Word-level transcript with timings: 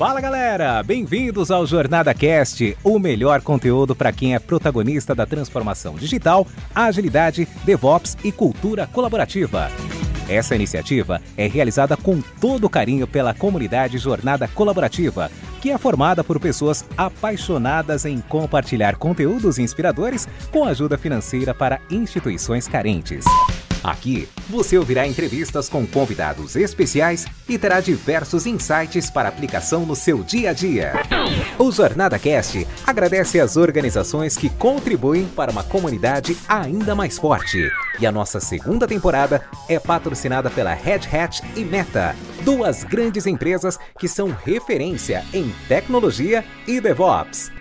Fala 0.00 0.18
galera, 0.18 0.82
bem-vindos 0.82 1.50
ao 1.50 1.66
Jornada 1.66 2.14
Cast, 2.14 2.74
o 2.82 2.98
melhor 2.98 3.42
conteúdo 3.42 3.94
para 3.94 4.10
quem 4.10 4.34
é 4.34 4.38
protagonista 4.38 5.14
da 5.14 5.26
transformação 5.26 5.94
digital, 5.96 6.46
agilidade, 6.74 7.46
DevOps 7.66 8.16
e 8.24 8.32
cultura 8.32 8.86
colaborativa. 8.86 9.70
Essa 10.26 10.56
iniciativa 10.56 11.20
é 11.36 11.46
realizada 11.46 11.98
com 11.98 12.22
todo 12.40 12.70
carinho 12.70 13.06
pela 13.06 13.34
comunidade 13.34 13.98
Jornada 13.98 14.48
Colaborativa, 14.48 15.30
que 15.60 15.70
é 15.70 15.76
formada 15.76 16.24
por 16.24 16.40
pessoas 16.40 16.82
apaixonadas 16.96 18.06
em 18.06 18.22
compartilhar 18.22 18.96
conteúdos 18.96 19.58
inspiradores 19.58 20.26
com 20.50 20.64
ajuda 20.64 20.96
financeira 20.96 21.52
para 21.52 21.78
instituições 21.90 22.66
carentes. 22.66 23.26
Aqui 23.82 24.28
você 24.48 24.76
ouvirá 24.76 25.06
entrevistas 25.06 25.68
com 25.68 25.86
convidados 25.86 26.56
especiais 26.56 27.26
e 27.48 27.56
terá 27.56 27.80
diversos 27.80 28.46
insights 28.46 29.10
para 29.10 29.28
aplicação 29.28 29.86
no 29.86 29.96
seu 29.96 30.22
dia 30.22 30.50
a 30.50 30.52
dia. 30.52 30.92
O 31.58 31.70
Jornada 31.72 32.18
Cast 32.18 32.66
agradece 32.86 33.40
às 33.40 33.56
organizações 33.56 34.36
que 34.36 34.50
contribuem 34.50 35.26
para 35.26 35.50
uma 35.50 35.64
comunidade 35.64 36.36
ainda 36.48 36.94
mais 36.94 37.18
forte. 37.18 37.70
E 37.98 38.06
a 38.06 38.12
nossa 38.12 38.40
segunda 38.40 38.86
temporada 38.86 39.44
é 39.68 39.78
patrocinada 39.78 40.50
pela 40.50 40.74
Red 40.74 41.00
Hat 41.12 41.42
e 41.56 41.64
Meta, 41.64 42.14
duas 42.44 42.84
grandes 42.84 43.26
empresas 43.26 43.78
que 43.98 44.08
são 44.08 44.36
referência 44.44 45.24
em 45.32 45.54
tecnologia 45.68 46.44
e 46.66 46.80
DevOps. 46.80 47.59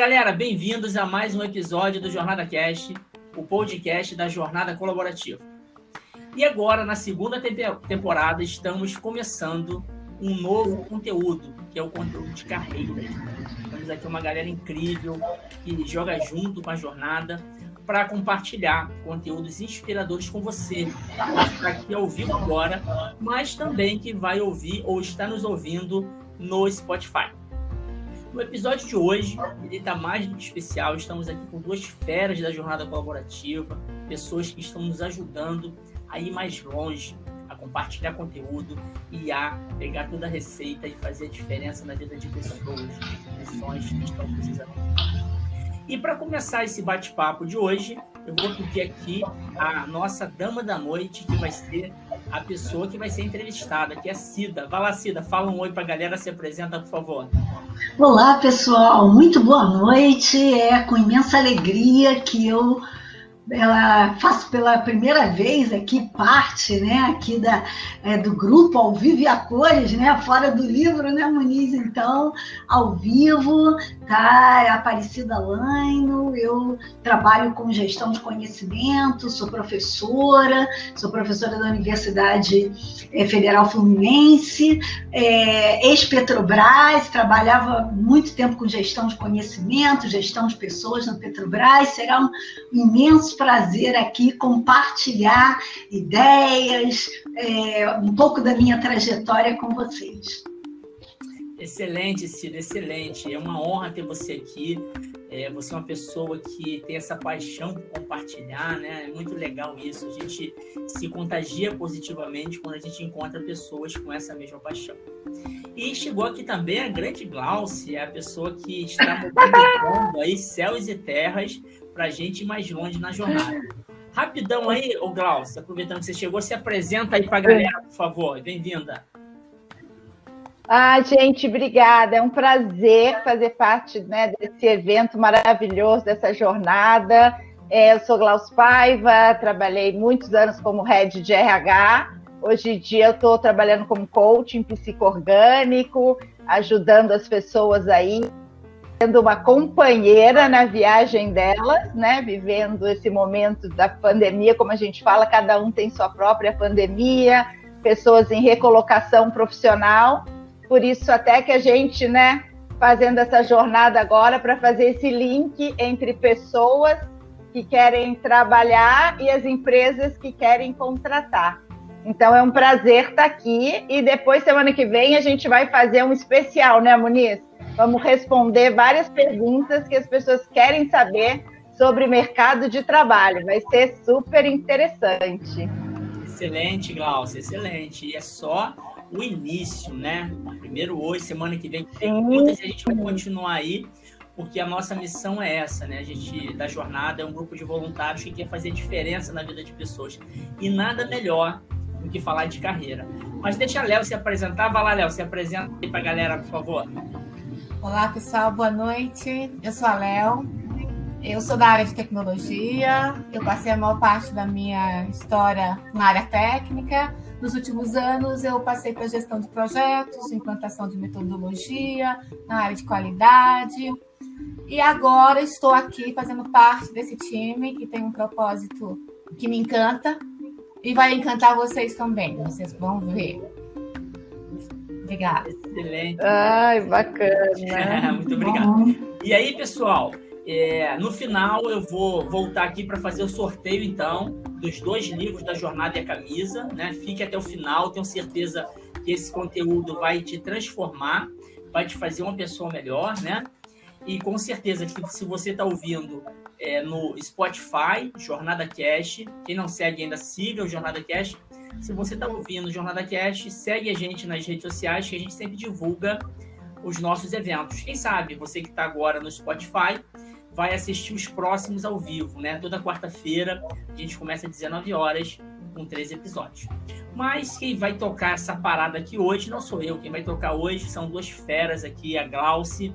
Galera, 0.00 0.32
bem-vindos 0.32 0.96
a 0.96 1.04
mais 1.04 1.36
um 1.36 1.42
episódio 1.42 2.00
do 2.00 2.10
Jornada 2.10 2.46
Cast, 2.46 2.94
o 3.36 3.42
podcast 3.42 4.16
da 4.16 4.30
Jornada 4.30 4.74
Colaborativa. 4.74 5.38
E 6.34 6.42
agora, 6.42 6.86
na 6.86 6.94
segunda 6.94 7.38
temporada, 7.38 8.42
estamos 8.42 8.96
começando 8.96 9.84
um 10.18 10.34
novo 10.40 10.86
conteúdo, 10.86 11.54
que 11.70 11.78
é 11.78 11.82
o 11.82 11.90
conteúdo 11.90 12.32
de 12.32 12.46
carreira. 12.46 12.94
Temos 13.68 13.90
aqui 13.90 14.06
uma 14.06 14.22
galera 14.22 14.48
incrível 14.48 15.20
que 15.66 15.86
joga 15.86 16.18
junto 16.18 16.62
com 16.62 16.70
a 16.70 16.76
jornada 16.76 17.36
para 17.84 18.06
compartilhar 18.06 18.90
conteúdos 19.04 19.60
inspiradores 19.60 20.30
com 20.30 20.40
você, 20.40 20.86
que 20.86 21.54
está 21.54 21.68
aqui 21.68 21.92
ao 21.92 22.08
vivo 22.08 22.34
agora, 22.34 22.82
mas 23.20 23.54
também 23.54 23.98
que 23.98 24.14
vai 24.14 24.40
ouvir 24.40 24.82
ou 24.86 24.98
está 24.98 25.26
nos 25.26 25.44
ouvindo 25.44 26.08
no 26.38 26.66
Spotify. 26.70 27.38
No 28.32 28.40
episódio 28.40 28.86
de 28.86 28.94
hoje, 28.94 29.36
ele 29.64 29.78
está 29.78 29.96
mais 29.96 30.24
do 30.24 30.36
que 30.36 30.44
especial. 30.44 30.94
Estamos 30.94 31.28
aqui 31.28 31.44
com 31.48 31.60
duas 31.60 31.84
feras 31.84 32.40
da 32.40 32.52
jornada 32.52 32.86
colaborativa, 32.86 33.76
pessoas 34.08 34.52
que 34.52 34.60
estão 34.60 34.82
nos 34.82 35.02
ajudando 35.02 35.76
a 36.08 36.20
ir 36.20 36.30
mais 36.30 36.62
longe, 36.62 37.18
a 37.48 37.56
compartilhar 37.56 38.14
conteúdo 38.14 38.78
e 39.10 39.32
a 39.32 39.58
pegar 39.80 40.08
toda 40.08 40.26
a 40.26 40.28
receita 40.28 40.86
e 40.86 40.92
fazer 41.00 41.26
a 41.26 41.28
diferença 41.28 41.84
na 41.84 41.94
vida 41.94 42.16
de 42.16 42.28
pessoas, 42.28 42.80
pessoas 43.36 43.88
que 43.88 44.04
estão 44.04 44.32
precisando. 44.34 44.70
E 45.88 45.98
para 45.98 46.14
começar 46.14 46.62
esse 46.62 46.80
bate-papo 46.82 47.44
de 47.44 47.56
hoje, 47.56 47.98
eu 48.24 48.32
vou 48.36 48.54
pedir 48.54 48.82
aqui 48.82 49.22
a 49.56 49.88
nossa 49.88 50.24
dama 50.24 50.62
da 50.62 50.78
noite, 50.78 51.24
que 51.24 51.34
vai 51.34 51.50
ser 51.50 51.92
a 52.30 52.40
pessoa 52.40 52.86
que 52.86 52.96
vai 52.96 53.10
ser 53.10 53.22
entrevistada, 53.22 53.96
que 53.96 54.08
é 54.08 54.12
a 54.12 54.14
Cida. 54.14 54.68
Vai 54.68 54.80
lá, 54.80 54.92
Cida, 54.92 55.20
fala 55.20 55.50
um 55.50 55.58
oi 55.58 55.72
para 55.72 55.82
a 55.82 55.86
galera, 55.86 56.16
se 56.16 56.30
apresenta, 56.30 56.78
por 56.78 56.88
favor. 56.88 57.28
Olá, 57.98 58.34
pessoal, 58.34 59.12
muito 59.12 59.40
boa 59.40 59.64
noite. 59.64 60.60
É 60.60 60.82
com 60.82 60.96
imensa 60.96 61.38
alegria 61.38 62.20
que 62.20 62.46
eu 62.46 62.80
ela 63.50 64.14
faço 64.20 64.48
pela 64.48 64.78
primeira 64.78 65.28
vez 65.28 65.72
aqui 65.72 66.08
parte, 66.16 66.78
né, 66.78 66.98
aqui 67.10 67.38
da, 67.38 67.64
é, 68.02 68.16
do 68.16 68.34
grupo 68.34 68.78
ao 68.78 68.94
vivo 68.94 69.20
e 69.20 69.26
a 69.26 69.36
cores, 69.36 69.90
né, 69.92 70.16
fora 70.24 70.52
do 70.52 70.62
livro, 70.62 71.10
né, 71.10 71.26
Muniz, 71.26 71.74
então, 71.74 72.32
ao 72.68 72.94
vivo, 72.94 73.76
é 74.12 74.70
Aparecida 74.70 75.38
Laino, 75.38 76.36
eu 76.36 76.78
trabalho 77.02 77.52
com 77.52 77.72
gestão 77.72 78.10
de 78.10 78.20
conhecimento, 78.20 79.30
sou 79.30 79.48
professora, 79.48 80.68
sou 80.96 81.10
professora 81.10 81.58
da 81.58 81.68
Universidade 81.70 82.72
é, 83.12 83.26
Federal 83.26 83.70
Fluminense, 83.70 84.80
é, 85.12 85.86
ex-Petrobras, 85.88 87.08
trabalhava 87.08 87.90
muito 87.92 88.34
tempo 88.34 88.56
com 88.56 88.66
gestão 88.66 89.06
de 89.06 89.16
conhecimento, 89.16 90.08
gestão 90.08 90.46
de 90.46 90.56
pessoas 90.56 91.06
na 91.06 91.14
Petrobras, 91.14 91.90
será 91.90 92.20
um 92.20 92.30
imenso 92.72 93.36
prazer 93.36 93.96
aqui 93.96 94.32
compartilhar 94.32 95.58
ideias, 95.90 97.08
é, 97.36 97.90
um 98.02 98.14
pouco 98.14 98.40
da 98.40 98.54
minha 98.54 98.80
trajetória 98.80 99.56
com 99.56 99.68
vocês. 99.68 100.42
Excelente, 101.60 102.26
Cida, 102.26 102.56
excelente. 102.56 103.32
É 103.32 103.38
uma 103.38 103.60
honra 103.60 103.90
ter 103.90 104.02
você 104.02 104.32
aqui. 104.32 104.78
É, 105.30 105.50
você 105.50 105.74
é 105.74 105.76
uma 105.76 105.84
pessoa 105.84 106.38
que 106.38 106.82
tem 106.86 106.96
essa 106.96 107.14
paixão 107.14 107.74
por 107.74 107.82
compartilhar, 107.82 108.78
né? 108.80 109.04
É 109.04 109.14
muito 109.14 109.34
legal 109.34 109.76
isso. 109.78 110.08
A 110.08 110.10
gente 110.10 110.54
se 110.88 111.08
contagia 111.08 111.74
positivamente 111.74 112.58
quando 112.60 112.76
a 112.76 112.78
gente 112.78 113.04
encontra 113.04 113.40
pessoas 113.40 113.94
com 113.94 114.10
essa 114.10 114.34
mesma 114.34 114.58
paixão. 114.58 114.96
E 115.76 115.94
chegou 115.94 116.24
aqui 116.24 116.42
também 116.42 116.80
a 116.80 116.88
grande 116.88 117.26
Glaucia, 117.26 118.04
a 118.04 118.06
pessoa 118.06 118.54
que 118.54 118.84
está 118.84 119.16
movimentando 119.16 120.20
aí 120.20 120.38
céus 120.38 120.88
e 120.88 120.94
terras 120.94 121.60
para 121.92 122.06
a 122.06 122.10
gente 122.10 122.42
ir 122.42 122.46
mais 122.46 122.70
longe 122.70 122.98
na 122.98 123.12
jornada. 123.12 123.60
Rapidão 124.12 124.70
aí, 124.70 124.96
ô 124.98 125.10
Glaucio, 125.10 125.60
aproveitando 125.60 125.98
que 125.98 126.06
você 126.06 126.14
chegou, 126.14 126.40
se 126.40 126.54
apresenta 126.54 127.16
aí 127.16 127.28
para 127.28 127.38
a 127.38 127.40
galera, 127.40 127.82
por 127.82 127.92
favor. 127.92 128.40
Bem-vinda. 128.40 129.09
Ah, 130.72 131.00
gente, 131.00 131.48
obrigada. 131.48 132.14
É 132.14 132.22
um 132.22 132.30
prazer 132.30 133.24
fazer 133.24 133.50
parte 133.56 133.98
né, 134.02 134.32
desse 134.38 134.64
evento 134.66 135.18
maravilhoso, 135.18 136.04
dessa 136.04 136.32
jornada. 136.32 137.36
É, 137.68 137.92
eu 137.92 137.98
sou 137.98 138.16
Glaucio 138.16 138.54
Paiva, 138.54 139.34
trabalhei 139.34 139.92
muitos 139.92 140.32
anos 140.32 140.60
como 140.60 140.84
head 140.84 141.22
de 141.22 141.32
RH. 141.32 142.12
Hoje 142.40 142.70
em 142.70 142.78
dia 142.78 143.06
eu 143.06 143.10
estou 143.10 143.36
trabalhando 143.36 143.84
como 143.84 144.06
coaching 144.06 144.62
psicoorgânico, 144.62 146.16
ajudando 146.46 147.10
as 147.10 147.26
pessoas 147.26 147.88
aí 147.88 148.20
sendo 149.02 149.20
uma 149.20 149.34
companheira 149.34 150.48
na 150.48 150.66
viagem 150.66 151.32
delas, 151.32 151.92
né? 151.96 152.22
Vivendo 152.22 152.86
esse 152.86 153.10
momento 153.10 153.68
da 153.70 153.88
pandemia, 153.88 154.54
como 154.54 154.70
a 154.70 154.76
gente 154.76 155.02
fala, 155.02 155.26
cada 155.26 155.60
um 155.60 155.72
tem 155.72 155.90
sua 155.90 156.08
própria 156.08 156.52
pandemia, 156.52 157.44
pessoas 157.82 158.30
em 158.30 158.40
recolocação 158.40 159.32
profissional. 159.32 160.24
Por 160.70 160.84
isso, 160.84 161.10
até 161.10 161.42
que 161.42 161.50
a 161.50 161.58
gente, 161.58 162.06
né, 162.06 162.44
fazendo 162.78 163.18
essa 163.18 163.42
jornada 163.42 164.00
agora 164.00 164.38
para 164.38 164.56
fazer 164.56 164.90
esse 164.90 165.10
link 165.10 165.74
entre 165.76 166.14
pessoas 166.14 166.96
que 167.52 167.64
querem 167.64 168.14
trabalhar 168.14 169.20
e 169.20 169.28
as 169.28 169.44
empresas 169.44 170.16
que 170.16 170.30
querem 170.30 170.72
contratar. 170.72 171.60
Então 172.04 172.36
é 172.36 172.40
um 172.40 172.52
prazer 172.52 173.10
estar 173.10 173.24
aqui 173.24 173.84
e 173.88 174.00
depois 174.00 174.44
semana 174.44 174.72
que 174.72 174.86
vem 174.86 175.16
a 175.16 175.20
gente 175.20 175.48
vai 175.48 175.66
fazer 175.66 176.04
um 176.04 176.12
especial, 176.12 176.80
né, 176.80 176.96
Muniz? 176.96 177.40
Vamos 177.74 178.00
responder 178.00 178.70
várias 178.70 179.08
perguntas 179.08 179.88
que 179.88 179.96
as 179.96 180.06
pessoas 180.06 180.46
querem 180.52 180.88
saber 180.88 181.44
sobre 181.76 182.06
mercado 182.06 182.70
de 182.70 182.84
trabalho. 182.84 183.44
Vai 183.44 183.60
ser 183.72 183.96
super 184.04 184.44
interessante. 184.44 185.68
Excelente, 186.24 186.94
Glaucia, 186.94 187.40
excelente. 187.40 188.06
E 188.06 188.14
é 188.14 188.20
só 188.20 188.72
o 189.12 189.22
início, 189.22 189.92
né? 189.92 190.30
Primeiro 190.60 191.02
hoje, 191.02 191.24
semana 191.24 191.56
que 191.56 191.68
vem, 191.68 191.84
perguntas 191.84 192.58
e 192.60 192.64
a 192.64 192.66
gente 192.66 192.84
vai 192.84 192.94
continuar 192.94 193.54
aí, 193.54 193.86
porque 194.36 194.60
a 194.60 194.66
nossa 194.66 194.94
missão 194.94 195.42
é 195.42 195.56
essa, 195.56 195.86
né? 195.86 195.98
A 195.98 196.02
gente, 196.02 196.54
da 196.54 196.66
jornada, 196.66 197.22
é 197.22 197.24
um 197.24 197.32
grupo 197.32 197.56
de 197.56 197.64
voluntários 197.64 198.22
que 198.22 198.30
quer 198.30 198.48
fazer 198.48 198.70
diferença 198.70 199.32
na 199.32 199.42
vida 199.42 199.64
de 199.64 199.72
pessoas. 199.72 200.18
E 200.60 200.70
nada 200.70 201.06
melhor 201.06 201.60
do 202.00 202.08
que 202.08 202.20
falar 202.20 202.46
de 202.46 202.60
carreira. 202.60 203.06
Mas 203.40 203.56
deixa 203.56 203.80
a 203.80 203.82
Léo 203.82 204.04
se 204.04 204.14
apresentar. 204.14 204.68
Vai 204.68 204.82
lá, 204.82 204.92
Léo, 204.94 205.10
se 205.10 205.20
apresenta 205.20 205.72
aí 205.82 205.90
para 205.90 206.00
a 206.00 206.02
galera, 206.02 206.38
por 206.38 206.46
favor. 206.46 206.88
Olá, 207.82 208.08
pessoal, 208.08 208.52
boa 208.52 208.70
noite. 208.70 209.50
Eu 209.62 209.72
sou 209.72 209.88
a 209.88 209.94
Léo. 209.94 210.60
Eu 211.22 211.40
sou 211.40 211.56
da 211.56 211.66
área 211.66 211.84
de 211.84 211.94
tecnologia. 211.94 213.14
Eu 213.32 213.44
passei 213.44 213.72
a 213.72 213.76
maior 213.76 213.98
parte 213.98 214.32
da 214.32 214.46
minha 214.46 215.04
história 215.08 215.78
na 215.92 216.06
área 216.06 216.26
técnica. 216.26 217.14
Nos 217.40 217.54
últimos 217.54 217.96
anos, 217.96 218.44
eu 218.44 218.60
passei 218.60 218.92
para 218.92 219.08
gestão 219.08 219.40
de 219.40 219.48
projetos, 219.48 220.30
implantação 220.30 220.88
de 220.88 220.98
metodologia, 220.98 222.18
na 222.46 222.64
área 222.64 222.76
de 222.76 222.84
qualidade. 222.84 223.92
E 224.68 224.80
agora 224.80 225.40
estou 225.40 225.72
aqui 225.72 226.12
fazendo 226.12 226.48
parte 226.50 226.92
desse 226.92 227.16
time 227.16 227.74
que 227.74 227.86
tem 227.86 228.02
um 228.02 228.12
propósito 228.12 228.98
que 229.38 229.48
me 229.48 229.56
encanta 229.56 230.18
e 230.82 230.92
vai 230.92 231.14
encantar 231.14 231.56
vocês 231.56 231.94
também. 231.94 232.36
Vocês 232.36 232.74
vão 232.74 233.00
ver. 233.00 233.42
Obrigada. 235.02 235.48
Excelente. 235.48 236.22
Ai, 236.22 236.80
bacana. 236.82 238.12
Muito 238.12 238.34
obrigado. 238.34 238.96
E 239.24 239.32
aí, 239.32 239.56
pessoal, 239.56 240.12
é, 240.52 240.98
no 240.98 241.12
final 241.12 241.70
eu 241.70 241.80
vou 241.80 242.28
voltar 242.28 242.64
aqui 242.64 242.82
para 242.82 242.96
fazer 242.96 243.22
o 243.22 243.28
sorteio, 243.28 243.84
então, 243.84 244.42
dos 244.60 244.80
dois 244.80 245.06
livros 245.06 245.44
da 245.44 245.54
Jornada 245.54 245.96
e 245.96 246.02
a 246.02 246.04
Camisa. 246.04 246.64
Né? 246.74 246.92
Fique 246.92 247.22
até 247.22 247.38
o 247.38 247.40
final, 247.40 247.92
tenho 247.92 248.04
certeza 248.04 248.66
que 249.04 249.12
esse 249.12 249.30
conteúdo 249.30 250.00
vai 250.00 250.20
te 250.20 250.38
transformar, 250.38 251.28
vai 251.72 251.86
te 251.86 251.96
fazer 251.96 252.24
uma 252.24 252.34
pessoa 252.34 252.68
melhor, 252.72 253.14
né? 253.22 253.44
E 254.04 254.18
com 254.18 254.36
certeza 254.36 254.86
que 254.86 255.08
se 255.08 255.24
você 255.24 255.50
está 255.50 255.64
ouvindo 255.64 256.24
é, 256.58 256.82
no 256.82 257.14
Spotify, 257.22 258.10
Jornada 258.18 258.66
Cash, 258.66 259.24
quem 259.44 259.54
não 259.54 259.68
segue 259.68 260.02
ainda, 260.02 260.16
siga 260.16 260.64
o 260.64 260.68
Jornada 260.68 261.00
Cash. 261.04 261.36
Se 261.80 261.92
você 261.92 262.14
está 262.14 262.26
ouvindo 262.26 262.66
o 262.66 262.72
Jornada 262.72 263.06
Cash, 263.06 263.52
segue 263.52 263.88
a 263.88 263.94
gente 263.94 264.26
nas 264.26 264.44
redes 264.44 264.62
sociais, 264.64 265.08
que 265.08 265.14
a 265.14 265.18
gente 265.18 265.32
sempre 265.32 265.56
divulga 265.56 266.18
os 266.82 266.98
nossos 266.98 267.32
eventos. 267.32 267.82
Quem 267.82 267.94
sabe 267.94 268.34
você 268.34 268.60
que 268.62 268.70
está 268.70 268.84
agora 268.84 269.20
no 269.20 269.30
Spotify 269.30 270.00
vai 270.54 270.74
assistir 270.74 271.14
os 271.14 271.26
próximos 271.26 271.84
ao 271.84 271.98
vivo, 271.98 272.40
né? 272.40 272.58
Toda 272.58 272.80
quarta-feira 272.80 273.62
a 273.88 273.96
gente 273.96 274.18
começa 274.18 274.46
às 274.46 274.52
19 274.52 274.92
horas 274.92 275.38
com 275.74 275.84
três 275.84 276.10
episódios. 276.10 276.68
Mas 277.14 277.58
quem 277.58 277.76
vai 277.76 277.94
tocar 277.94 278.34
essa 278.34 278.56
parada 278.56 278.98
aqui 278.98 279.18
hoje 279.18 279.50
não 279.50 279.60
sou 279.60 279.82
eu. 279.82 279.98
Quem 279.98 280.10
vai 280.10 280.22
tocar 280.22 280.54
hoje 280.54 280.86
são 280.86 281.08
duas 281.08 281.28
feras 281.28 281.84
aqui, 281.84 282.16
a 282.16 282.26
Glauce 282.26 282.94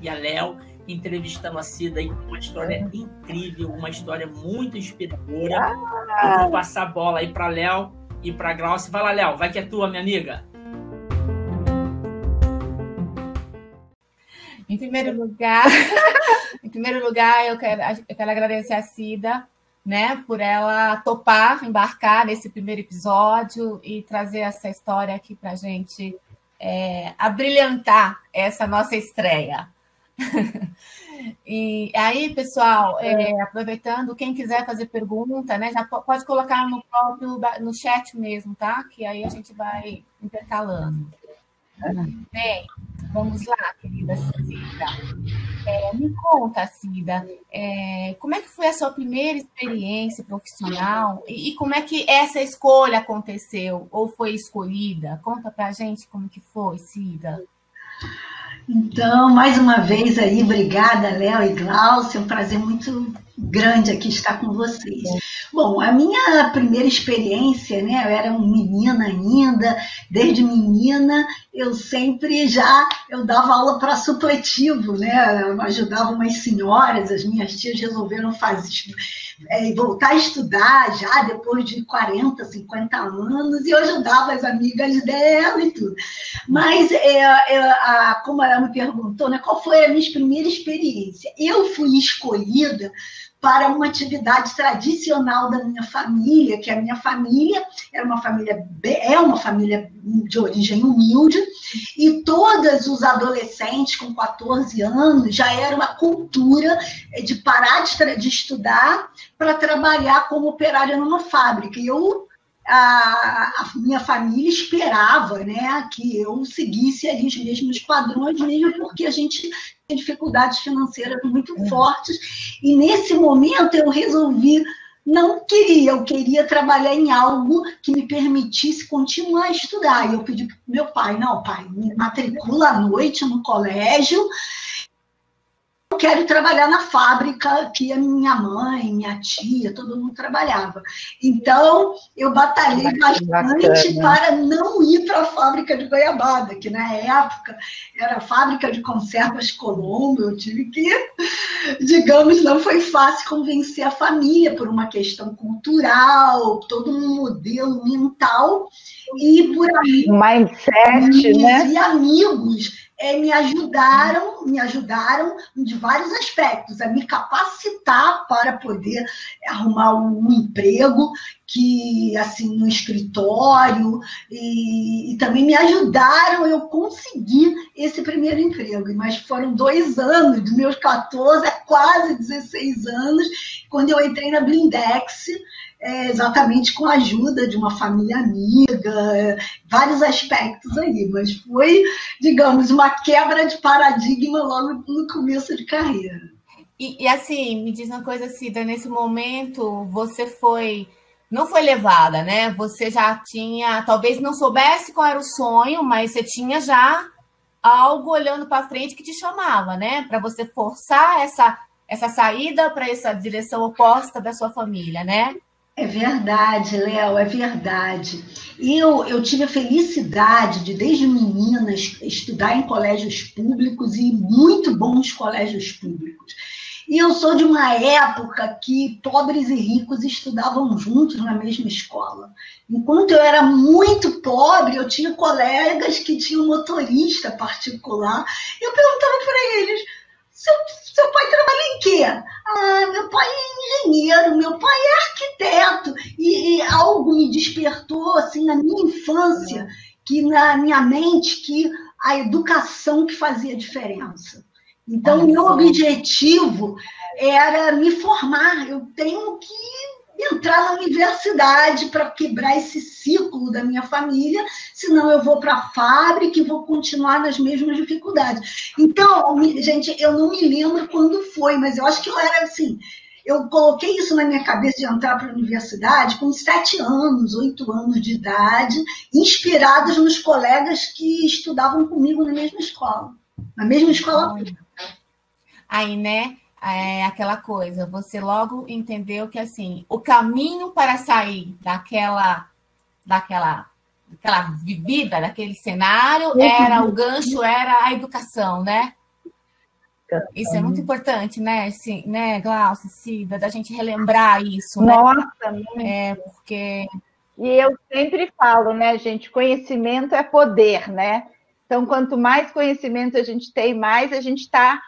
e 0.00 0.08
a 0.08 0.14
Léo, 0.14 0.58
entrevistando 0.88 1.58
a 1.58 1.62
Cida 1.62 2.00
aí 2.00 2.10
uma 2.10 2.38
história 2.38 2.88
incrível, 2.92 3.70
uma 3.70 3.90
história 3.90 4.26
muito 4.26 4.76
inspiradora. 4.76 5.74
Vou 6.40 6.50
passar 6.50 6.82
a 6.82 6.86
bola 6.86 7.20
aí 7.20 7.32
para 7.32 7.48
Léo 7.48 7.92
e 8.22 8.32
para 8.32 8.54
Glauce. 8.54 8.90
Vai 8.90 9.02
lá, 9.02 9.12
Léo, 9.12 9.36
vai 9.36 9.50
que 9.50 9.58
é 9.58 9.62
tua, 9.62 9.88
minha 9.88 10.02
amiga. 10.02 10.49
Em 14.70 14.78
primeiro 14.78 15.20
lugar, 15.20 15.66
em 16.62 16.68
primeiro 16.68 17.04
lugar, 17.04 17.44
eu 17.44 17.58
quero, 17.58 17.82
eu 18.08 18.16
quero 18.16 18.30
agradecer 18.30 18.72
a 18.72 18.82
Cida, 18.82 19.44
né, 19.84 20.22
por 20.28 20.40
ela 20.40 20.98
topar 20.98 21.64
embarcar 21.64 22.24
nesse 22.24 22.48
primeiro 22.48 22.80
episódio 22.80 23.80
e 23.82 24.02
trazer 24.02 24.38
essa 24.38 24.68
história 24.68 25.12
aqui 25.12 25.34
para 25.34 25.56
gente 25.56 26.16
é, 26.60 27.14
abrilhantar 27.18 28.20
essa 28.32 28.64
nossa 28.64 28.94
estreia. 28.94 29.68
e 31.44 31.90
aí, 31.96 32.32
pessoal, 32.32 33.00
é, 33.00 33.42
aproveitando, 33.42 34.14
quem 34.14 34.32
quiser 34.32 34.64
fazer 34.64 34.86
pergunta, 34.86 35.58
né, 35.58 35.72
já 35.72 35.84
pode 35.84 36.24
colocar 36.24 36.68
no 36.70 36.80
próprio 36.84 37.40
no 37.60 37.74
chat 37.74 38.16
mesmo, 38.16 38.54
tá? 38.54 38.84
Que 38.84 39.04
aí 39.04 39.24
a 39.24 39.28
gente 39.28 39.52
vai 39.52 40.04
intercalando. 40.22 41.10
Bem, 42.32 42.66
vamos 43.12 43.46
lá, 43.46 43.74
querida 43.80 44.14
Cida. 44.16 44.84
É, 45.66 45.96
me 45.96 46.10
conta, 46.10 46.66
Cida, 46.66 47.26
é, 47.50 48.14
como 48.18 48.34
é 48.34 48.40
que 48.40 48.48
foi 48.48 48.68
a 48.68 48.72
sua 48.72 48.90
primeira 48.90 49.38
experiência 49.38 50.22
profissional 50.24 51.22
e, 51.26 51.50
e, 51.50 51.54
como 51.54 51.74
é 51.74 51.80
que 51.82 52.08
essa 52.08 52.40
escolha 52.40 52.98
aconteceu 52.98 53.88
ou 53.90 54.08
foi 54.08 54.34
escolhida? 54.34 55.20
Conta 55.22 55.50
pra 55.50 55.72
gente 55.72 56.06
como 56.08 56.28
que 56.28 56.40
foi, 56.40 56.78
Cida. 56.78 57.42
Então, 58.68 59.30
mais 59.30 59.58
uma 59.58 59.78
vez 59.78 60.18
aí, 60.18 60.42
obrigada, 60.42 61.10
Léo 61.10 61.42
e 61.42 61.54
Glaucia, 61.54 62.18
é 62.18 62.22
um 62.22 62.26
prazer 62.26 62.58
muito 62.58 63.12
grande 63.36 63.90
aqui 63.90 64.08
estar 64.08 64.38
com 64.38 64.52
vocês. 64.52 65.02
Bom, 65.52 65.80
a 65.80 65.90
minha 65.90 66.50
primeira 66.52 66.86
experiência, 66.86 67.82
né, 67.82 68.04
eu 68.04 68.08
era 68.08 68.32
uma 68.32 68.46
menina 68.46 69.06
ainda, 69.06 69.76
desde 70.08 70.44
menina 70.44 71.26
eu 71.52 71.74
sempre 71.74 72.46
já, 72.46 72.88
eu 73.08 73.24
dava 73.26 73.52
aula 73.52 73.78
para 73.78 73.96
supletivo, 73.96 74.96
né, 74.96 75.42
eu 75.42 75.60
ajudava 75.62 76.12
umas 76.12 76.34
senhoras, 76.38 77.10
as 77.10 77.24
minhas 77.24 77.58
tias 77.58 77.80
resolveram 77.80 78.32
fazer, 78.32 78.94
é, 79.48 79.72
voltar 79.74 80.10
a 80.10 80.14
estudar 80.16 80.96
já 80.96 81.22
depois 81.24 81.64
de 81.64 81.84
40, 81.84 82.44
50 82.44 82.96
anos, 82.96 83.66
e 83.66 83.70
eu 83.70 83.78
ajudava 83.78 84.32
as 84.32 84.44
amigas 84.44 85.04
dela 85.04 85.60
e 85.60 85.72
tudo. 85.72 85.94
Mas, 86.48 86.92
é, 86.92 87.18
é, 87.18 87.58
a, 87.58 88.22
como 88.24 88.42
ela 88.42 88.60
me 88.60 88.72
perguntou, 88.72 89.28
né, 89.28 89.38
qual 89.38 89.62
foi 89.62 89.84
a 89.84 89.88
minha 89.88 90.12
primeira 90.12 90.48
experiência? 90.48 91.32
Eu 91.36 91.74
fui 91.74 91.98
escolhida 91.98 92.92
para 93.40 93.68
uma 93.68 93.86
atividade 93.86 94.54
tradicional 94.54 95.50
da 95.50 95.64
minha 95.64 95.82
família, 95.82 96.60
que 96.60 96.70
a 96.70 96.80
minha 96.80 96.96
família 96.96 97.64
era 97.92 98.04
uma 98.04 98.20
família 98.20 98.66
é 98.84 99.18
uma 99.18 99.36
família 99.36 99.90
de 100.02 100.38
origem 100.38 100.82
humilde 100.82 101.38
e 101.96 102.22
todos 102.22 102.86
os 102.86 103.02
adolescentes 103.02 103.96
com 103.96 104.14
14 104.14 104.82
anos 104.82 105.34
já 105.34 105.52
era 105.52 105.74
uma 105.74 105.94
cultura 105.94 106.78
de 107.24 107.36
parar 107.36 107.82
de, 107.82 108.16
de 108.16 108.28
estudar 108.28 109.10
para 109.38 109.54
trabalhar 109.54 110.28
como 110.28 110.48
operária 110.48 110.96
numa 110.96 111.20
fábrica. 111.20 111.80
E 111.80 111.86
eu 111.86 112.29
a, 112.66 113.52
a, 113.58 113.72
minha 113.76 114.00
família 114.00 114.48
esperava 114.48 115.38
né, 115.38 115.88
que 115.92 116.18
eu 116.18 116.44
seguisse 116.44 117.08
ali 117.08 117.26
os 117.26 117.36
mesmos 117.36 117.78
padrões, 117.80 118.40
mesmo 118.40 118.72
porque 118.78 119.06
a 119.06 119.10
gente 119.10 119.50
tem 119.88 119.96
dificuldades 119.96 120.60
financeiras 120.60 121.20
muito 121.24 121.54
é. 121.58 121.68
fortes. 121.68 122.58
E 122.62 122.76
nesse 122.76 123.14
momento 123.14 123.74
eu 123.74 123.88
resolvi 123.88 124.62
não 125.04 125.44
queria, 125.44 125.92
eu 125.92 126.04
queria 126.04 126.46
trabalhar 126.46 126.94
em 126.94 127.10
algo 127.10 127.64
que 127.82 127.90
me 127.90 128.06
permitisse 128.06 128.86
continuar 128.86 129.46
a 129.46 129.50
estudar. 129.50 130.08
E 130.08 130.14
eu 130.14 130.22
pedi 130.22 130.46
para 130.46 130.56
meu 130.68 130.86
pai, 130.86 131.18
não, 131.18 131.42
pai, 131.42 131.66
me 131.70 131.94
matricula 131.96 132.68
à 132.68 132.80
noite 132.80 133.24
no 133.24 133.42
colégio 133.42 134.28
eu 135.92 135.98
quero 135.98 136.24
trabalhar 136.24 136.68
na 136.68 136.82
fábrica 136.82 137.68
que 137.74 137.92
a 137.92 137.96
minha 137.96 138.36
mãe, 138.36 138.94
minha 138.94 139.18
tia, 139.20 139.74
todo 139.74 139.96
mundo 139.96 140.14
trabalhava. 140.14 140.80
Então, 141.20 141.96
eu 142.16 142.32
batalhei 142.32 142.96
bastante 142.96 143.94
para 143.94 144.36
não 144.36 144.80
ir 144.84 145.04
para 145.04 145.22
a 145.22 145.24
fábrica 145.24 145.76
de 145.76 145.88
goiabada, 145.88 146.54
que 146.54 146.70
na 146.70 146.94
época 146.94 147.58
era 147.98 148.18
a 148.18 148.20
fábrica 148.20 148.70
de 148.70 148.80
conservas 148.82 149.50
Colombo. 149.50 150.22
Eu 150.22 150.36
tive 150.36 150.66
que, 150.66 150.88
digamos, 151.84 152.40
não 152.44 152.60
foi 152.60 152.80
fácil 152.80 153.28
convencer 153.28 153.84
a 153.84 153.90
família 153.90 154.54
por 154.54 154.68
uma 154.68 154.86
questão 154.86 155.34
cultural, 155.34 156.60
todo 156.68 156.88
um 156.92 157.16
modelo 157.16 157.84
mental. 157.84 158.68
E 159.16 159.52
por 159.54 159.68
aí. 159.78 160.06
Mindset, 160.08 161.36
né? 161.36 161.66
E 161.66 161.76
amigos 161.76 162.89
é, 163.00 163.16
me 163.16 163.32
ajudaram, 163.32 164.44
me 164.44 164.60
ajudaram 164.60 165.34
de 165.56 165.74
vários 165.74 166.12
aspectos, 166.12 166.82
a 166.82 166.88
me 166.88 167.06
capacitar 167.06 168.26
para 168.28 168.58
poder 168.58 169.06
arrumar 169.46 169.94
um 169.94 170.30
emprego 170.30 171.10
que 171.46 172.14
assim 172.18 172.58
no 172.58 172.68
escritório 172.68 174.00
e, 174.30 175.14
e 175.14 175.16
também 175.16 175.46
me 175.46 175.54
ajudaram 175.54 176.46
eu 176.46 176.60
conseguir 176.68 177.54
esse 177.74 178.02
primeiro 178.02 178.38
emprego. 178.38 178.94
Mas 178.94 179.16
foram 179.16 179.54
dois 179.54 179.98
anos, 179.98 180.42
dos 180.42 180.52
meus 180.52 180.76
14 180.76 181.46
a 181.46 181.52
quase 181.52 182.18
16 182.18 182.86
anos, 182.86 183.28
quando 183.70 183.90
eu 183.90 184.00
entrei 184.04 184.30
na 184.30 184.42
Blindex 184.42 185.26
é, 185.80 186.08
exatamente 186.08 186.74
com 186.74 186.84
a 186.84 186.94
ajuda 186.94 187.48
de 187.48 187.56
uma 187.56 187.76
família 187.78 188.18
amiga, 188.18 189.38
vários 189.68 190.02
aspectos 190.02 190.76
aí, 190.76 191.08
mas 191.10 191.32
foi, 191.36 191.82
digamos, 192.20 192.70
uma 192.70 192.90
quebra 192.90 193.46
de 193.46 193.58
paradigma 193.58 194.42
logo 194.42 194.84
no 194.86 195.06
começo 195.06 195.56
de 195.56 195.64
carreira. 195.64 196.20
E, 196.78 197.02
e 197.02 197.08
assim, 197.08 197.64
me 197.64 197.72
diz 197.72 197.88
uma 197.88 198.02
coisa, 198.02 198.28
Cida, 198.28 198.62
nesse 198.62 198.88
momento 198.88 199.84
você 199.86 200.26
foi 200.26 200.88
não 201.30 201.46
foi 201.46 201.62
levada, 201.62 202.24
né? 202.24 202.50
Você 202.54 202.90
já 202.90 203.14
tinha, 203.24 203.82
talvez 203.82 204.20
não 204.20 204.34
soubesse 204.34 204.92
qual 204.92 205.06
era 205.06 205.18
o 205.18 205.22
sonho, 205.22 205.82
mas 205.84 206.12
você 206.12 206.24
tinha 206.24 206.60
já 206.60 207.06
algo 207.62 208.10
olhando 208.10 208.46
para 208.46 208.66
frente 208.68 208.96
que 208.96 209.02
te 209.02 209.12
chamava, 209.14 209.76
né? 209.76 210.02
Para 210.08 210.18
você 210.18 210.44
forçar 210.44 211.20
essa 211.20 211.56
essa 211.86 212.08
saída 212.08 212.70
para 212.70 212.88
essa 212.88 213.12
direção 213.12 213.62
oposta 213.62 214.20
da 214.20 214.32
sua 214.32 214.50
família, 214.50 215.02
né? 215.02 215.34
É 215.76 215.86
verdade, 215.86 216.76
Léo, 216.76 217.16
é 217.16 217.24
verdade. 217.24 218.22
Eu, 218.58 219.04
eu 219.06 219.22
tive 219.22 219.44
a 219.44 219.48
felicidade 219.48 220.60
de, 220.60 220.74
desde 220.74 221.06
menina, 221.06 221.72
estudar 221.72 222.56
em 222.56 222.66
colégios 222.66 223.22
públicos 223.22 223.96
e 223.96 224.12
muito 224.12 224.76
bons 224.76 225.12
colégios 225.12 225.72
públicos. 225.72 226.34
E 226.86 226.98
eu 226.98 227.14
sou 227.14 227.36
de 227.36 227.44
uma 227.44 227.74
época 227.76 228.58
que 228.60 228.98
pobres 229.00 229.48
e 229.48 229.54
ricos 229.54 230.02
estudavam 230.02 230.76
juntos 230.76 231.16
na 231.16 231.34
mesma 231.34 231.68
escola. 231.68 232.32
Enquanto 232.68 233.12
eu 233.12 233.20
era 233.20 233.42
muito 233.42 234.20
pobre, 234.20 234.76
eu 234.76 234.88
tinha 234.88 235.14
colegas 235.14 236.00
que 236.00 236.18
tinham 236.18 236.48
motorista 236.48 237.30
particular. 237.30 238.24
Eu 238.60 238.72
perguntava 238.72 239.24
para 239.24 239.58
eles: 239.60 239.80
seu, 240.40 240.54
seu 240.94 241.12
pai 241.12 241.28
trabalha 241.28 241.74
em 241.74 241.78
quê? 241.80 242.04
Ah, 242.04 242.86
meu 242.92 243.10
pai 243.10 243.26
é 243.28 243.84
engenheiro, 243.84 244.38
meu 244.38 244.58
pai 244.58 244.78
é 244.78 245.10
arquiteto. 245.10 245.94
E, 246.18 246.56
e 246.56 246.62
algo 246.62 247.14
me 247.14 247.30
despertou, 247.30 248.16
assim, 248.16 248.46
na 248.46 248.56
minha 248.56 248.84
infância, 248.84 249.68
que 250.02 250.22
na 250.22 250.56
minha 250.56 250.80
mente, 250.80 251.42
que 251.42 251.70
a 252.02 252.18
educação 252.18 253.04
que 253.04 253.14
fazia 253.14 253.54
diferença. 253.54 254.42
Então, 254.88 255.26
meu 255.26 255.44
objetivo 255.44 256.74
era 257.18 257.72
me 257.72 257.90
formar. 257.90 258.66
Eu 258.66 258.86
tenho 258.96 259.38
que 259.38 259.54
entrar 260.22 260.64
na 260.64 260.72
universidade 260.80 261.86
para 261.86 262.10
quebrar 262.10 262.56
esse 262.56 262.80
ciclo 262.80 263.50
da 263.50 263.64
minha 263.64 263.82
família, 263.82 264.44
senão 264.74 265.10
eu 265.10 265.22
vou 265.22 265.40
para 265.40 265.54
a 265.54 265.68
fábrica 265.70 266.38
e 266.38 266.44
vou 266.44 266.64
continuar 266.64 267.20
nas 267.20 267.38
mesmas 267.38 267.76
dificuldades. 267.76 268.72
Então, 268.78 269.42
gente, 269.62 269.94
eu 270.00 270.12
não 270.12 270.30
me 270.30 270.40
lembro 270.40 270.88
quando 270.88 271.22
foi, 271.32 271.56
mas 271.56 271.78
eu 271.78 271.86
acho 271.86 272.02
que 272.02 272.10
eu 272.10 272.18
era 272.18 272.44
assim. 272.44 272.78
Eu 273.24 273.48
coloquei 273.48 273.96
isso 273.96 274.16
na 274.16 274.24
minha 274.24 274.42
cabeça 274.42 274.78
de 274.78 274.86
entrar 274.86 275.16
para 275.16 275.28
a 275.28 275.34
universidade 275.34 276.16
com 276.16 276.32
sete 276.32 276.80
anos, 276.80 277.34
oito 277.34 277.70
anos 277.70 278.00
de 278.00 278.14
idade, 278.14 278.76
inspirados 279.14 279.98
nos 279.98 280.18
colegas 280.18 280.86
que 280.86 281.26
estudavam 281.26 281.86
comigo 281.86 282.24
na 282.24 282.32
mesma 282.32 282.58
escola, 282.58 283.14
na 283.56 283.64
mesma 283.64 283.90
escola 283.90 284.34
pública. 284.34 284.66
Aí, 285.68 285.96
né? 285.96 286.36
É 286.62 287.04
aquela 287.04 287.38
coisa, 287.38 287.86
você 287.86 288.20
logo 288.20 288.66
entendeu 288.68 289.28
que 289.28 289.38
assim, 289.38 289.86
o 289.88 289.98
caminho 289.98 290.72
para 290.72 290.98
sair 290.98 291.56
daquela 291.60 292.48
daquela 293.04 293.66
daquela 294.06 294.42
vivida, 294.62 295.20
daquele 295.20 295.54
cenário, 295.54 296.38
era 296.38 296.82
o 296.84 296.92
gancho 296.92 297.42
era 297.42 297.84
a 297.84 297.92
educação, 297.92 298.62
né? 298.62 298.92
Isso 300.34 300.54
é 300.54 300.60
muito 300.60 300.80
importante, 300.80 301.40
né? 301.40 301.68
Assim, 301.68 302.02
né, 302.06 302.40
Glaucia, 302.40 302.90
Cida, 302.90 303.38
da 303.38 303.48
gente 303.48 303.72
relembrar 303.72 304.42
isso, 304.42 304.82
né? 304.82 304.94
Nossa, 304.94 305.62
é 305.78 306.14
porque 306.14 306.86
e 307.38 307.48
eu 307.48 307.74
sempre 307.90 308.30
falo, 308.36 308.74
né, 308.74 308.98
gente, 308.98 309.30
conhecimento 309.30 310.14
é 310.14 310.22
poder, 310.22 310.88
né? 310.90 311.26
Então, 311.64 311.86
quanto 311.86 312.18
mais 312.18 312.50
conhecimento 312.50 313.16
a 313.16 313.22
gente 313.22 313.50
tem, 313.50 313.72
mais 313.72 314.12
a 314.12 314.20
gente 314.20 314.40
está 314.40 314.78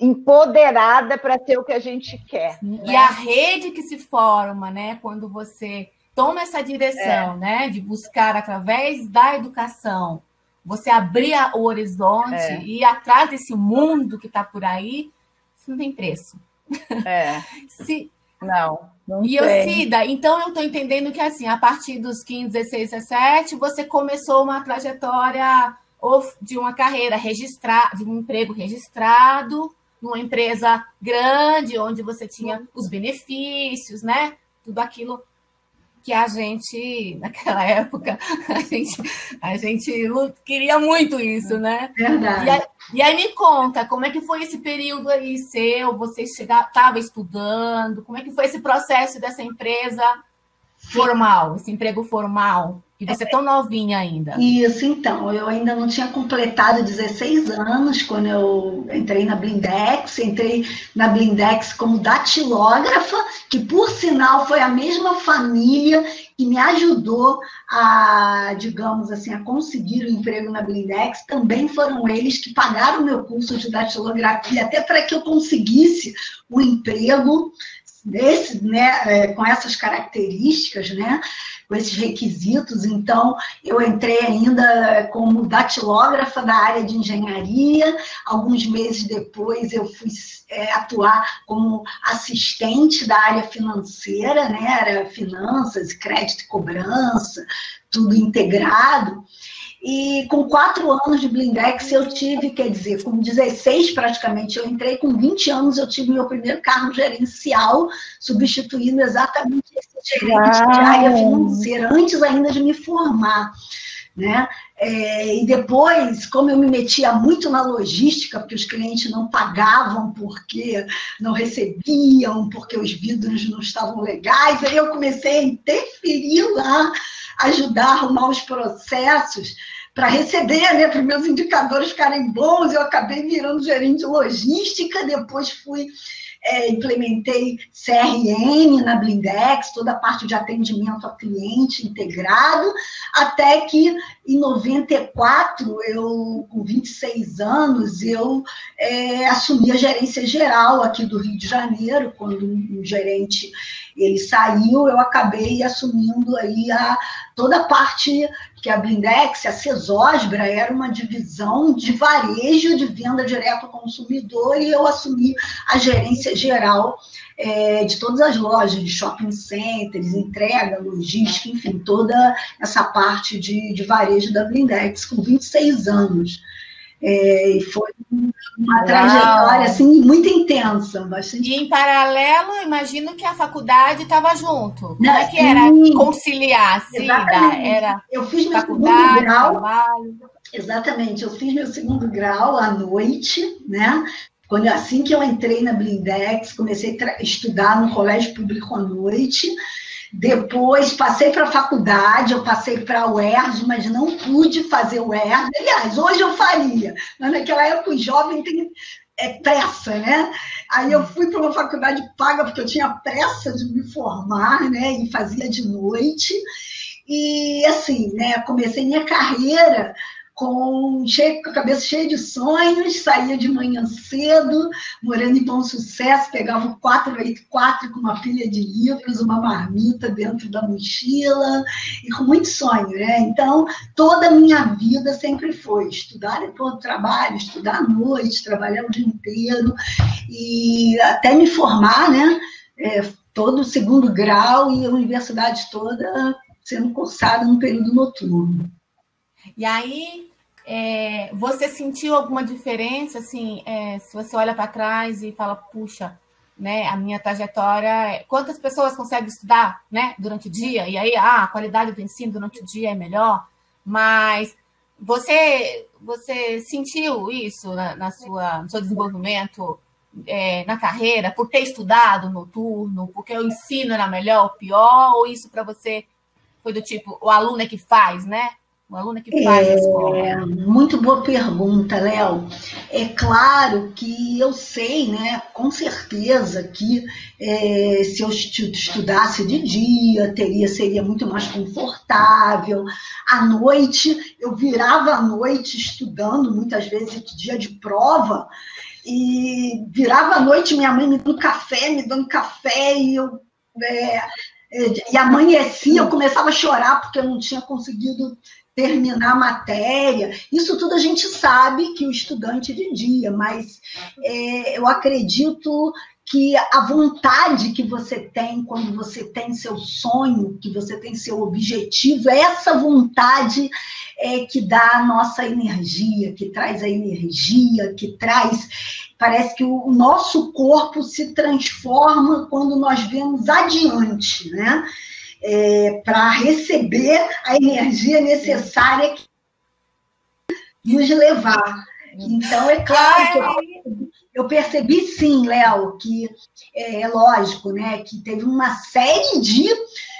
empoderada 0.00 1.16
para 1.18 1.38
ter 1.38 1.58
o 1.58 1.64
que 1.64 1.72
a 1.72 1.78
gente 1.78 2.18
quer. 2.18 2.58
Né? 2.62 2.80
E 2.84 2.96
a 2.96 3.08
rede 3.08 3.70
que 3.70 3.82
se 3.82 3.98
forma, 3.98 4.70
né, 4.70 4.98
quando 5.00 5.28
você 5.28 5.90
toma 6.14 6.42
essa 6.42 6.62
direção, 6.62 7.34
é. 7.34 7.36
né, 7.36 7.68
de 7.68 7.80
buscar 7.80 8.36
através 8.36 9.08
da 9.08 9.36
educação, 9.36 10.22
você 10.64 10.90
abrir 10.90 11.34
o 11.54 11.62
horizonte 11.62 12.34
é. 12.34 12.60
e 12.60 12.80
ir 12.80 12.84
atrás 12.84 13.30
desse 13.30 13.54
mundo 13.54 14.18
que 14.18 14.26
está 14.26 14.44
por 14.44 14.64
aí, 14.64 15.10
isso 15.56 15.70
não 15.70 15.78
tem 15.78 15.92
preço. 15.92 16.36
É. 17.04 17.40
se, 17.68 18.10
não. 18.42 18.90
Não 19.06 19.24
e 19.24 19.36
eu, 19.36 19.44
Cida, 19.64 20.04
então 20.04 20.40
eu 20.42 20.48
estou 20.48 20.62
entendendo 20.62 21.10
que 21.10 21.20
assim, 21.20 21.46
a 21.46 21.56
partir 21.56 21.98
dos 21.98 22.22
15, 22.22 22.50
16, 22.50 22.90
17, 22.90 23.56
você 23.56 23.84
começou 23.84 24.42
uma 24.42 24.62
trajetória 24.62 25.74
de 26.40 26.58
uma 26.58 26.74
carreira 26.74 27.16
registrada, 27.16 27.96
de 27.96 28.04
um 28.04 28.18
emprego 28.18 28.52
registrado, 28.52 29.74
numa 30.00 30.18
empresa 30.18 30.84
grande, 31.00 31.78
onde 31.78 32.02
você 32.02 32.26
tinha 32.26 32.66
os 32.74 32.88
benefícios, 32.88 34.02
né? 34.02 34.36
Tudo 34.64 34.78
aquilo 34.78 35.22
que 36.02 36.12
a 36.12 36.26
gente, 36.26 37.16
naquela 37.20 37.62
época, 37.64 38.18
a 38.48 38.60
gente, 38.60 39.02
a 39.42 39.56
gente 39.56 39.92
queria 40.44 40.78
muito 40.78 41.20
isso, 41.20 41.58
né? 41.58 41.92
Verdade. 41.96 42.46
E 42.46 42.50
aí, 42.50 42.62
e 42.94 43.02
aí, 43.02 43.16
me 43.16 43.34
conta, 43.34 43.84
como 43.84 44.06
é 44.06 44.10
que 44.10 44.22
foi 44.22 44.42
esse 44.42 44.58
período 44.58 45.10
aí 45.10 45.36
seu? 45.36 45.96
Você 45.98 46.22
estava 46.22 46.98
estudando? 46.98 48.02
Como 48.02 48.16
é 48.16 48.22
que 48.22 48.32
foi 48.32 48.46
esse 48.46 48.60
processo 48.60 49.20
dessa 49.20 49.42
empresa 49.42 50.02
formal, 50.78 51.56
esse 51.56 51.70
emprego 51.70 52.02
formal? 52.02 52.82
E 53.00 53.06
você 53.06 53.22
é 53.22 53.28
tão 53.28 53.42
novinha 53.42 53.96
ainda. 53.96 54.34
Isso, 54.40 54.84
então. 54.84 55.32
Eu 55.32 55.46
ainda 55.46 55.72
não 55.76 55.86
tinha 55.86 56.08
completado 56.08 56.82
16 56.82 57.48
anos 57.50 58.02
quando 58.02 58.26
eu 58.26 58.86
entrei 58.92 59.24
na 59.24 59.36
Blindex. 59.36 60.18
Entrei 60.18 60.66
na 60.96 61.06
Blindex 61.06 61.72
como 61.72 62.00
datilógrafa, 62.00 63.16
que 63.48 63.60
por 63.60 63.88
sinal 63.88 64.48
foi 64.48 64.60
a 64.60 64.68
mesma 64.68 65.14
família 65.20 66.04
que 66.36 66.44
me 66.44 66.58
ajudou 66.58 67.38
a, 67.70 68.54
digamos 68.58 69.12
assim, 69.12 69.32
a 69.32 69.44
conseguir 69.44 70.04
o 70.04 70.10
emprego 70.10 70.50
na 70.50 70.62
Blindex. 70.62 71.24
Também 71.24 71.68
foram 71.68 72.08
eles 72.08 72.38
que 72.38 72.52
pagaram 72.52 73.02
o 73.02 73.04
meu 73.04 73.22
curso 73.22 73.56
de 73.56 73.70
datilografia, 73.70 74.64
até 74.64 74.80
para 74.80 75.02
que 75.02 75.14
eu 75.14 75.20
conseguisse 75.20 76.14
o 76.50 76.60
emprego 76.60 77.52
desse, 78.04 78.64
né, 78.64 79.00
é, 79.04 79.26
com 79.28 79.44
essas 79.46 79.76
características, 79.76 80.90
né? 80.90 81.20
Com 81.68 81.74
esses 81.74 81.94
requisitos. 81.94 82.84
Então, 82.84 83.36
eu 83.62 83.80
entrei 83.82 84.20
ainda 84.20 85.08
como 85.12 85.46
datilógrafa 85.46 86.42
da 86.42 86.54
área 86.54 86.84
de 86.84 86.96
engenharia. 86.96 87.96
Alguns 88.24 88.66
meses 88.66 89.04
depois, 89.04 89.72
eu 89.72 89.84
fui 89.84 90.08
é, 90.50 90.72
atuar 90.72 91.42
como 91.46 91.84
assistente 92.04 93.06
da 93.06 93.18
área 93.18 93.42
financeira, 93.42 94.48
né? 94.48 94.78
Era 94.80 95.06
finanças, 95.10 95.92
crédito 95.92 96.44
e 96.44 96.46
cobrança, 96.46 97.44
tudo 97.90 98.16
integrado. 98.16 99.22
E 99.82 100.26
com 100.28 100.48
quatro 100.48 100.90
anos 100.90 101.20
de 101.20 101.28
Blindex 101.28 101.92
eu 101.92 102.08
tive, 102.08 102.50
quer 102.50 102.70
dizer, 102.70 103.02
com 103.04 103.18
16 103.18 103.92
praticamente, 103.92 104.58
eu 104.58 104.66
entrei 104.66 104.96
com 104.96 105.16
20 105.16 105.50
anos, 105.50 105.78
eu 105.78 105.88
tive 105.88 106.10
meu 106.10 106.26
primeiro 106.26 106.60
cargo 106.60 106.92
gerencial, 106.92 107.88
substituindo 108.18 109.00
exatamente 109.00 109.72
esse 109.76 110.18
gerente 110.18 110.58
Uau. 110.58 110.72
de 110.72 110.78
área 110.80 111.10
financeira, 111.12 111.94
antes 111.94 112.20
ainda 112.22 112.50
de 112.50 112.60
me 112.60 112.74
formar. 112.74 113.52
Né? 114.16 114.48
É, 114.76 115.36
e 115.36 115.46
depois, 115.46 116.26
como 116.26 116.50
eu 116.50 116.58
me 116.58 116.66
metia 116.66 117.12
muito 117.12 117.48
na 117.48 117.62
logística, 117.62 118.40
porque 118.40 118.56
os 118.56 118.64
clientes 118.64 119.08
não 119.12 119.28
pagavam 119.28 120.12
porque 120.12 120.84
não 121.20 121.32
recebiam, 121.32 122.48
porque 122.48 122.76
os 122.76 122.90
vidros 122.90 123.48
não 123.48 123.60
estavam 123.60 124.00
legais, 124.00 124.64
aí 124.64 124.76
eu 124.76 124.88
comecei 124.88 125.38
a 125.38 125.42
interferir 125.44 126.52
lá 126.52 126.92
ajudar 127.38 127.86
a 127.86 127.92
arrumar 127.92 128.28
os 128.28 128.40
processos 128.40 129.54
para 129.98 130.06
receber, 130.06 130.74
né, 130.74 130.86
para 130.86 131.02
meus 131.02 131.26
indicadores 131.26 131.90
ficarem 131.90 132.30
bons. 132.30 132.72
Eu 132.72 132.82
acabei 132.82 133.24
virando 133.24 133.64
gerente 133.64 133.98
de 133.98 134.06
logística, 134.06 135.04
depois 135.04 135.50
fui 135.50 135.88
é, 136.44 136.70
implementei 136.70 137.58
CRM 137.72 138.80
na 138.84 138.94
Blindex, 138.94 139.72
toda 139.72 139.90
a 139.90 139.96
parte 139.96 140.24
de 140.24 140.34
atendimento 140.34 141.04
ao 141.04 141.16
cliente 141.16 141.84
integrado, 141.84 142.72
até 143.12 143.62
que 143.62 143.92
em 144.26 144.38
94, 144.38 145.78
eu, 145.88 146.46
com 146.48 146.62
26 146.62 147.40
anos, 147.40 148.00
eu 148.00 148.44
é, 148.78 149.26
assumi 149.26 149.72
a 149.72 149.76
gerência 149.76 150.24
geral 150.24 150.82
aqui 150.82 151.04
do 151.04 151.18
Rio 151.18 151.36
de 151.36 151.48
Janeiro, 151.48 152.12
quando 152.16 152.44
o 152.78 152.84
gerente 152.84 153.50
ele 153.96 154.18
saiu, 154.18 154.86
eu 154.86 154.98
acabei 155.00 155.62
assumindo 155.62 156.36
aí 156.36 156.70
a, 156.70 156.96
toda 157.34 157.56
a 157.56 157.64
parte 157.64 158.28
que 158.62 158.70
a 158.70 158.78
Blindex, 158.78 159.46
a 159.46 159.52
Cesosbra, 159.52 160.46
era 160.46 160.72
uma 160.72 160.88
divisão 160.88 161.74
de 161.74 161.92
varejo 161.92 162.76
de 162.76 162.86
venda 162.86 163.24
direto 163.24 163.66
ao 163.66 163.72
consumidor 163.72 164.60
e 164.60 164.70
eu 164.70 164.86
assumi 164.86 165.34
a 165.68 165.78
gerência 165.78 166.34
geral 166.34 166.98
é, 167.36 167.84
de 167.84 167.98
todas 167.98 168.20
as 168.20 168.36
lojas, 168.36 168.80
de 168.80 168.88
shopping 168.88 169.30
centers, 169.30 170.12
entrega, 170.12 170.82
logística, 170.82 171.48
enfim, 171.48 171.78
toda 171.78 172.34
essa 172.60 172.84
parte 172.84 173.38
de, 173.38 173.72
de 173.72 173.84
varejo 173.84 174.32
da 174.32 174.44
Blindex 174.44 175.04
com 175.04 175.22
26 175.22 175.86
anos. 175.86 176.42
É, 177.00 177.50
e 177.50 177.60
foi 177.60 177.90
uma 178.58 178.82
trajetória 178.82 179.66
assim, 179.66 180.00
muito 180.00 180.28
intensa. 180.28 181.04
Bastante... 181.04 181.48
E 181.48 181.54
em 181.54 181.68
paralelo, 181.68 182.62
imagino 182.64 183.14
que 183.14 183.24
a 183.24 183.34
faculdade 183.34 184.02
estava 184.02 184.34
junto. 184.34 184.96
Como 184.96 185.08
é 185.08 185.26
que 185.26 185.38
era 185.38 185.70
conciliar? 185.96 186.84
Cida? 186.88 187.14
Era 187.62 188.02
eu 188.10 188.26
fiz 188.26 188.48
meu 188.48 188.60
segundo 188.60 188.80
grau. 189.20 189.50
Trabalho. 189.52 190.16
Exatamente, 190.52 191.22
eu 191.22 191.30
fiz 191.30 191.54
meu 191.54 191.66
segundo 191.66 192.08
grau 192.08 192.56
à 192.56 192.70
noite, 192.70 193.42
né? 193.68 194.04
Quando, 194.48 194.66
assim 194.66 195.04
que 195.04 195.14
eu 195.14 195.22
entrei 195.22 195.62
na 195.62 195.74
Blindex, 195.74 196.54
comecei 196.54 196.96
a 197.00 197.22
estudar 197.22 197.82
no 197.82 197.94
colégio 197.94 198.34
público 198.34 198.74
à 198.74 198.78
noite. 198.78 199.46
Depois 200.12 200.92
passei 200.94 201.30
para 201.30 201.44
a 201.44 201.52
faculdade, 201.52 202.32
eu 202.32 202.42
passei 202.42 202.78
para 202.78 203.06
o 203.06 203.14
UERJ, 203.14 203.66
mas 203.66 203.86
não 203.86 204.16
pude 204.16 204.64
fazer 204.64 205.00
o 205.00 205.08
UERJ. 205.08 205.50
Aliás, 205.58 205.98
hoje 205.98 206.20
eu 206.20 206.34
faria, 206.34 206.94
mas 207.20 207.32
naquela 207.32 207.66
época 207.66 207.90
o 207.90 207.98
jovem 207.98 208.42
tem 208.42 208.70
é, 209.18 209.34
pressa, 209.40 209.98
né? 209.98 210.32
Aí 210.70 210.92
eu 210.92 211.06
fui 211.06 211.26
para 211.26 211.40
uma 211.40 211.52
faculdade 211.52 212.02
paga 212.16 212.44
porque 212.44 212.60
eu 212.60 212.66
tinha 212.66 212.88
pressa 212.88 213.52
de 213.52 213.64
me 213.72 213.82
formar, 213.92 214.70
né? 214.70 214.92
E 214.92 215.10
fazia 215.10 215.48
de 215.48 215.66
noite. 215.66 216.34
E 217.06 217.64
assim, 217.66 218.12
né? 218.14 218.40
Comecei 218.46 218.84
minha 218.84 219.04
carreira 219.04 219.94
com, 220.38 221.04
cheio, 221.04 221.42
com 221.42 221.50
a 221.50 221.52
cabeça 221.52 221.80
cheia 221.80 222.06
de 222.06 222.16
sonhos, 222.16 223.00
saía 223.00 223.36
de 223.36 223.48
manhã 223.48 223.84
cedo, 223.84 224.70
morando 225.02 225.36
em 225.36 225.44
Bom 225.44 225.64
Sucesso, 225.64 226.30
pegava 226.30 226.68
o 226.68 226.76
484 226.76 227.90
com 227.90 227.98
uma 227.98 228.20
pilha 228.20 228.48
de 228.48 228.60
livros, 228.60 229.20
uma 229.20 229.40
marmita 229.40 230.08
dentro 230.08 230.48
da 230.48 230.62
mochila, 230.62 231.64
e 232.04 232.10
com 232.12 232.22
muito 232.22 232.46
sonho, 232.46 232.90
né? 232.90 233.18
Então, 233.18 233.66
toda 233.96 234.28
a 234.28 234.30
minha 234.30 234.62
vida 234.76 235.12
sempre 235.14 235.52
foi 235.52 235.88
estudar 235.88 236.38
depois 236.38 236.74
do 236.74 236.78
trabalho, 236.78 237.36
estudar 237.36 237.78
à 237.78 237.82
noite, 237.82 238.44
trabalhar 238.44 238.84
o 238.84 238.90
dia 238.92 239.06
inteiro, 239.06 239.74
e 240.30 241.00
até 241.00 241.34
me 241.34 241.48
formar, 241.48 242.12
né? 242.12 242.40
É, 242.78 243.02
todo 243.34 243.62
o 243.62 243.64
segundo 243.64 244.12
grau 244.12 244.70
e 244.70 244.86
a 244.86 244.90
universidade 244.90 245.68
toda 245.72 246.36
sendo 246.62 246.92
cursada 246.92 247.44
no 247.44 247.58
período 247.58 247.92
noturno. 247.92 248.70
E 249.56 249.64
aí, 249.64 250.27
é, 250.70 251.30
você 251.32 251.66
sentiu 251.66 252.14
alguma 252.14 252.44
diferença, 252.44 253.20
assim, 253.20 253.62
é, 253.64 253.98
se 254.00 254.12
você 254.12 254.36
olha 254.36 254.54
para 254.54 254.66
trás 254.66 255.22
e 255.22 255.32
fala, 255.32 255.56
puxa, 255.56 256.20
né, 256.58 256.86
a 256.86 256.94
minha 256.94 257.18
trajetória, 257.18 258.22
quantas 258.28 258.58
pessoas 258.58 258.94
conseguem 258.94 259.28
estudar, 259.28 259.82
né, 259.90 260.14
durante 260.18 260.48
o 260.48 260.50
dia? 260.50 260.86
E 260.86 260.98
aí, 260.98 261.16
ah, 261.16 261.44
a 261.44 261.46
qualidade 261.46 261.92
do 261.92 262.02
ensino 262.02 262.32
durante 262.32 262.60
o 262.60 262.66
dia 262.66 262.90
é 262.90 262.94
melhor, 262.94 263.46
mas 263.82 264.54
você, 265.00 265.86
você 266.02 266.60
sentiu 266.60 267.30
isso 267.30 267.72
na, 267.74 267.96
na 267.96 268.10
sua, 268.10 268.62
no 268.62 268.70
seu 268.70 268.82
desenvolvimento 268.82 269.80
é, 270.26 270.66
na 270.66 270.76
carreira, 270.78 271.30
por 271.30 271.48
ter 271.48 271.60
estudado 271.60 272.28
noturno, 272.28 273.08
porque 273.08 273.32
o 273.32 273.46
ensino 273.46 273.94
era 273.94 274.06
melhor 274.06 274.42
ou 274.42 274.50
pior, 274.50 275.14
ou 275.14 275.26
isso 275.26 275.48
para 275.48 275.62
você 275.62 276.04
foi 276.62 276.74
do 276.74 276.82
tipo, 276.82 277.16
o 277.22 277.30
aluno 277.30 277.62
é 277.62 277.66
que 277.66 277.78
faz, 277.78 278.26
né? 278.26 278.50
É 278.90 279.20
que 279.20 279.44
faz 279.44 279.68
é, 279.68 279.72
a 279.72 279.74
escola. 279.74 280.46
Muito 280.46 280.98
boa 281.02 281.22
pergunta, 281.22 282.00
Léo. 282.00 282.48
É 282.90 283.04
claro 283.04 283.92
que 283.94 284.40
eu 284.40 284.50
sei, 284.54 285.08
né, 285.08 285.42
com 285.52 285.70
certeza, 285.70 286.62
que 286.62 287.04
é, 287.38 288.02
se 288.02 288.22
eu 288.22 288.30
estudasse 288.30 289.46
de 289.46 289.62
dia, 289.62 290.32
teria, 290.34 290.66
seria 290.68 291.02
muito 291.02 291.26
mais 291.26 291.46
confortável. 291.48 292.82
À 293.28 293.44
noite, 293.44 294.36
eu 294.40 294.56
virava 294.56 295.10
à 295.10 295.20
noite 295.20 295.76
estudando, 295.76 296.54
muitas 296.54 296.86
vezes 296.86 297.22
dia 297.36 297.58
de 297.58 297.68
prova, 297.68 298.48
e 299.04 299.84
virava 299.90 300.36
à 300.36 300.40
noite 300.40 300.74
minha 300.74 300.92
mãe 300.92 301.06
me 301.06 301.18
dando 301.18 301.38
café, 301.38 301.90
me 301.90 302.08
dando 302.08 302.26
café, 302.26 302.96
e 302.96 303.16
eu. 303.16 303.38
É, 303.82 304.22
e 305.12 305.16
amanhecia, 305.16 306.00
eu 306.00 306.08
começava 306.08 306.50
a 306.50 306.52
chorar 306.52 307.00
porque 307.00 307.18
eu 307.18 307.24
não 307.24 307.38
tinha 307.38 307.60
conseguido 307.60 308.36
terminar 308.78 309.32
a 309.32 309.34
matéria. 309.34 310.30
Isso 310.52 310.78
tudo 310.78 310.94
a 310.94 310.98
gente 310.98 311.26
sabe 311.26 311.94
que 311.94 312.06
o 312.06 312.12
estudante 312.12 312.72
de 312.72 312.92
dia, 312.92 313.32
mas 313.32 313.80
é, 314.22 314.78
eu 314.78 314.86
acredito 314.86 315.92
que 316.24 316.56
a 316.56 316.86
vontade 316.86 317.72
que 317.72 317.82
você 317.82 318.20
tem 318.20 318.62
quando 318.62 318.94
você 318.94 319.24
tem 319.24 319.52
seu 319.52 319.76
sonho, 319.78 320.58
que 320.62 320.72
você 320.72 320.96
tem 320.98 321.16
seu 321.16 321.42
objetivo, 321.42 322.30
é 322.30 322.38
essa 322.38 322.78
vontade 322.78 323.68
é, 324.16 324.44
que 324.46 324.60
dá 324.60 324.90
a 324.94 325.04
nossa 325.04 325.44
energia, 325.44 326.32
que 326.32 326.50
traz 326.50 326.80
a 326.80 326.88
energia, 326.88 327.94
que 327.94 328.16
traz. 328.16 328.68
Parece 329.18 329.56
que 329.56 329.64
o 329.64 329.90
nosso 329.90 330.52
corpo 330.52 331.02
se 331.02 331.34
transforma 331.34 332.46
quando 332.46 332.76
nós 332.76 333.02
vemos 333.10 333.48
adiante, 333.48 334.48
né? 334.50 334.84
É, 335.42 336.02
para 336.04 336.30
receber 336.30 337.20
a 337.44 337.56
energia 337.56 338.20
necessária 338.20 339.14
que 339.14 339.28
nos 340.84 341.08
levar. 341.08 341.84
Então, 342.14 342.68
é 342.70 342.80
claro 342.84 343.32
que 343.32 343.38
eu, 343.38 344.10
eu 344.34 344.48
percebi 344.48 345.06
sim, 345.06 345.46
Léo, 345.46 345.96
que 345.98 346.28
é, 346.74 347.02
é 347.02 347.08
lógico, 347.08 347.72
né, 347.72 347.98
que 347.98 348.22
teve 348.22 348.44
uma 348.44 348.74
série 348.76 349.40
de, 349.40 349.68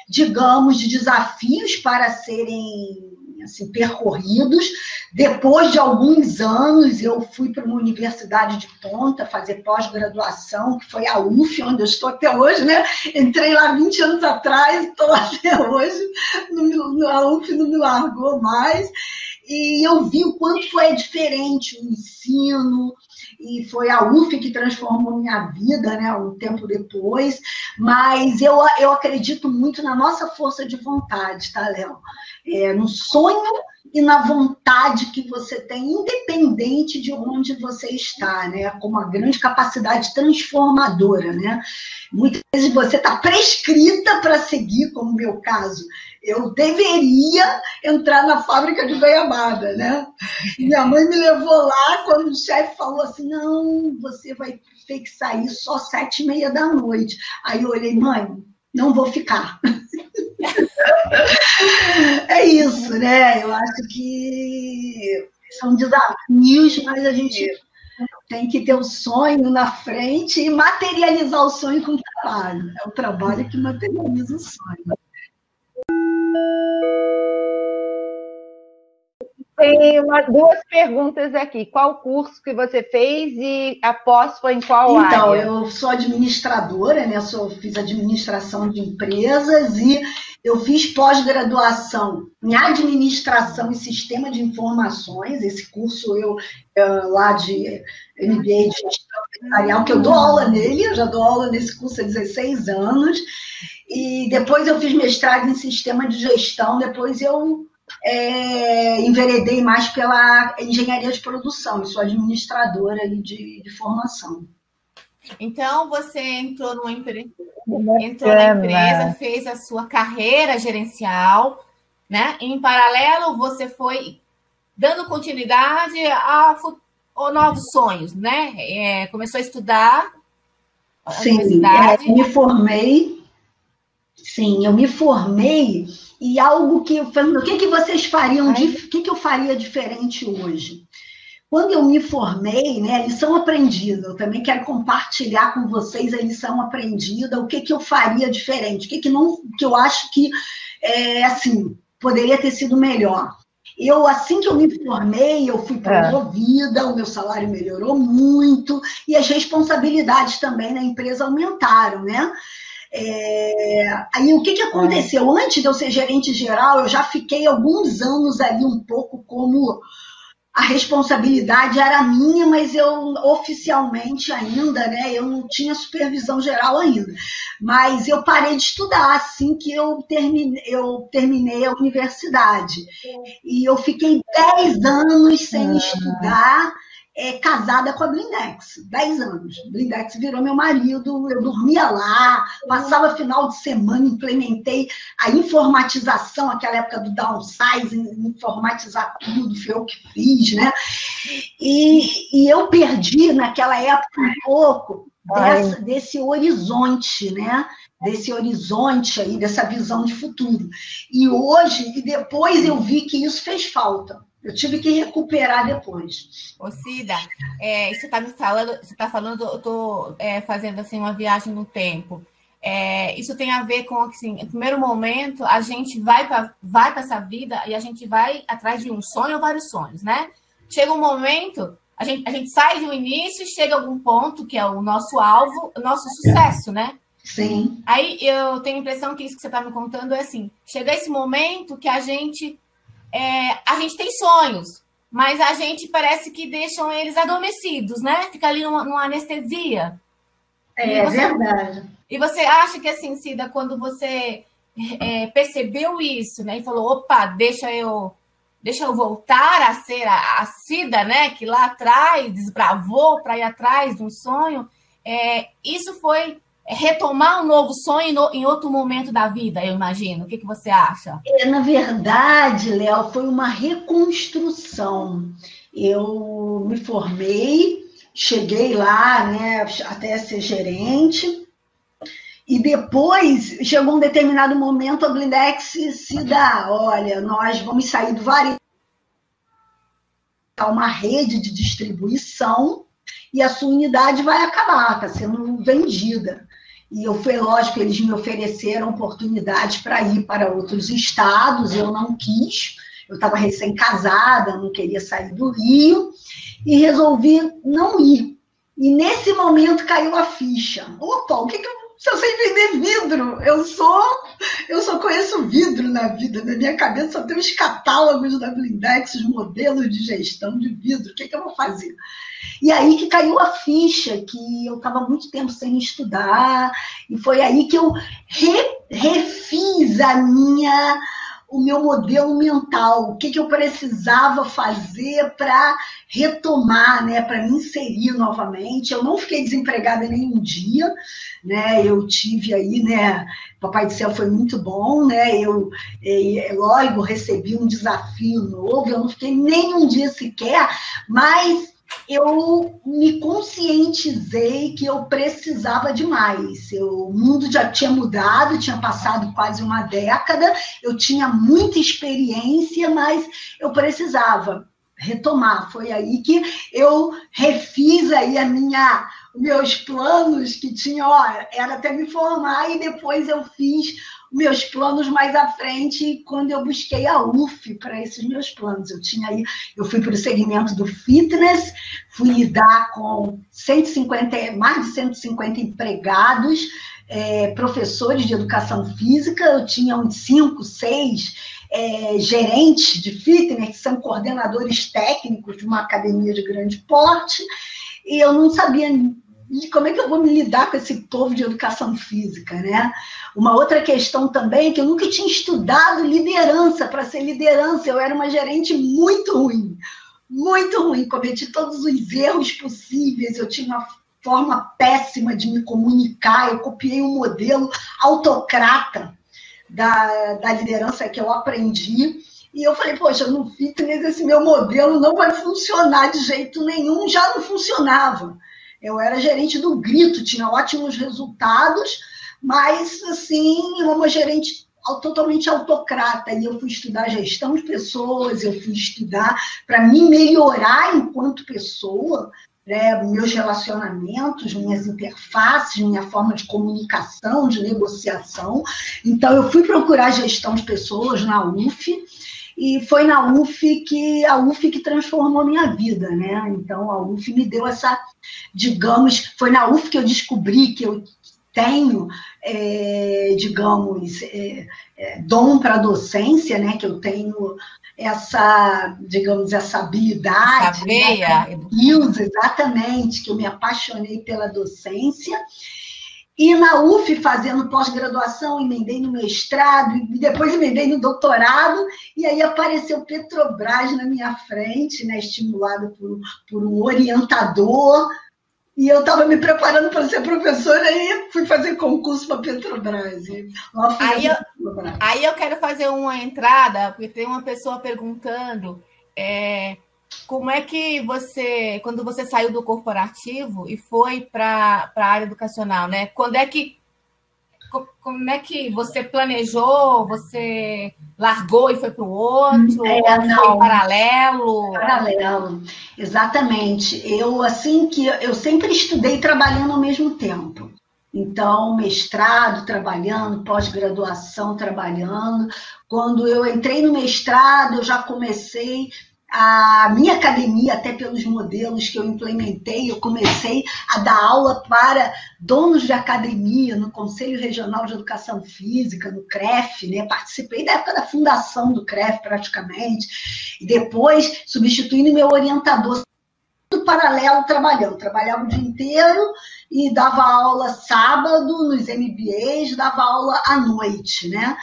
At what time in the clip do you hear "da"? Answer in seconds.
56.51-56.67, 269.11-269.29, 318.39-318.53, 419.71-420.35, 420.35-420.53, 540.65-540.73, 540.95-541.03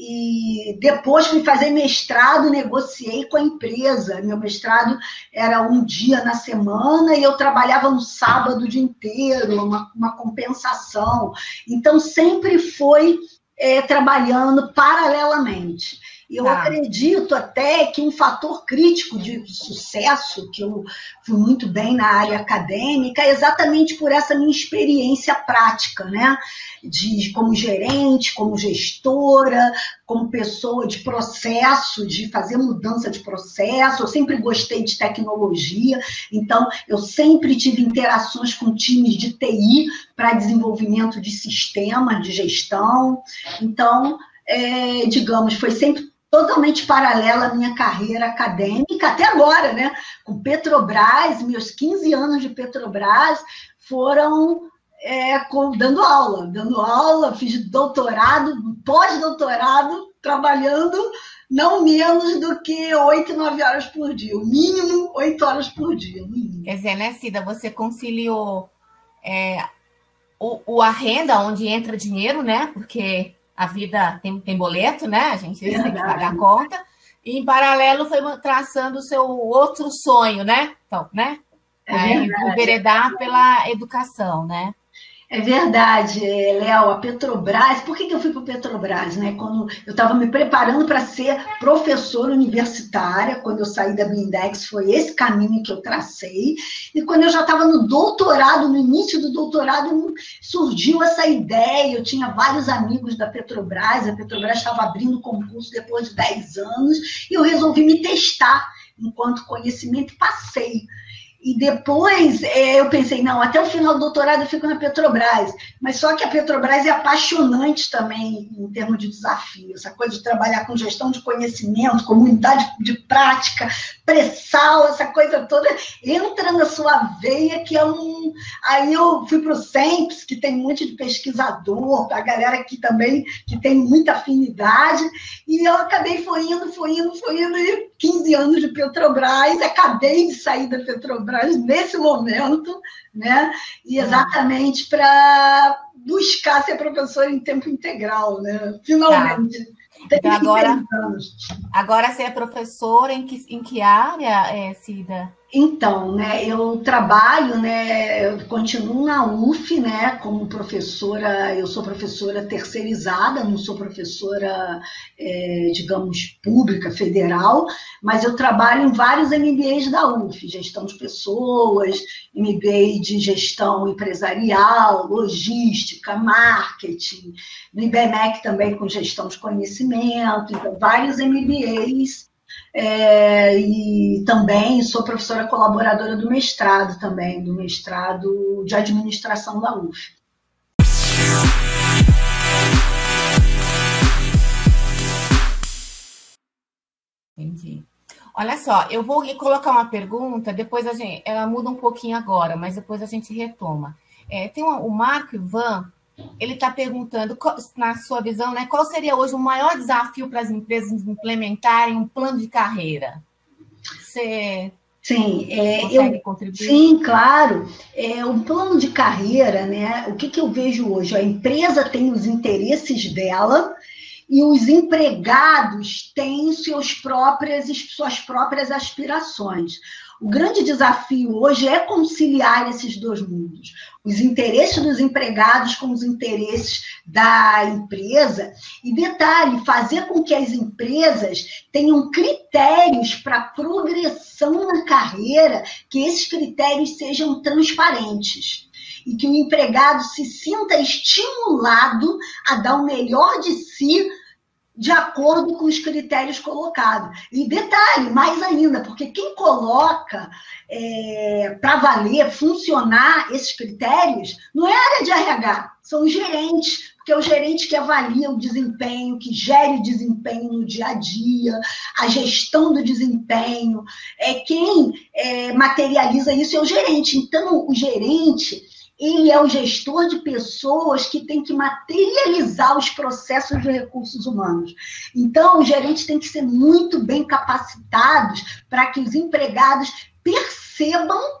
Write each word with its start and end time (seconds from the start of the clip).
E 0.00 0.78
depois 0.80 1.26
fui 1.26 1.42
fazer 1.42 1.70
mestrado, 1.70 2.48
negociei 2.48 3.24
com 3.24 3.36
a 3.36 3.42
empresa. 3.42 4.22
Meu 4.22 4.36
mestrado 4.36 4.96
era 5.32 5.60
um 5.62 5.84
dia 5.84 6.24
na 6.24 6.34
semana 6.34 7.16
e 7.16 7.22
eu 7.24 7.36
trabalhava 7.36 7.90
no 7.90 8.00
sábado 8.00 8.64
o 8.64 8.68
dia 8.68 8.80
inteiro, 8.80 9.60
uma, 9.60 9.90
uma 9.96 10.16
compensação. 10.16 11.32
Então, 11.66 11.98
sempre 11.98 12.60
foi 12.60 13.18
é, 13.58 13.82
trabalhando 13.82 14.72
paralelamente. 14.72 15.98
E 16.28 16.36
eu 16.36 16.46
ah. 16.46 16.62
acredito 16.62 17.34
até 17.34 17.86
que 17.86 18.02
um 18.02 18.10
fator 18.10 18.66
crítico 18.66 19.18
de 19.18 19.42
sucesso, 19.46 20.50
que 20.50 20.62
eu 20.62 20.84
fui 21.24 21.38
muito 21.38 21.66
bem 21.66 21.94
na 21.96 22.06
área 22.06 22.38
acadêmica, 22.38 23.22
é 23.22 23.30
exatamente 23.30 23.94
por 23.94 24.12
essa 24.12 24.34
minha 24.34 24.50
experiência 24.50 25.34
prática, 25.34 26.04
né? 26.04 26.36
De, 26.84 27.32
como 27.32 27.54
gerente, 27.54 28.34
como 28.34 28.58
gestora, 28.58 29.72
como 30.04 30.30
pessoa 30.30 30.86
de 30.86 30.98
processo, 30.98 32.06
de 32.06 32.30
fazer 32.30 32.58
mudança 32.58 33.10
de 33.10 33.20
processo. 33.20 34.02
Eu 34.02 34.06
sempre 34.06 34.36
gostei 34.36 34.84
de 34.84 34.98
tecnologia, 34.98 35.98
então 36.30 36.68
eu 36.86 36.98
sempre 36.98 37.56
tive 37.56 37.80
interações 37.80 38.52
com 38.52 38.74
times 38.74 39.14
de 39.16 39.32
TI 39.32 39.86
para 40.14 40.34
desenvolvimento 40.34 41.22
de 41.22 41.30
sistemas 41.30 42.22
de 42.22 42.32
gestão. 42.32 43.22
Então, 43.62 44.18
é, 44.46 45.06
digamos, 45.06 45.54
foi 45.54 45.70
sempre 45.70 46.10
totalmente 46.30 46.86
paralela 46.86 47.46
à 47.46 47.54
minha 47.54 47.74
carreira 47.74 48.26
acadêmica, 48.26 49.08
até 49.08 49.24
agora, 49.24 49.72
né? 49.72 49.92
Com 50.24 50.42
Petrobras, 50.42 51.42
meus 51.42 51.70
15 51.70 52.12
anos 52.12 52.42
de 52.42 52.50
Petrobras 52.50 53.42
foram 53.78 54.68
é, 55.02 55.38
com, 55.40 55.70
dando 55.70 56.02
aula, 56.02 56.46
dando 56.46 56.80
aula, 56.80 57.34
fiz 57.34 57.70
doutorado, 57.70 58.54
pós-doutorado, 58.84 60.08
trabalhando 60.20 60.98
não 61.50 61.82
menos 61.82 62.38
do 62.40 62.60
que 62.60 62.94
oito, 62.94 63.34
nove 63.34 63.62
horas 63.62 63.86
por 63.86 64.14
dia, 64.14 64.36
o 64.36 64.44
mínimo 64.44 65.12
oito 65.14 65.44
horas 65.44 65.68
por 65.68 65.96
dia. 65.96 66.22
Quer 66.64 66.76
dizer, 66.76 66.94
né, 66.96 67.14
Cida, 67.14 67.40
você 67.42 67.70
conciliou 67.70 68.68
é, 69.24 69.64
o, 70.38 70.60
o, 70.66 70.82
a 70.82 70.90
renda 70.90 71.40
onde 71.40 71.66
entra 71.66 71.96
dinheiro, 71.96 72.42
né? 72.42 72.66
Porque 72.74 73.34
a 73.58 73.66
vida 73.66 74.20
tem, 74.22 74.38
tem 74.38 74.56
boleto, 74.56 75.08
né? 75.08 75.32
A 75.32 75.36
gente 75.36 75.58
tem 75.58 75.82
que 75.82 75.90
pagar 75.98 76.32
a 76.32 76.36
conta. 76.36 76.80
E 77.24 77.36
em 77.36 77.44
paralelo 77.44 78.06
foi 78.06 78.20
traçando 78.38 78.98
o 79.00 79.02
seu 79.02 79.28
outro 79.28 79.90
sonho, 79.90 80.44
né? 80.44 80.76
Então, 80.86 81.08
né? 81.12 81.40
É, 81.84 82.14
enveredar 82.14 83.16
pela 83.16 83.68
educação, 83.68 84.46
né? 84.46 84.72
É 85.30 85.42
verdade, 85.42 86.20
Léo, 86.20 86.88
a 86.88 87.00
Petrobras, 87.00 87.82
por 87.82 87.94
que, 87.94 88.06
que 88.06 88.14
eu 88.14 88.20
fui 88.20 88.32
para 88.32 88.40
Petrobras? 88.40 89.14
Né? 89.14 89.34
Quando 89.34 89.68
eu 89.86 89.90
estava 89.90 90.14
me 90.14 90.28
preparando 90.28 90.86
para 90.86 91.04
ser 91.04 91.38
professora 91.60 92.32
universitária, 92.32 93.36
quando 93.36 93.58
eu 93.58 93.66
saí 93.66 93.94
da 93.94 94.06
Blindex, 94.06 94.66
foi 94.68 94.90
esse 94.90 95.12
caminho 95.12 95.62
que 95.62 95.70
eu 95.70 95.82
tracei. 95.82 96.56
E 96.94 97.02
quando 97.02 97.24
eu 97.24 97.30
já 97.30 97.42
estava 97.42 97.66
no 97.66 97.86
doutorado, 97.86 98.70
no 98.70 98.78
início 98.78 99.20
do 99.20 99.30
doutorado, 99.30 100.14
surgiu 100.40 101.02
essa 101.02 101.26
ideia. 101.26 101.94
Eu 101.94 102.02
tinha 102.02 102.30
vários 102.30 102.66
amigos 102.66 103.14
da 103.18 103.26
Petrobras, 103.26 104.08
a 104.08 104.16
Petrobras 104.16 104.56
estava 104.56 104.84
abrindo 104.84 105.20
concurso 105.20 105.70
depois 105.70 106.08
de 106.08 106.14
10 106.14 106.56
anos, 106.56 107.28
e 107.30 107.34
eu 107.34 107.42
resolvi 107.42 107.84
me 107.84 108.00
testar 108.00 108.66
enquanto 108.98 109.44
conhecimento 109.44 110.14
e 110.14 110.16
passei. 110.16 110.86
E 111.40 111.56
depois 111.56 112.42
é, 112.42 112.80
eu 112.80 112.90
pensei, 112.90 113.22
não, 113.22 113.40
até 113.40 113.60
o 113.60 113.66
final 113.66 113.94
do 113.94 114.00
doutorado 114.00 114.42
eu 114.42 114.46
fico 114.48 114.66
na 114.66 114.76
Petrobras. 114.76 115.52
Mas 115.80 115.96
só 115.96 116.16
que 116.16 116.24
a 116.24 116.28
Petrobras 116.28 116.84
é 116.84 116.90
apaixonante 116.90 117.90
também 117.90 118.50
em 118.58 118.68
termos 118.72 118.98
de 118.98 119.08
desafio. 119.08 119.72
Essa 119.72 119.90
coisa 119.90 120.16
de 120.16 120.22
trabalhar 120.22 120.66
com 120.66 120.76
gestão 120.76 121.12
de 121.12 121.22
conhecimento, 121.22 122.04
comunidade 122.04 122.68
de 122.80 122.94
prática, 122.94 123.68
pré-sal, 124.04 124.88
essa 124.88 125.06
coisa 125.06 125.46
toda 125.46 125.68
entra 126.02 126.50
na 126.50 126.66
sua 126.66 127.16
veia, 127.20 127.62
que 127.62 127.76
é 127.76 127.84
um. 127.84 128.32
Aí 128.64 128.92
eu 128.92 129.24
fui 129.26 129.40
para 129.40 129.52
o 129.52 129.56
SEMPS, 129.56 130.24
que 130.24 130.36
tem 130.36 130.56
muito 130.56 130.84
de 130.84 130.92
pesquisador, 130.94 132.12
a 132.12 132.20
galera 132.20 132.64
que 132.64 132.78
também 132.78 133.24
que 133.46 133.60
tem 133.60 133.76
muita 133.76 134.12
afinidade, 134.12 135.04
e 135.46 135.66
eu 135.68 135.74
acabei 135.74 136.24
foi 136.24 136.42
indo, 136.44 136.72
foi 136.72 136.92
indo, 136.92 137.14
foi 137.16 137.40
indo, 137.40 137.56
e 137.56 137.90
15 137.98 138.34
anos 138.34 138.60
de 138.60 138.68
Petrobras, 138.68 139.60
acabei 139.60 140.28
de 140.28 140.34
sair 140.34 140.68
da 140.68 140.78
Petrobras 141.28 141.56
nesse 141.56 141.96
momento, 141.96 142.80
né? 143.14 143.52
E 143.84 143.98
exatamente 143.98 144.88
para 144.88 145.78
buscar 145.94 146.62
ser 146.64 146.76
professor 146.76 147.28
em 147.28 147.40
tempo 147.40 147.68
integral, 147.68 148.40
né? 148.40 148.78
Finalmente. 148.84 149.64
Tá. 149.64 149.78
Então, 150.10 150.30
agora, 150.30 150.84
agora 151.72 152.12
você 152.12 152.22
é 152.22 152.30
professora 152.30 153.12
em 153.12 153.26
que, 153.26 153.44
em 153.48 153.62
que 153.62 153.80
área, 153.80 154.46
é, 154.54 154.72
Cida? 154.74 155.36
Então, 155.52 156.14
né, 156.14 156.44
eu 156.44 156.76
trabalho, 156.80 157.58
né, 157.58 158.26
eu 158.26 158.46
continuo 158.48 159.06
na 159.06 159.24
UF, 159.32 159.80
né, 159.80 160.16
como 160.16 160.46
professora, 160.46 161.54
eu 161.54 161.66
sou 161.66 161.82
professora 161.82 162.44
terceirizada, 162.44 163.42
não 163.42 163.56
sou 163.56 163.74
professora, 163.74 164.78
é, 165.18 165.70
digamos, 165.72 166.38
pública, 166.42 166.90
federal, 166.90 167.66
mas 168.02 168.24
eu 168.24 168.36
trabalho 168.36 168.88
em 168.88 168.92
vários 168.92 169.30
MBAs 169.30 169.90
da 169.90 170.06
UF, 170.06 170.46
gestão 170.46 170.84
de 170.84 170.98
pessoas, 170.98 171.98
MBA 172.34 173.00
de 173.00 173.18
gestão 173.18 173.88
empresarial, 173.88 175.06
logística, 175.06 176.14
marketing, 176.14 177.32
no 177.72 177.84
IBMEC 177.84 178.42
também 178.42 178.76
com 178.76 178.86
gestão 178.86 179.28
de 179.28 179.38
conhecimento, 179.38 180.52
então 180.52 180.78
vários 180.78 181.16
MBAs 181.16 182.28
é, 182.74 183.58
e 183.58 184.24
também 184.24 184.82
sou 184.82 185.02
professora 185.02 185.46
colaboradora 185.46 186.16
do 186.16 186.28
mestrado 186.28 186.98
também, 186.98 187.42
do 187.42 187.54
mestrado 187.54 188.64
de 188.66 188.74
administração 188.74 189.60
da 189.60 189.76
UF. 189.76 190.18
Entendi. 197.36 197.84
Olha 198.34 198.56
só, 198.56 198.86
eu 198.90 199.02
vou 199.02 199.24
colocar 199.36 199.70
uma 199.70 199.86
pergunta, 199.86 200.52
depois 200.52 200.86
a 200.86 200.92
gente, 200.92 201.22
ela 201.24 201.46
muda 201.46 201.70
um 201.70 201.74
pouquinho 201.74 202.16
agora, 202.16 202.56
mas 202.56 202.76
depois 202.76 203.02
a 203.02 203.06
gente 203.06 203.34
retoma. 203.34 203.96
É, 204.30 204.46
tem 204.46 204.62
uma, 204.62 204.78
o 204.80 204.90
Marco 204.90 205.34
Ivan, 205.34 205.90
ele 206.38 206.54
está 206.54 206.70
perguntando, 206.70 207.36
na 207.76 207.96
sua 207.96 208.20
visão, 208.20 208.52
né, 208.52 208.66
qual 208.66 208.84
seria 208.84 209.16
hoje 209.16 209.34
o 209.34 209.38
maior 209.38 209.76
desafio 209.76 210.28
para 210.28 210.40
as 210.40 210.50
empresas 210.50 211.06
implementarem 211.06 211.96
um 211.96 212.06
plano 212.06 212.38
de 212.38 212.48
carreira? 212.48 213.22
Você 214.00 214.72
Sim, 215.08 215.46
é, 215.50 215.84
eu, 215.86 216.20
sim, 216.52 217.00
claro. 217.02 217.66
É, 217.94 218.26
o 218.26 218.40
plano 218.40 218.78
de 218.78 218.90
carreira, 218.90 219.64
né? 219.64 220.04
O 220.08 220.16
que, 220.16 220.28
que 220.28 220.38
eu 220.38 220.50
vejo 220.50 220.92
hoje? 220.92 221.16
A 221.16 221.22
empresa 221.22 221.88
tem 221.88 222.12
os 222.12 222.26
interesses 222.26 223.10
dela 223.14 223.74
e 224.28 224.42
os 224.42 224.68
empregados 224.68 226.12
têm 226.14 226.52
seus 226.52 226.92
próprias, 226.92 227.68
suas 227.88 228.20
próprias 228.20 228.70
aspirações. 228.70 229.80
O 230.20 230.28
grande 230.28 230.64
desafio 230.64 231.36
hoje 231.36 231.68
é 231.68 231.78
conciliar 231.78 232.68
esses 232.68 232.96
dois 232.96 233.20
mundos, 233.20 233.72
os 234.04 234.18
interesses 234.18 234.82
dos 234.82 234.98
empregados 234.98 235.76
com 235.76 235.92
os 235.92 236.02
interesses 236.02 236.82
da 237.06 237.64
empresa. 237.66 238.52
E 238.82 238.92
detalhe, 238.92 239.64
fazer 239.64 240.08
com 240.08 240.24
que 240.24 240.34
as 240.34 240.50
empresas 240.50 241.66
tenham 241.70 242.10
critérios 242.10 243.14
para 243.14 243.42
progressão 243.42 244.66
na 244.66 244.84
carreira, 244.84 245.62
que 245.88 246.00
esses 246.00 246.26
critérios 246.26 246.96
sejam 246.96 247.40
transparentes 247.40 248.68
e 249.06 249.16
que 249.16 249.28
o 249.28 249.34
empregado 249.34 250.02
se 250.02 250.24
sinta 250.24 250.80
estimulado 250.80 252.18
a 252.48 252.56
dar 252.56 252.74
o 252.76 252.84
melhor 252.84 253.40
de 253.40 253.52
si 253.52 254.04
de 254.78 254.92
acordo 254.92 255.56
com 255.56 255.64
os 255.64 255.80
critérios 255.80 256.38
colocados. 256.38 257.18
E 257.32 257.48
detalhe, 257.48 258.10
mais 258.10 258.40
ainda, 258.40 258.80
porque 258.80 259.06
quem 259.06 259.34
coloca 259.34 260.30
é, 260.70 261.58
para 261.60 261.76
valer, 261.76 262.30
funcionar 262.30 263.28
esses 263.32 263.56
critérios, 263.56 264.36
não 264.54 264.68
é 264.68 264.72
área 264.72 265.04
de 265.04 265.10
RH, 265.10 265.72
são 265.82 266.06
gerentes, 266.06 266.92
porque 266.96 267.10
é 267.10 267.18
o 267.18 267.22
gerente 267.22 267.66
que 267.66 267.74
avalia 267.74 268.30
o 268.30 268.38
desempenho, 268.38 269.18
que 269.18 269.32
gere 269.32 269.78
o 269.78 269.82
desempenho 269.82 270.52
no 270.52 270.64
dia 270.64 270.88
a 270.88 270.94
dia, 270.94 271.58
a 271.98 272.06
gestão 272.06 272.72
do 272.72 272.84
desempenho, 272.84 273.82
é 274.18 274.34
quem 274.34 274.92
é, 275.12 275.52
materializa 275.54 276.32
isso 276.32 276.56
é 276.56 276.60
o 276.60 276.64
gerente. 276.64 277.18
Então, 277.18 277.66
o 277.66 277.74
gerente 277.74 278.62
ele 278.98 279.30
é 279.30 279.40
o 279.40 279.48
gestor 279.48 280.08
de 280.08 280.18
pessoas 280.20 281.06
que 281.06 281.24
tem 281.24 281.42
que 281.42 281.52
materializar 281.52 282.76
os 282.76 282.90
processos 282.90 283.60
de 283.62 283.70
recursos 283.70 284.26
humanos. 284.26 284.74
Então, 285.14 285.60
os 285.60 285.68
gerentes 285.68 286.06
têm 286.06 286.18
que 286.18 286.28
ser 286.28 286.42
muito 286.42 286.98
bem 287.04 287.24
capacitados 287.24 288.62
para 288.68 288.86
que 288.86 289.00
os 289.00 289.14
empregados 289.14 289.90
percebam 290.22 291.38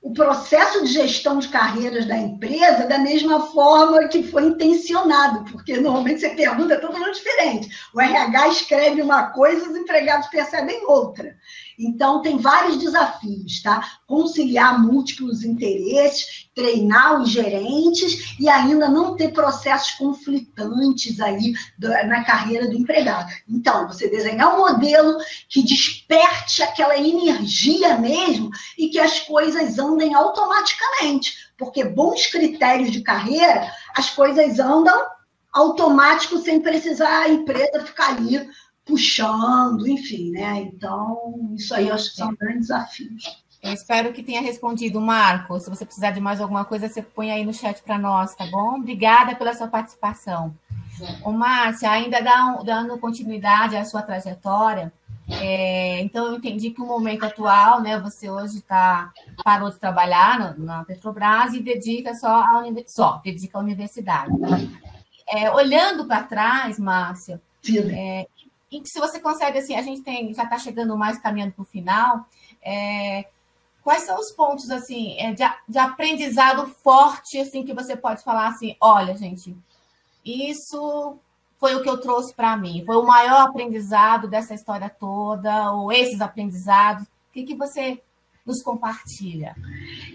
o 0.00 0.12
processo 0.12 0.84
de 0.84 0.92
gestão 0.92 1.38
de 1.38 1.48
carreiras 1.48 2.06
da 2.06 2.16
empresa 2.16 2.86
da 2.86 2.98
mesma 2.98 3.46
forma 3.48 4.06
que 4.08 4.22
foi 4.22 4.44
intencionado, 4.44 5.44
porque 5.50 5.76
normalmente 5.76 6.20
você 6.20 6.30
pergunta 6.30 6.74
é 6.74 6.78
totalmente 6.78 7.16
diferente. 7.16 7.68
O 7.92 8.00
RH 8.00 8.48
escreve 8.48 9.02
uma 9.02 9.30
coisa, 9.30 9.68
os 9.68 9.76
empregados 9.76 10.28
percebem 10.28 10.86
outra. 10.86 11.36
Então, 11.78 12.20
tem 12.20 12.38
vários 12.38 12.76
desafios, 12.78 13.62
tá? 13.62 13.98
Conciliar 14.06 14.82
múltiplos 14.82 15.44
interesses, 15.44 16.48
treinar 16.54 17.22
os 17.22 17.30
gerentes 17.30 18.34
e 18.40 18.48
ainda 18.48 18.88
não 18.88 19.14
ter 19.14 19.32
processos 19.32 19.92
conflitantes 19.92 21.20
aí 21.20 21.54
na 21.78 22.24
carreira 22.24 22.66
do 22.66 22.74
empregado. 22.74 23.32
Então, 23.48 23.86
você 23.86 24.08
desenhar 24.08 24.56
um 24.56 24.58
modelo 24.58 25.18
que 25.48 25.62
desperte 25.62 26.62
aquela 26.62 26.98
energia 26.98 27.96
mesmo 27.96 28.50
e 28.76 28.88
que 28.88 28.98
as 28.98 29.20
coisas 29.20 29.78
andem 29.78 30.14
automaticamente, 30.14 31.34
porque 31.56 31.84
bons 31.84 32.26
critérios 32.26 32.90
de 32.90 33.02
carreira, 33.02 33.70
as 33.94 34.10
coisas 34.10 34.58
andam 34.58 35.00
automático 35.52 36.38
sem 36.38 36.60
precisar 36.60 37.22
a 37.22 37.28
empresa 37.28 37.84
ficar 37.84 38.10
ali 38.10 38.48
puxando, 38.88 39.86
enfim, 39.86 40.30
né? 40.30 40.62
Então, 40.62 41.52
isso 41.54 41.74
aí 41.74 41.88
eu 41.88 41.94
acho 41.94 42.10
que 42.10 42.16
são 42.16 42.34
grandes 42.34 42.68
desafios. 42.68 43.38
Eu 43.62 43.72
espero 43.72 44.12
que 44.12 44.22
tenha 44.22 44.40
respondido, 44.40 45.00
Marco. 45.00 45.60
Se 45.60 45.68
você 45.68 45.84
precisar 45.84 46.12
de 46.12 46.20
mais 46.20 46.40
alguma 46.40 46.64
coisa, 46.64 46.88
você 46.88 47.02
põe 47.02 47.30
aí 47.30 47.44
no 47.44 47.52
chat 47.52 47.82
para 47.82 47.98
nós, 47.98 48.34
tá 48.34 48.46
bom? 48.46 48.76
Obrigada 48.76 49.34
pela 49.34 49.54
sua 49.54 49.68
participação. 49.68 50.54
Ô, 51.22 51.30
Márcia, 51.30 51.90
ainda 51.90 52.18
dando 52.64 52.98
continuidade 52.98 53.76
à 53.76 53.84
sua 53.84 54.02
trajetória, 54.02 54.92
é, 55.28 56.00
então 56.00 56.26
eu 56.26 56.36
entendi 56.36 56.70
que 56.70 56.80
o 56.80 56.86
momento 56.86 57.24
atual, 57.24 57.82
né, 57.82 58.00
você 58.00 58.30
hoje 58.30 58.62
tá, 58.62 59.12
parou 59.44 59.70
de 59.70 59.78
trabalhar 59.78 60.56
no, 60.56 60.64
na 60.64 60.84
Petrobras 60.84 61.52
e 61.52 61.60
dedica 61.60 62.14
só 62.14 62.40
à 62.40 62.64
só 62.86 63.20
dedica 63.22 63.58
à 63.58 63.60
universidade. 63.60 64.32
É, 65.28 65.50
olhando 65.50 66.06
para 66.06 66.22
trás, 66.22 66.78
Márcia, 66.78 67.40
é, 67.92 68.26
e 68.70 68.82
se 68.84 69.00
você 69.00 69.18
consegue, 69.18 69.58
assim, 69.58 69.74
a 69.74 69.82
gente 69.82 70.02
tem, 70.02 70.32
já 70.34 70.44
está 70.44 70.58
chegando 70.58 70.96
mais 70.96 71.18
caminhando 71.18 71.52
para 71.52 71.62
o 71.62 71.66
final, 71.66 72.26
é, 72.62 73.26
quais 73.82 74.04
são 74.04 74.18
os 74.18 74.30
pontos, 74.32 74.70
assim, 74.70 75.18
é, 75.18 75.32
de, 75.32 75.42
de, 75.68 75.78
aprendizado 75.78 76.66
forte, 76.82 77.38
assim, 77.38 77.64
que 77.64 77.72
você 77.72 77.96
pode 77.96 78.22
falar 78.22 78.48
assim, 78.48 78.76
olha, 78.80 79.16
gente, 79.16 79.56
isso 80.24 81.16
foi 81.58 81.74
o 81.74 81.82
que 81.82 81.88
eu 81.88 81.98
trouxe 81.98 82.34
para 82.34 82.56
mim, 82.56 82.84
foi 82.84 82.96
o 82.96 83.06
maior 83.06 83.48
aprendizado 83.48 84.28
dessa 84.28 84.54
história 84.54 84.90
toda, 84.90 85.72
ou 85.72 85.90
esses 85.90 86.20
aprendizados, 86.20 87.04
o 87.04 87.32
que, 87.32 87.44
que 87.44 87.54
você 87.54 88.02
nos 88.44 88.62
compartilha? 88.62 89.56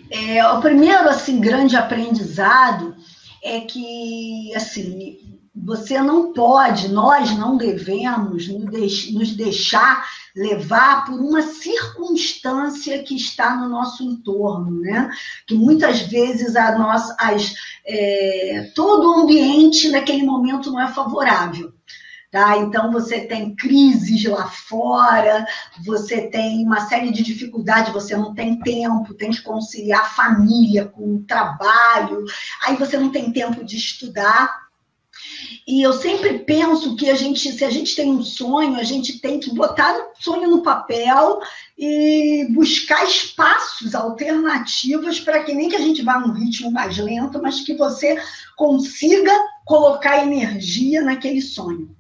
É, 0.10 0.46
o 0.48 0.62
primeiro, 0.62 1.10
assim, 1.10 1.40
grande 1.40 1.76
aprendizado 1.76 2.96
é 3.44 3.62
que, 3.62 4.54
assim, 4.56 5.33
você 5.56 6.02
não 6.02 6.34
pode, 6.34 6.88
nós 6.88 7.32
não 7.38 7.58
devemos 7.58 8.48
nos 8.48 9.36
deixar 9.36 10.04
levar 10.36 11.06
por 11.06 11.20
uma 11.20 11.44
circunstância 11.44 13.04
que 13.04 13.16
está 13.16 13.56
no 13.56 13.70
nosso 13.70 14.04
entorno, 14.04 14.82
né? 14.82 15.12
Que 15.46 15.54
muitas 15.54 16.02
vezes 16.02 16.56
a 16.56 16.76
nossa, 16.78 17.16
as, 17.20 17.54
é, 17.86 18.72
todo 18.74 19.10
o 19.10 19.22
ambiente 19.22 19.90
naquele 19.90 20.24
momento 20.24 20.72
não 20.72 20.82
é 20.82 20.88
favorável. 20.88 21.72
Tá? 22.32 22.58
Então, 22.58 22.92
você 22.92 23.20
tem 23.20 23.56
crises 23.56 24.26
lá 24.26 24.48
fora, 24.48 25.46
você 25.86 26.20
tem 26.32 26.66
uma 26.66 26.88
série 26.88 27.12
de 27.12 27.22
dificuldades, 27.22 27.94
você 27.94 28.18
não 28.18 28.34
tem 28.34 28.58
tempo, 28.58 29.14
tem 29.14 29.30
que 29.30 29.44
conciliar 29.44 30.16
família 30.16 30.86
com 30.86 31.18
o 31.18 31.24
trabalho, 31.24 32.26
aí 32.66 32.76
você 32.76 32.98
não 32.98 33.12
tem 33.12 33.32
tempo 33.32 33.64
de 33.64 33.78
estudar. 33.78 34.63
E 35.68 35.82
eu 35.82 35.94
sempre 35.94 36.40
penso 36.40 36.96
que 36.96 37.10
a 37.10 37.16
gente, 37.16 37.52
se 37.52 37.64
a 37.64 37.70
gente 37.70 37.96
tem 37.96 38.12
um 38.12 38.24
sonho, 38.24 38.76
a 38.76 38.84
gente 38.84 39.20
tem 39.20 39.40
que 39.40 39.54
botar 39.54 39.96
o 39.96 40.22
sonho 40.22 40.50
no 40.50 40.62
papel 40.62 41.40
e 41.78 42.48
buscar 42.52 43.04
espaços 43.06 43.96
alternativos 43.96 45.20
para 45.20 45.44
que 45.44 45.54
nem 45.54 45.70
que 45.70 45.76
a 45.76 45.82
gente 45.82 46.02
vá 46.02 46.20
num 46.20 46.34
ritmo 46.34 46.72
mais 46.72 46.98
lento, 46.98 47.42
mas 47.42 47.62
que 47.62 47.76
você 47.76 48.22
consiga 48.56 49.32
colocar 49.66 50.24
energia 50.24 51.02
naquele 51.02 51.42
sonho. 51.42 51.96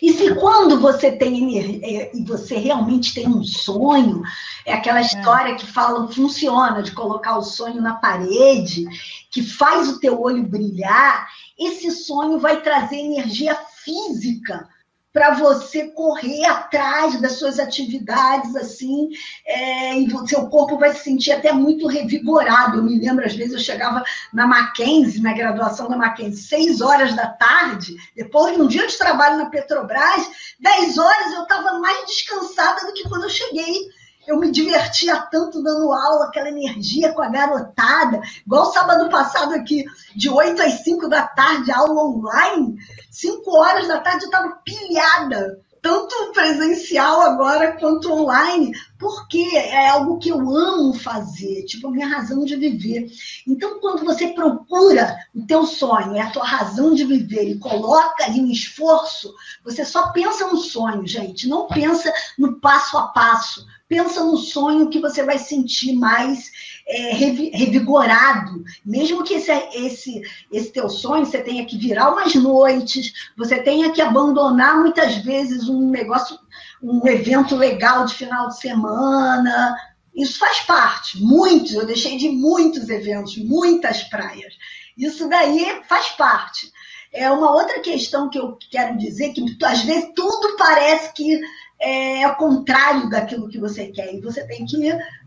E 0.00 0.12
se 0.12 0.34
quando 0.34 0.78
você 0.78 1.10
tem 1.10 1.58
é, 1.58 2.10
e 2.14 2.24
você 2.24 2.56
realmente 2.56 3.14
tem 3.14 3.26
um 3.26 3.42
sonho, 3.42 4.22
é 4.64 4.74
aquela 4.74 5.00
é. 5.00 5.02
história 5.02 5.54
que 5.56 5.66
falam 5.66 6.08
funciona 6.08 6.82
de 6.82 6.92
colocar 6.92 7.36
o 7.36 7.42
sonho 7.42 7.80
na 7.80 7.94
parede, 7.94 8.84
que 9.30 9.42
faz 9.42 9.88
o 9.88 9.98
teu 9.98 10.20
olho 10.20 10.46
brilhar, 10.46 11.26
esse 11.68 11.90
sonho 11.90 12.38
vai 12.38 12.60
trazer 12.62 12.96
energia 12.96 13.54
física 13.54 14.68
para 15.12 15.34
você 15.34 15.88
correr 15.88 16.44
atrás 16.46 17.20
das 17.20 17.32
suas 17.32 17.58
atividades, 17.58 18.56
assim, 18.56 19.10
é, 19.46 19.98
e 19.98 20.08
seu 20.26 20.48
corpo 20.48 20.78
vai 20.78 20.94
se 20.94 21.04
sentir 21.04 21.32
até 21.32 21.52
muito 21.52 21.86
revigorado. 21.86 22.78
Eu 22.78 22.84
me 22.84 22.98
lembro, 22.98 23.24
às 23.24 23.34
vezes, 23.34 23.52
eu 23.52 23.58
chegava 23.58 24.02
na 24.32 24.46
Mackenzie, 24.46 25.20
na 25.20 25.34
graduação 25.34 25.88
da 25.88 25.98
Mackenzie, 25.98 26.42
seis 26.42 26.80
horas 26.80 27.14
da 27.14 27.26
tarde, 27.26 27.94
depois 28.16 28.56
de 28.56 28.62
um 28.62 28.66
dia 28.66 28.86
de 28.86 28.96
trabalho 28.96 29.36
na 29.36 29.50
Petrobras, 29.50 30.30
dez 30.58 30.96
horas 30.96 31.32
eu 31.34 31.42
estava 31.42 31.78
mais 31.78 32.06
descansada 32.06 32.86
do 32.86 32.94
que 32.94 33.06
quando 33.08 33.24
eu 33.24 33.30
cheguei 33.30 33.90
eu 34.26 34.38
me 34.38 34.50
divertia 34.50 35.16
tanto 35.30 35.62
dando 35.62 35.92
aula, 35.92 36.26
aquela 36.26 36.48
energia 36.48 37.12
com 37.12 37.22
a 37.22 37.28
garotada, 37.28 38.20
igual 38.46 38.72
sábado 38.72 39.08
passado 39.10 39.54
aqui, 39.54 39.84
de 40.14 40.28
8 40.28 40.62
às 40.62 40.84
5 40.84 41.08
da 41.08 41.26
tarde, 41.26 41.72
aula 41.72 42.04
online, 42.04 42.76
5 43.10 43.50
horas 43.50 43.88
da 43.88 44.00
tarde 44.00 44.24
eu 44.24 44.30
estava 44.30 44.58
pilhada, 44.64 45.60
tanto 45.82 46.14
presencial 46.32 47.22
agora 47.22 47.72
quanto 47.72 48.12
online, 48.12 48.72
porque 48.96 49.42
é 49.56 49.88
algo 49.88 50.18
que 50.18 50.28
eu 50.28 50.38
amo 50.38 50.94
fazer, 50.94 51.64
tipo 51.64 51.88
a 51.88 51.90
minha 51.90 52.06
razão 52.06 52.44
de 52.44 52.54
viver. 52.54 53.10
Então, 53.48 53.80
quando 53.80 54.04
você 54.04 54.28
procura 54.28 55.16
o 55.34 55.44
teu 55.44 55.66
sonho, 55.66 56.14
é 56.14 56.20
a 56.20 56.30
tua 56.30 56.44
razão 56.44 56.94
de 56.94 57.04
viver 57.04 57.48
e 57.48 57.58
coloca 57.58 58.24
ali 58.24 58.40
um 58.40 58.50
esforço, 58.50 59.34
você 59.64 59.84
só 59.84 60.12
pensa 60.12 60.46
no 60.46 60.58
sonho, 60.58 61.04
gente, 61.04 61.48
não 61.48 61.66
pensa 61.66 62.12
no 62.38 62.60
passo 62.60 62.96
a 62.96 63.08
passo, 63.08 63.66
pensa 63.92 64.24
no 64.24 64.38
sonho 64.38 64.88
que 64.88 64.98
você 64.98 65.22
vai 65.22 65.38
sentir 65.38 65.92
mais 65.92 66.50
é, 66.88 67.12
revigorado, 67.12 68.64
mesmo 68.82 69.22
que 69.22 69.34
esse, 69.34 69.52
esse, 69.74 70.22
esse 70.50 70.72
teu 70.72 70.88
sonho 70.88 71.26
você 71.26 71.42
tenha 71.42 71.66
que 71.66 71.76
virar 71.76 72.10
umas 72.10 72.34
noites, 72.34 73.12
você 73.36 73.62
tenha 73.62 73.92
que 73.92 74.00
abandonar 74.00 74.80
muitas 74.80 75.16
vezes 75.16 75.68
um 75.68 75.90
negócio, 75.90 76.38
um 76.82 77.06
evento 77.06 77.54
legal 77.54 78.06
de 78.06 78.14
final 78.14 78.48
de 78.48 78.58
semana. 78.58 79.76
Isso 80.16 80.38
faz 80.38 80.60
parte, 80.60 81.22
muitos, 81.22 81.74
eu 81.74 81.84
deixei 81.84 82.16
de 82.16 82.30
muitos 82.30 82.88
eventos, 82.88 83.36
muitas 83.36 84.04
praias. 84.04 84.54
Isso 84.96 85.28
daí 85.28 85.82
faz 85.86 86.08
parte. 86.12 86.72
É 87.12 87.30
uma 87.30 87.52
outra 87.52 87.80
questão 87.80 88.30
que 88.30 88.38
eu 88.38 88.56
quero 88.70 88.96
dizer, 88.96 89.34
que 89.34 89.44
às 89.62 89.82
vezes 89.82 90.12
tudo 90.16 90.56
parece 90.56 91.12
que 91.12 91.42
é 91.82 92.26
o 92.28 92.36
contrário 92.36 93.10
daquilo 93.10 93.48
que 93.48 93.58
você 93.58 93.86
quer, 93.86 94.14
e 94.14 94.20
você 94.20 94.46
tem 94.46 94.64
que 94.64 94.78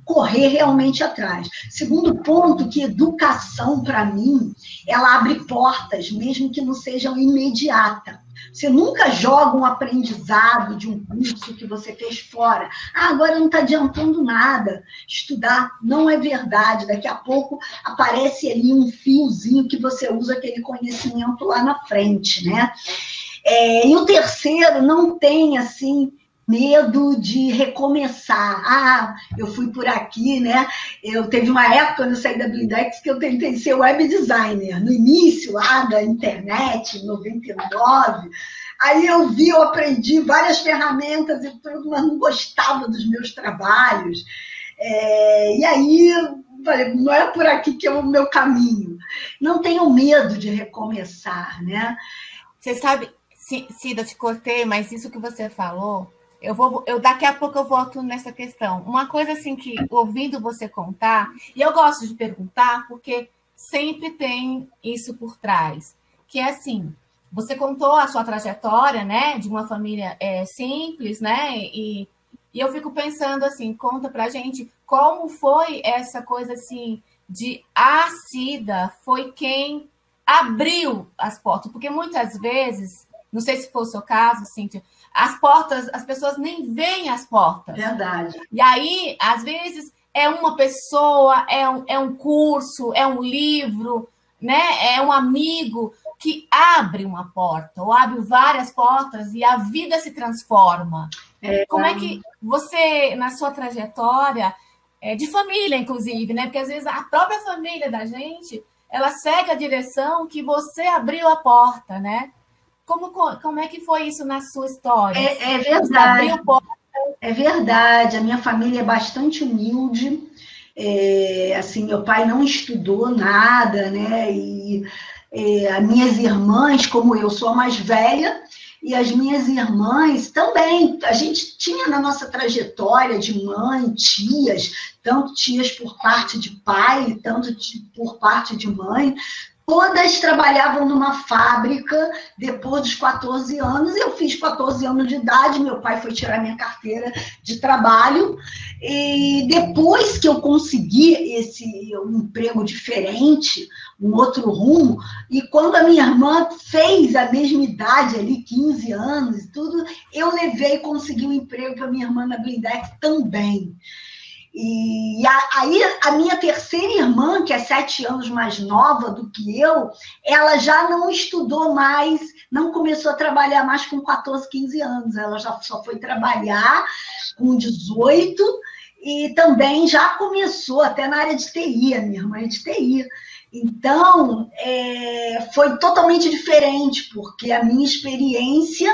correr 0.05 0.47
realmente 0.47 1.03
atrás. 1.03 1.49
Segundo 1.69 2.15
ponto, 2.15 2.69
que 2.69 2.83
educação, 2.83 3.83
para 3.83 4.05
mim, 4.05 4.53
ela 4.87 5.17
abre 5.17 5.43
portas, 5.45 6.11
mesmo 6.11 6.51
que 6.51 6.61
não 6.61 6.73
sejam 6.73 7.17
imediata. 7.17 8.23
Você 8.53 8.69
nunca 8.69 9.11
joga 9.11 9.57
um 9.57 9.65
aprendizado 9.65 10.77
de 10.77 10.89
um 10.89 11.03
curso 11.03 11.53
que 11.55 11.65
você 11.65 11.93
fez 11.93 12.19
fora. 12.19 12.69
Ah, 12.93 13.09
agora 13.09 13.37
não 13.37 13.47
está 13.47 13.59
adiantando 13.59 14.23
nada. 14.23 14.83
Estudar 15.07 15.71
não 15.83 16.09
é 16.09 16.17
verdade. 16.17 16.87
Daqui 16.87 17.07
a 17.07 17.15
pouco 17.15 17.59
aparece 17.83 18.49
ali 18.49 18.73
um 18.73 18.89
fiozinho 18.89 19.67
que 19.67 19.77
você 19.77 20.09
usa 20.13 20.33
aquele 20.33 20.61
conhecimento 20.61 21.43
lá 21.43 21.63
na 21.63 21.79
frente, 21.85 22.45
né? 22.45 22.71
É, 23.43 23.87
e 23.87 23.95
o 23.95 24.05
terceiro, 24.05 24.81
não 24.81 25.19
tem 25.19 25.57
assim 25.57 26.11
medo 26.47 27.19
de 27.19 27.51
recomeçar. 27.51 28.61
Ah, 28.65 29.15
eu 29.37 29.47
fui 29.47 29.71
por 29.71 29.87
aqui, 29.87 30.39
né? 30.39 30.67
Eu 31.03 31.27
teve 31.27 31.49
uma 31.49 31.73
época 31.73 31.95
quando 31.95 32.11
eu 32.11 32.15
saí 32.15 32.37
da 32.37 32.47
Blindex 32.47 32.99
que 33.01 33.09
eu 33.09 33.19
tentei 33.19 33.57
ser 33.57 33.73
web 33.73 34.07
designer, 34.07 34.83
no 34.83 34.91
início 34.91 35.53
lá 35.53 35.85
da 35.85 36.03
internet, 36.03 36.97
em 36.97 37.05
99. 37.05 38.29
Aí 38.81 39.07
eu 39.07 39.29
vi, 39.29 39.49
eu 39.49 39.63
aprendi 39.63 40.19
várias 40.19 40.59
ferramentas 40.59 41.43
e 41.43 41.49
tudo, 41.61 41.89
mas 41.89 42.01
não 42.01 42.19
gostava 42.19 42.87
dos 42.87 43.09
meus 43.09 43.33
trabalhos. 43.33 44.23
É, 44.77 45.57
e 45.57 45.65
aí 45.65 46.13
falei, 46.63 46.93
não 46.93 47.13
é 47.13 47.31
por 47.31 47.45
aqui 47.45 47.73
que 47.73 47.87
é 47.87 47.91
o 47.91 48.03
meu 48.03 48.27
caminho. 48.27 48.97
Não 49.39 49.61
tenho 49.61 49.89
medo 49.89 50.37
de 50.37 50.49
recomeçar, 50.49 51.63
né? 51.63 51.95
Você 52.59 52.75
sabe, 52.75 53.09
Cida, 53.79 54.03
te 54.03 54.15
cortei, 54.15 54.65
mas 54.65 54.91
isso 54.91 55.11
que 55.11 55.19
você 55.19 55.49
falou 55.49 56.11
eu 56.41 56.53
vou, 56.53 56.83
eu 56.87 56.99
daqui 56.99 57.25
a 57.25 57.33
pouco 57.33 57.57
eu 57.57 57.65
volto 57.65 58.01
nessa 58.01 58.31
questão. 58.31 58.81
Uma 58.83 59.07
coisa 59.07 59.33
assim 59.33 59.55
que 59.55 59.75
ouvindo 59.89 60.39
você 60.39 60.67
contar, 60.67 61.31
e 61.55 61.61
eu 61.61 61.73
gosto 61.73 62.07
de 62.07 62.13
perguntar 62.13 62.87
porque 62.87 63.29
sempre 63.55 64.11
tem 64.11 64.69
isso 64.83 65.15
por 65.15 65.37
trás, 65.37 65.95
que 66.27 66.39
é 66.39 66.49
assim, 66.49 66.93
você 67.31 67.55
contou 67.55 67.95
a 67.95 68.07
sua 68.07 68.23
trajetória, 68.23 69.03
né, 69.03 69.39
de 69.39 69.47
uma 69.47 69.67
família 69.67 70.15
é, 70.19 70.45
simples, 70.45 71.19
né, 71.19 71.57
e, 71.57 72.07
e 72.53 72.59
eu 72.59 72.71
fico 72.71 72.91
pensando 72.91 73.43
assim, 73.43 73.73
conta 73.73 74.09
pra 74.09 74.29
gente 74.29 74.71
como 74.85 75.27
foi 75.29 75.81
essa 75.83 76.21
coisa 76.21 76.53
assim 76.53 77.01
de 77.27 77.63
a 77.73 78.07
Cida 78.29 78.93
foi 79.03 79.31
quem 79.31 79.89
abriu 80.25 81.07
as 81.17 81.39
portas, 81.39 81.71
porque 81.71 81.89
muitas 81.89 82.37
vezes, 82.39 83.07
não 83.31 83.41
sei 83.41 83.57
se 83.57 83.71
foi 83.71 83.83
o 83.83 83.85
seu 83.85 84.01
caso, 84.01 84.45
Cíntia, 84.45 84.83
as 85.15 85.39
portas, 85.39 85.89
as 85.93 86.03
pessoas 86.03 86.37
nem 86.37 86.73
veem 86.73 87.09
as 87.09 87.25
portas. 87.25 87.73
Verdade. 87.73 88.37
E 88.51 88.59
aí, 88.59 89.15
às 89.17 89.43
vezes, 89.43 89.93
é 90.13 90.27
uma 90.27 90.57
pessoa, 90.57 91.45
é 91.49 91.67
um, 91.69 91.85
é 91.87 91.97
um 91.97 92.13
curso, 92.13 92.93
é 92.93 93.07
um 93.07 93.23
livro, 93.23 94.09
né? 94.41 94.93
É 94.93 95.01
um 95.01 95.11
amigo 95.11 95.93
que 96.19 96.45
abre 96.51 97.05
uma 97.05 97.31
porta, 97.31 97.81
ou 97.81 97.93
abre 97.93 98.19
várias 98.21 98.71
portas 98.71 99.33
e 99.33 99.41
a 99.41 99.55
vida 99.55 99.97
se 99.99 100.11
transforma. 100.11 101.09
É, 101.41 101.65
Como 101.65 101.85
é 101.85 101.95
que 101.95 102.21
você, 102.41 103.15
na 103.15 103.31
sua 103.31 103.51
trajetória, 103.51 104.53
é, 105.01 105.15
de 105.15 105.31
família, 105.31 105.77
inclusive, 105.77 106.33
né? 106.33 106.43
Porque 106.43 106.57
às 106.57 106.67
vezes 106.67 106.87
a 106.87 107.03
própria 107.03 107.39
família 107.39 107.89
da 107.89 108.05
gente 108.05 108.61
ela 108.89 109.11
segue 109.11 109.51
a 109.51 109.55
direção 109.55 110.27
que 110.27 110.41
você 110.41 110.83
abriu 110.83 111.27
a 111.27 111.35
porta, 111.35 111.99
né? 111.99 112.31
Como, 112.85 113.11
como 113.41 113.59
é 113.59 113.67
que 113.67 113.81
foi 113.81 114.07
isso 114.07 114.23
na 114.23 114.41
sua 114.41 114.67
história? 114.67 115.17
É, 115.17 115.55
é 115.55 115.57
verdade. 115.57 116.41
É 117.19 117.33
verdade. 117.33 118.17
A 118.17 118.21
minha 118.21 118.37
família 118.37 118.81
é 118.81 118.83
bastante 118.83 119.43
humilde. 119.43 120.21
É, 120.75 121.55
assim, 121.57 121.85
meu 121.85 122.03
pai 122.03 122.25
não 122.25 122.43
estudou 122.43 123.09
nada, 123.09 123.89
né? 123.89 124.31
E 124.31 124.85
é, 125.31 125.67
as 125.67 125.83
minhas 125.83 126.17
irmãs, 126.17 126.85
como 126.85 127.15
eu 127.15 127.29
sou 127.29 127.49
a 127.49 127.55
mais 127.55 127.75
velha, 127.77 128.43
e 128.85 128.93
as 128.93 129.11
minhas 129.11 129.47
irmãs 129.47 130.29
também. 130.29 130.99
A 131.03 131.13
gente 131.13 131.57
tinha 131.57 131.87
na 131.87 131.99
nossa 131.99 132.27
trajetória 132.27 133.17
de 133.17 133.43
mãe, 133.43 133.91
tias, 133.95 134.93
tanto 135.01 135.33
tias 135.33 135.71
por 135.71 135.97
parte 135.97 136.39
de 136.39 136.51
pai, 136.51 137.17
tanto 137.23 137.49
por 137.95 138.19
parte 138.19 138.55
de 138.55 138.67
mãe, 138.67 139.15
Todas 139.67 140.19
trabalhavam 140.19 140.87
numa 140.87 141.23
fábrica 141.23 142.11
depois 142.37 142.83
dos 142.83 142.93
14 142.95 143.57
anos. 143.57 143.95
Eu 143.95 144.11
fiz 144.15 144.35
14 144.35 144.85
anos 144.85 145.07
de 145.07 145.15
idade, 145.15 145.59
meu 145.59 145.81
pai 145.81 145.99
foi 145.99 146.13
tirar 146.13 146.39
minha 146.39 146.55
carteira 146.55 147.11
de 147.41 147.59
trabalho. 147.59 148.37
E 148.79 149.47
depois 149.47 150.19
que 150.19 150.27
eu 150.27 150.39
consegui 150.39 151.13
esse 151.33 151.65
um 151.97 152.19
emprego 152.19 152.63
diferente, 152.63 153.67
um 153.99 154.13
outro 154.13 154.51
rumo, 154.51 154.99
e 155.31 155.41
quando 155.47 155.75
a 155.75 155.83
minha 155.83 156.05
irmã 156.05 156.47
fez 156.51 157.15
a 157.15 157.31
mesma 157.31 157.63
idade 157.63 158.17
ali, 158.17 158.43
15 158.43 158.91
anos 158.91 159.45
e 159.45 159.51
tudo, 159.51 159.83
eu 160.13 160.31
levei 160.31 160.75
e 160.75 160.79
consegui 160.79 161.25
um 161.25 161.33
emprego 161.33 161.75
para 161.75 161.87
minha 161.87 162.05
irmã 162.05 162.27
na 162.27 162.37
Blindex 162.37 162.91
também. 163.01 163.75
E 164.57 165.21
aí 165.53 165.81
a 166.01 166.11
minha 166.13 166.37
terceira 166.37 166.93
irmã, 166.93 167.43
que 167.43 167.51
é 167.51 167.59
sete 167.59 168.05
anos 168.05 168.29
mais 168.29 168.57
nova 168.57 169.11
do 169.11 169.29
que 169.29 169.59
eu, 169.59 169.91
ela 170.23 170.55
já 170.57 170.89
não 170.89 171.09
estudou 171.09 171.73
mais, 171.73 172.21
não 172.49 172.71
começou 172.71 173.11
a 173.11 173.15
trabalhar 173.15 173.65
mais 173.65 173.85
com 173.85 173.99
14, 173.99 174.49
15 174.49 174.81
anos. 174.81 175.17
Ela 175.17 175.37
já 175.39 175.59
só 175.59 175.83
foi 175.83 175.97
trabalhar 175.97 176.85
com 177.37 177.57
18 177.57 178.41
e 179.03 179.33
também 179.35 179.89
já 179.89 180.15
começou 180.15 180.81
até 180.81 181.05
na 181.05 181.17
área 181.17 181.35
de 181.35 181.51
TI, 181.51 181.93
a 181.93 182.01
minha 182.01 182.21
irmã 182.21 182.37
é 182.39 182.47
de 182.47 182.63
TI. 182.63 183.05
Então, 183.51 184.49
é, 184.57 185.49
foi 185.53 185.77
totalmente 185.79 186.29
diferente, 186.29 187.09
porque 187.13 187.51
a 187.51 187.61
minha 187.61 187.85
experiência 187.85 188.93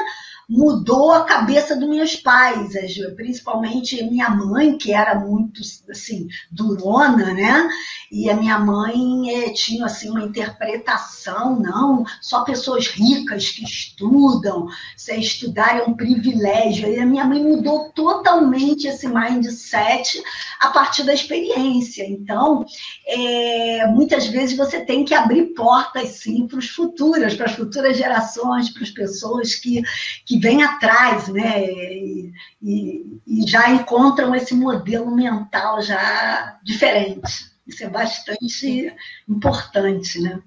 mudou 0.52 1.14
a 1.14 1.24
cabeça 1.24 1.78
dos 1.78 1.88
meus 1.88 2.18
pais, 2.18 2.74
principalmente 3.16 4.04
minha 4.04 4.30
mãe, 4.30 4.78
que 4.78 4.92
era 4.92 5.18
muito 5.18 5.62
assim 5.90 6.28
durona, 6.52 7.34
né? 7.34 7.70
E 8.12 8.30
a 8.30 8.36
minha 8.36 8.60
mãe 8.60 9.34
é, 9.34 9.54
tinha 9.54 9.86
assim 9.86 10.10
uma 10.10 10.24
interpretação, 10.24 11.58
não, 11.58 12.04
só 12.20 12.44
pessoas 12.44 12.88
ricas 12.88 13.50
que 13.50 13.64
estudam, 13.64 14.68
se 14.98 15.16
estudar 15.18 15.78
é 15.78 15.84
um 15.84 15.94
privilégio. 15.94 16.90
E 16.90 17.00
a 17.00 17.06
minha 17.06 17.24
mãe 17.24 17.42
mudou 17.42 17.90
totalmente 17.92 18.88
esse 18.88 19.08
mindset 19.08 20.22
a 20.60 20.68
partir 20.68 21.04
da 21.04 21.14
experiência. 21.14 22.06
Então, 22.06 22.66
é, 23.08 23.88
muitas 23.88 24.28
vezes 24.28 24.58
você 24.58 24.82
tem 24.82 25.06
que 25.06 25.14
abrir 25.14 25.54
portas 25.54 26.10
sim 26.10 26.46
para 26.46 26.60
os 26.60 26.68
futuros, 26.70 27.36
para 27.36 27.46
as 27.46 27.54
futuras 27.54 27.96
gerações, 27.96 28.70
para 28.70 28.84
as 28.84 28.90
pessoas 28.90 29.56
que, 29.56 29.82
que 30.26 30.41
vêm 30.42 30.64
atrás, 30.64 31.28
né? 31.28 31.64
E, 31.64 32.34
e, 32.62 33.22
e 33.28 33.48
já 33.48 33.70
encontram 33.70 34.34
esse 34.34 34.56
modelo 34.56 35.16
mental 35.16 35.82
já 35.82 36.60
diferente. 36.64 37.52
Isso 37.68 37.84
é 37.84 37.90
bastante 37.90 38.94
importante, 39.30 40.20
né? 40.20 40.42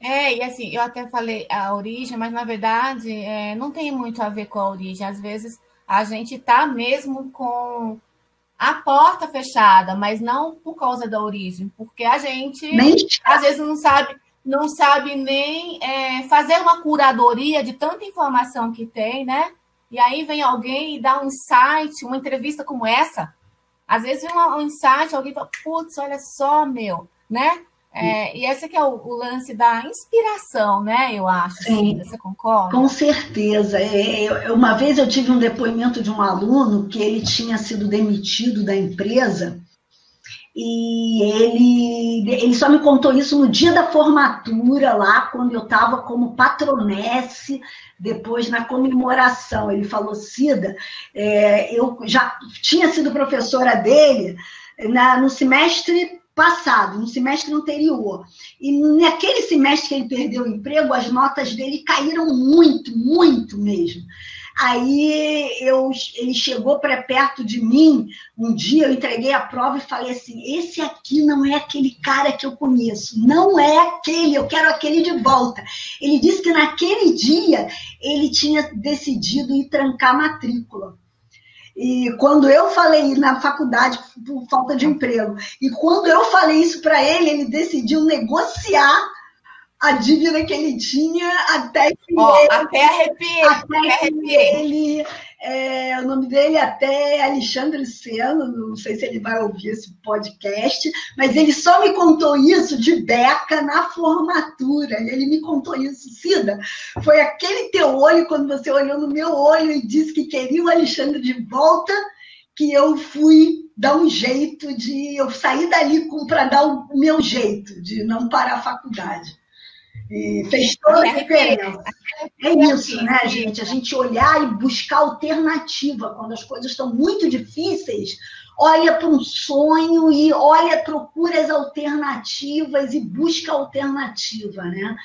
É, 0.00 0.36
e 0.36 0.42
assim, 0.42 0.74
eu 0.74 0.82
até 0.82 1.08
falei 1.08 1.46
a 1.50 1.74
origem, 1.74 2.16
mas 2.16 2.32
na 2.32 2.44
verdade 2.44 3.10
é, 3.12 3.54
não 3.54 3.70
tem 3.70 3.92
muito 3.92 4.20
a 4.20 4.28
ver 4.28 4.46
com 4.46 4.58
a 4.58 4.68
origem. 4.68 5.06
Às 5.06 5.20
vezes 5.20 5.58
a 5.86 6.02
gente 6.04 6.38
tá 6.38 6.66
mesmo 6.66 7.30
com 7.30 7.98
a 8.58 8.74
porta 8.74 9.28
fechada, 9.28 9.94
mas 9.94 10.20
não 10.20 10.56
por 10.56 10.74
causa 10.74 11.06
da 11.08 11.22
origem, 11.22 11.70
porque 11.76 12.04
a 12.04 12.18
gente 12.18 12.68
às 13.24 13.42
vezes 13.42 13.58
não 13.58 13.76
sabe, 13.76 14.16
não 14.46 14.68
sabe 14.68 15.16
nem 15.16 15.82
é, 15.82 16.22
fazer 16.28 16.60
uma 16.60 16.80
curadoria 16.80 17.64
de 17.64 17.72
tanta 17.72 18.04
informação 18.04 18.70
que 18.70 18.86
tem, 18.86 19.26
né? 19.26 19.50
E 19.90 19.98
aí 19.98 20.24
vem 20.24 20.40
alguém 20.40 20.96
e 20.96 21.00
dá 21.02 21.20
um 21.20 21.26
insight, 21.26 22.04
uma 22.04 22.16
entrevista 22.16 22.64
como 22.64 22.86
essa, 22.86 23.34
às 23.86 24.04
vezes 24.04 24.22
vem 24.22 24.36
um, 24.36 24.60
insight, 24.60 25.14
alguém 25.14 25.34
fala, 25.34 25.48
putz, 25.62 25.98
olha 25.98 26.18
só, 26.18 26.64
meu, 26.64 27.08
né? 27.28 27.60
É, 27.92 28.36
e 28.36 28.44
esse 28.44 28.68
que 28.68 28.76
é 28.76 28.84
o, 28.84 29.00
o, 29.06 29.16
lance 29.16 29.54
da 29.54 29.82
inspiração, 29.86 30.82
né? 30.82 31.14
Eu 31.14 31.26
acho. 31.26 31.62
Sim. 31.62 31.96
Você 31.96 32.18
concorda? 32.18 32.76
Com 32.76 32.86
certeza. 32.88 33.80
É, 33.80 34.52
uma 34.52 34.74
vez 34.74 34.98
eu 34.98 35.08
tive 35.08 35.30
um 35.30 35.38
depoimento 35.38 36.02
de 36.02 36.10
um 36.10 36.20
aluno 36.20 36.88
que 36.88 37.00
ele 37.00 37.22
tinha 37.22 37.56
sido 37.56 37.88
demitido 37.88 38.62
da 38.62 38.76
empresa 38.76 39.62
e 40.58 41.22
ele, 41.22 42.30
ele 42.30 42.54
só 42.54 42.66
me 42.70 42.78
contou 42.78 43.12
isso 43.12 43.38
no 43.38 43.46
dia 43.46 43.72
da 43.74 43.88
formatura, 43.88 44.94
lá, 44.94 45.26
quando 45.26 45.52
eu 45.52 45.64
estava 45.64 45.98
como 45.98 46.34
patronesse, 46.34 47.60
depois 48.00 48.48
na 48.48 48.64
comemoração. 48.64 49.70
Ele 49.70 49.84
falou: 49.84 50.14
Cida, 50.14 50.74
é, 51.14 51.78
eu 51.78 51.98
já 52.04 52.38
tinha 52.62 52.88
sido 52.88 53.10
professora 53.10 53.74
dele 53.74 54.34
na, 54.88 55.20
no 55.20 55.28
semestre 55.28 56.22
passado, 56.34 56.98
no 56.98 57.06
semestre 57.06 57.52
anterior. 57.52 58.24
E 58.58 58.72
naquele 58.98 59.42
semestre 59.42 59.88
que 59.88 59.94
ele 59.94 60.08
perdeu 60.08 60.44
o 60.44 60.48
emprego, 60.48 60.94
as 60.94 61.12
notas 61.12 61.54
dele 61.54 61.84
caíram 61.86 62.28
muito, 62.34 62.96
muito 62.96 63.58
mesmo. 63.58 64.00
Aí 64.58 65.50
eu, 65.60 65.90
ele 66.14 66.32
chegou 66.32 66.78
para 66.78 67.02
perto 67.02 67.44
de 67.44 67.60
mim 67.60 68.08
um 68.38 68.54
dia, 68.54 68.86
eu 68.86 68.92
entreguei 68.94 69.30
a 69.32 69.40
prova 69.40 69.76
e 69.76 69.82
falei 69.82 70.12
assim: 70.12 70.56
esse 70.56 70.80
aqui 70.80 71.22
não 71.22 71.44
é 71.44 71.54
aquele 71.54 71.90
cara 72.02 72.32
que 72.32 72.46
eu 72.46 72.56
conheço, 72.56 73.20
não 73.20 73.58
é 73.58 73.76
aquele, 73.88 74.34
eu 74.34 74.46
quero 74.46 74.70
aquele 74.70 75.02
de 75.02 75.22
volta. 75.22 75.62
Ele 76.00 76.18
disse 76.18 76.40
que 76.40 76.52
naquele 76.52 77.12
dia 77.12 77.68
ele 78.00 78.30
tinha 78.30 78.70
decidido 78.74 79.54
ir 79.54 79.68
trancar 79.68 80.14
a 80.14 80.18
matrícula. 80.18 80.96
E 81.76 82.10
quando 82.18 82.48
eu 82.48 82.70
falei 82.70 83.14
na 83.14 83.38
faculdade 83.38 83.98
por 84.26 84.48
falta 84.48 84.74
de 84.74 84.86
emprego, 84.86 85.36
e 85.60 85.68
quando 85.68 86.06
eu 86.06 86.24
falei 86.30 86.62
isso 86.62 86.80
para 86.80 87.02
ele, 87.04 87.28
ele 87.28 87.44
decidiu 87.44 88.06
negociar 88.06 89.15
a 89.80 89.92
dívida 89.92 90.44
que 90.44 90.54
ele 90.54 90.78
tinha 90.78 91.28
até 91.54 91.90
que 91.90 92.14
oh, 92.16 92.36
ele, 92.36 92.48
até 92.50 92.84
arrepiei, 92.84 93.42
até, 93.42 93.78
até 93.78 94.10
que 94.10 94.34
ele 94.34 95.06
é, 95.42 96.00
o 96.00 96.06
nome 96.06 96.28
dele 96.28 96.56
é 96.56 96.62
até 96.62 97.22
Alexandre 97.22 97.84
Seno, 97.84 98.48
não 98.48 98.74
sei 98.74 98.96
se 98.96 99.04
ele 99.04 99.20
vai 99.20 99.40
ouvir 99.40 99.68
esse 99.68 99.92
podcast, 100.02 100.90
mas 101.16 101.36
ele 101.36 101.52
só 101.52 101.80
me 101.82 101.92
contou 101.92 102.36
isso 102.36 102.80
de 102.80 103.02
beca 103.02 103.62
na 103.62 103.88
formatura. 103.90 104.96
Ele 105.00 105.26
me 105.26 105.40
contou 105.40 105.76
isso, 105.76 106.08
Cida. 106.10 106.58
Foi 107.04 107.20
aquele 107.20 107.68
teu 107.68 107.96
olho, 107.96 108.26
quando 108.26 108.48
você 108.48 108.70
olhou 108.70 108.98
no 108.98 109.08
meu 109.08 109.32
olho 109.32 109.70
e 109.70 109.86
disse 109.86 110.12
que 110.12 110.24
queria 110.24 110.64
o 110.64 110.70
Alexandre 110.70 111.20
de 111.20 111.34
volta, 111.44 111.92
que 112.56 112.72
eu 112.72 112.96
fui 112.96 113.66
dar 113.76 113.96
um 113.96 114.08
jeito 114.08 114.74
de. 114.74 115.16
Eu 115.16 115.30
saí 115.30 115.68
dali 115.68 116.08
para 116.26 116.46
dar 116.46 116.64
o 116.66 116.88
meu 116.98 117.20
jeito 117.20 117.80
de 117.82 118.02
não 118.02 118.28
parar 118.28 118.54
a 118.54 118.62
faculdade. 118.62 119.38
E 120.10 120.46
fez 120.50 120.76
toda 120.76 121.00
a 121.00 121.14
diferença. 121.14 121.84
É 122.42 122.52
isso, 122.52 123.02
né, 123.02 123.18
gente? 123.26 123.60
A 123.60 123.64
gente 123.64 123.94
olhar 123.94 124.42
e 124.42 124.54
buscar 124.54 124.98
alternativa 124.98 126.14
quando 126.14 126.32
as 126.32 126.44
coisas 126.44 126.70
estão 126.70 126.94
muito 126.94 127.28
difíceis. 127.28 128.16
Olha 128.58 128.94
para 128.94 129.08
um 129.08 129.20
sonho 129.20 130.10
e 130.12 130.32
olha, 130.32 130.82
procura 130.82 131.40
as 131.40 131.50
alternativas 131.50 132.94
e 132.94 133.00
busca 133.00 133.52
alternativa, 133.52 134.62
né? 134.64 134.96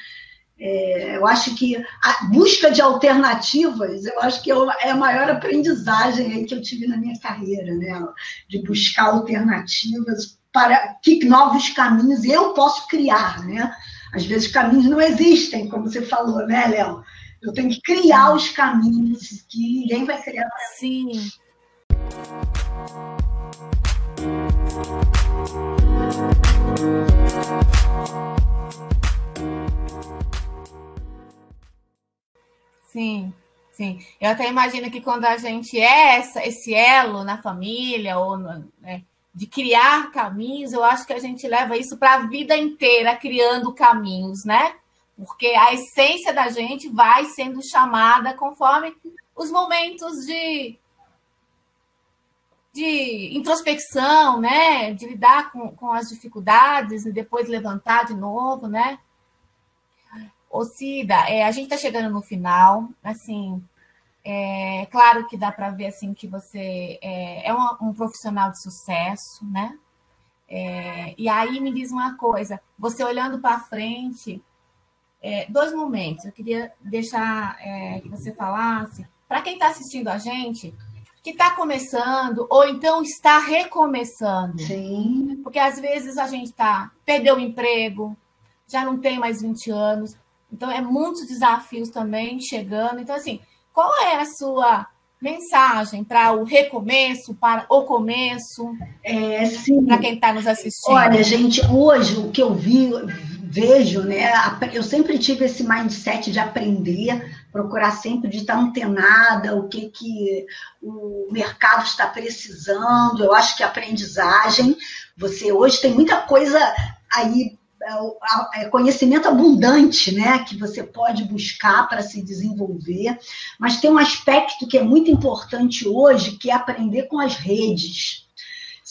É, 0.64 1.18
eu 1.18 1.26
acho 1.26 1.56
que 1.56 1.76
a 1.76 2.26
busca 2.26 2.70
de 2.70 2.82
alternativas, 2.82 4.06
eu 4.06 4.22
acho 4.22 4.44
que 4.44 4.52
é, 4.52 4.56
é 4.82 4.92
a 4.92 4.96
maior 4.96 5.28
aprendizagem 5.30 6.46
que 6.46 6.54
eu 6.54 6.62
tive 6.62 6.88
na 6.88 6.98
minha 6.98 7.20
carreira, 7.20 7.74
né? 7.74 8.00
De 8.48 8.62
buscar 8.64 9.08
alternativas 9.08 10.40
para 10.54 10.96
que 11.02 11.26
novos 11.26 11.70
caminhos 11.70 12.24
eu 12.24 12.54
posso 12.54 12.88
criar, 12.88 13.44
né? 13.44 13.74
Às 14.14 14.26
vezes 14.26 14.52
caminhos 14.52 14.86
não 14.86 15.00
existem, 15.00 15.70
como 15.70 15.90
você 15.90 16.02
falou, 16.02 16.46
né, 16.46 16.68
Léo? 16.68 17.04
Eu 17.42 17.54
tenho 17.54 17.70
que 17.70 17.82
criar 17.82 18.34
os 18.34 18.50
caminhos 18.50 19.46
que 19.50 19.58
ninguém 19.58 20.06
vai 20.06 20.22
criar. 20.22 20.50
Sim. 20.78 21.12
Sim, 32.88 33.34
sim. 33.72 34.00
Eu 34.20 34.32
até 34.32 34.50
imagino 34.50 34.92
que 34.92 35.00
quando 35.00 35.24
a 35.24 35.38
gente 35.38 35.80
é 35.80 36.18
essa, 36.18 36.46
esse 36.46 36.74
elo 36.74 37.24
na 37.24 37.42
família 37.42 38.20
ou 38.20 38.38
no, 38.38 38.70
né, 38.82 39.04
de 39.34 39.48
criar 39.48 40.12
caminhos, 40.12 40.74
eu 40.74 40.84
acho 40.84 41.06
que 41.06 41.14
a 41.14 41.20
gente 41.20 41.48
leva 41.48 41.78
isso 41.78 41.98
para 41.98 42.16
a 42.16 42.28
vida 42.28 42.56
inteira, 42.58 43.16
criando 43.16 43.74
caminhos, 43.74 44.44
né? 44.44 44.76
Porque 45.18 45.48
a 45.48 45.74
essência 45.74 46.34
da 46.34 46.50
gente 46.50 46.90
vai 46.90 47.26
sendo 47.26 47.62
chamada 47.62 48.34
conforme 48.34 48.96
os 49.36 49.50
momentos 49.50 50.26
de, 50.26 50.78
de 52.74 53.38
introspecção, 53.38 54.42
né? 54.42 54.94
De 54.94 55.08
lidar 55.08 55.52
com, 55.52 55.74
com 55.76 55.92
as 55.92 56.10
dificuldades 56.10 57.06
e 57.06 57.12
depois 57.12 57.48
levantar 57.48 58.06
de 58.06 58.14
novo, 58.14 58.68
né? 58.68 59.00
Ô, 60.50 60.66
Cida, 60.66 61.16
é, 61.30 61.46
a 61.46 61.52
gente 61.52 61.66
está 61.66 61.78
chegando 61.78 62.10
no 62.12 62.22
final, 62.22 62.90
assim, 63.02 63.64
é 64.24 64.86
claro 64.92 65.28
que 65.28 65.38
dá 65.38 65.52
para 65.52 65.72
ver 65.72 65.88
assim 65.88 66.14
que 66.14 66.28
você 66.28 67.00
é, 67.02 67.48
é 67.48 67.54
um, 67.54 67.90
um, 67.90 67.94
profissional 67.94 68.52
de 68.52 68.62
sucesso, 68.62 69.46
né? 69.50 69.78
É, 70.48 71.16
e 71.18 71.30
aí 71.30 71.60
me 71.60 71.74
diz 71.74 71.92
uma 71.92 72.16
coisa, 72.18 72.62
você 72.78 73.04
olhando 73.04 73.40
para 73.40 73.60
frente, 73.60 74.44
é, 75.22 75.46
dois 75.50 75.74
momentos. 75.74 76.26
Eu 76.26 76.32
queria 76.32 76.72
deixar 76.82 77.58
é, 77.60 78.00
que 78.02 78.10
você 78.10 78.34
falasse 78.34 79.08
para 79.28 79.42
quem 79.42 79.54
está 79.54 79.68
assistindo 79.68 80.10
a 80.10 80.18
gente 80.18 80.74
que 81.24 81.30
está 81.30 81.52
começando 81.52 82.48
ou 82.50 82.68
então 82.68 83.02
está 83.02 83.38
recomeçando. 83.38 84.60
Sim. 84.60 85.40
Porque 85.44 85.60
às 85.60 85.80
vezes 85.80 86.18
a 86.18 86.28
gente 86.28 86.52
tá 86.52 86.92
perdeu 87.06 87.36
o 87.36 87.40
emprego, 87.40 88.18
já 88.68 88.84
não 88.84 89.00
tem 89.00 89.20
mais 89.20 89.42
20 89.42 89.70
anos, 89.72 90.18
então 90.52 90.70
é 90.72 90.82
muitos 90.82 91.28
desafios 91.28 91.90
também 91.90 92.40
chegando. 92.40 93.00
Então 93.00 93.16
assim, 93.16 93.40
qual 93.74 93.92
é 94.04 94.18
a 94.18 94.26
sua 94.26 94.88
mensagem 95.22 96.04
para 96.04 96.34
o 96.34 96.44
recomeço, 96.44 97.36
para 97.36 97.66
o 97.70 97.84
começo? 97.84 98.76
É, 99.04 99.46
sim. 99.46 99.86
Para 99.86 100.00
quem 100.00 100.16
está 100.16 100.34
nos 100.34 100.48
assistindo. 100.48 100.96
Olha, 100.96 101.24
gente, 101.24 101.62
hoje 101.68 102.18
o 102.18 102.32
que 102.32 102.42
eu 102.42 102.54
vi, 102.56 102.92
vejo, 103.44 104.02
né? 104.02 104.32
Eu 104.74 104.82
sempre 104.82 105.20
tive 105.20 105.46
esse 105.46 105.64
mindset 105.64 106.32
de 106.32 106.40
aprender, 106.40 107.46
procurar 107.52 107.92
sempre 107.92 108.30
de 108.30 108.38
estar 108.38 108.58
antenada, 108.58 109.56
o 109.56 109.68
que, 109.68 109.90
que 109.90 110.46
o 110.82 111.28
mercado 111.32 111.84
está 111.84 112.08
precisando. 112.08 113.24
Eu 113.24 113.34
acho 113.34 113.56
que 113.56 113.62
aprendizagem, 113.62 114.76
você 115.16 115.52
hoje 115.52 115.80
tem 115.80 115.94
muita 115.94 116.18
coisa 116.18 116.60
aí 117.14 117.61
conhecimento 118.70 119.28
abundante, 119.28 120.12
né, 120.14 120.40
que 120.40 120.58
você 120.58 120.84
pode 120.84 121.24
buscar 121.26 121.88
para 121.88 122.02
se 122.02 122.22
desenvolver, 122.22 123.18
mas 123.60 123.80
tem 123.80 123.92
um 123.92 123.98
aspecto 123.98 124.68
que 124.68 124.78
é 124.78 124.84
muito 124.84 125.10
importante 125.10 125.88
hoje, 125.88 126.38
que 126.38 126.50
é 126.50 126.54
aprender 126.54 127.04
com 127.04 127.20
as 127.20 127.36
redes 127.36 128.28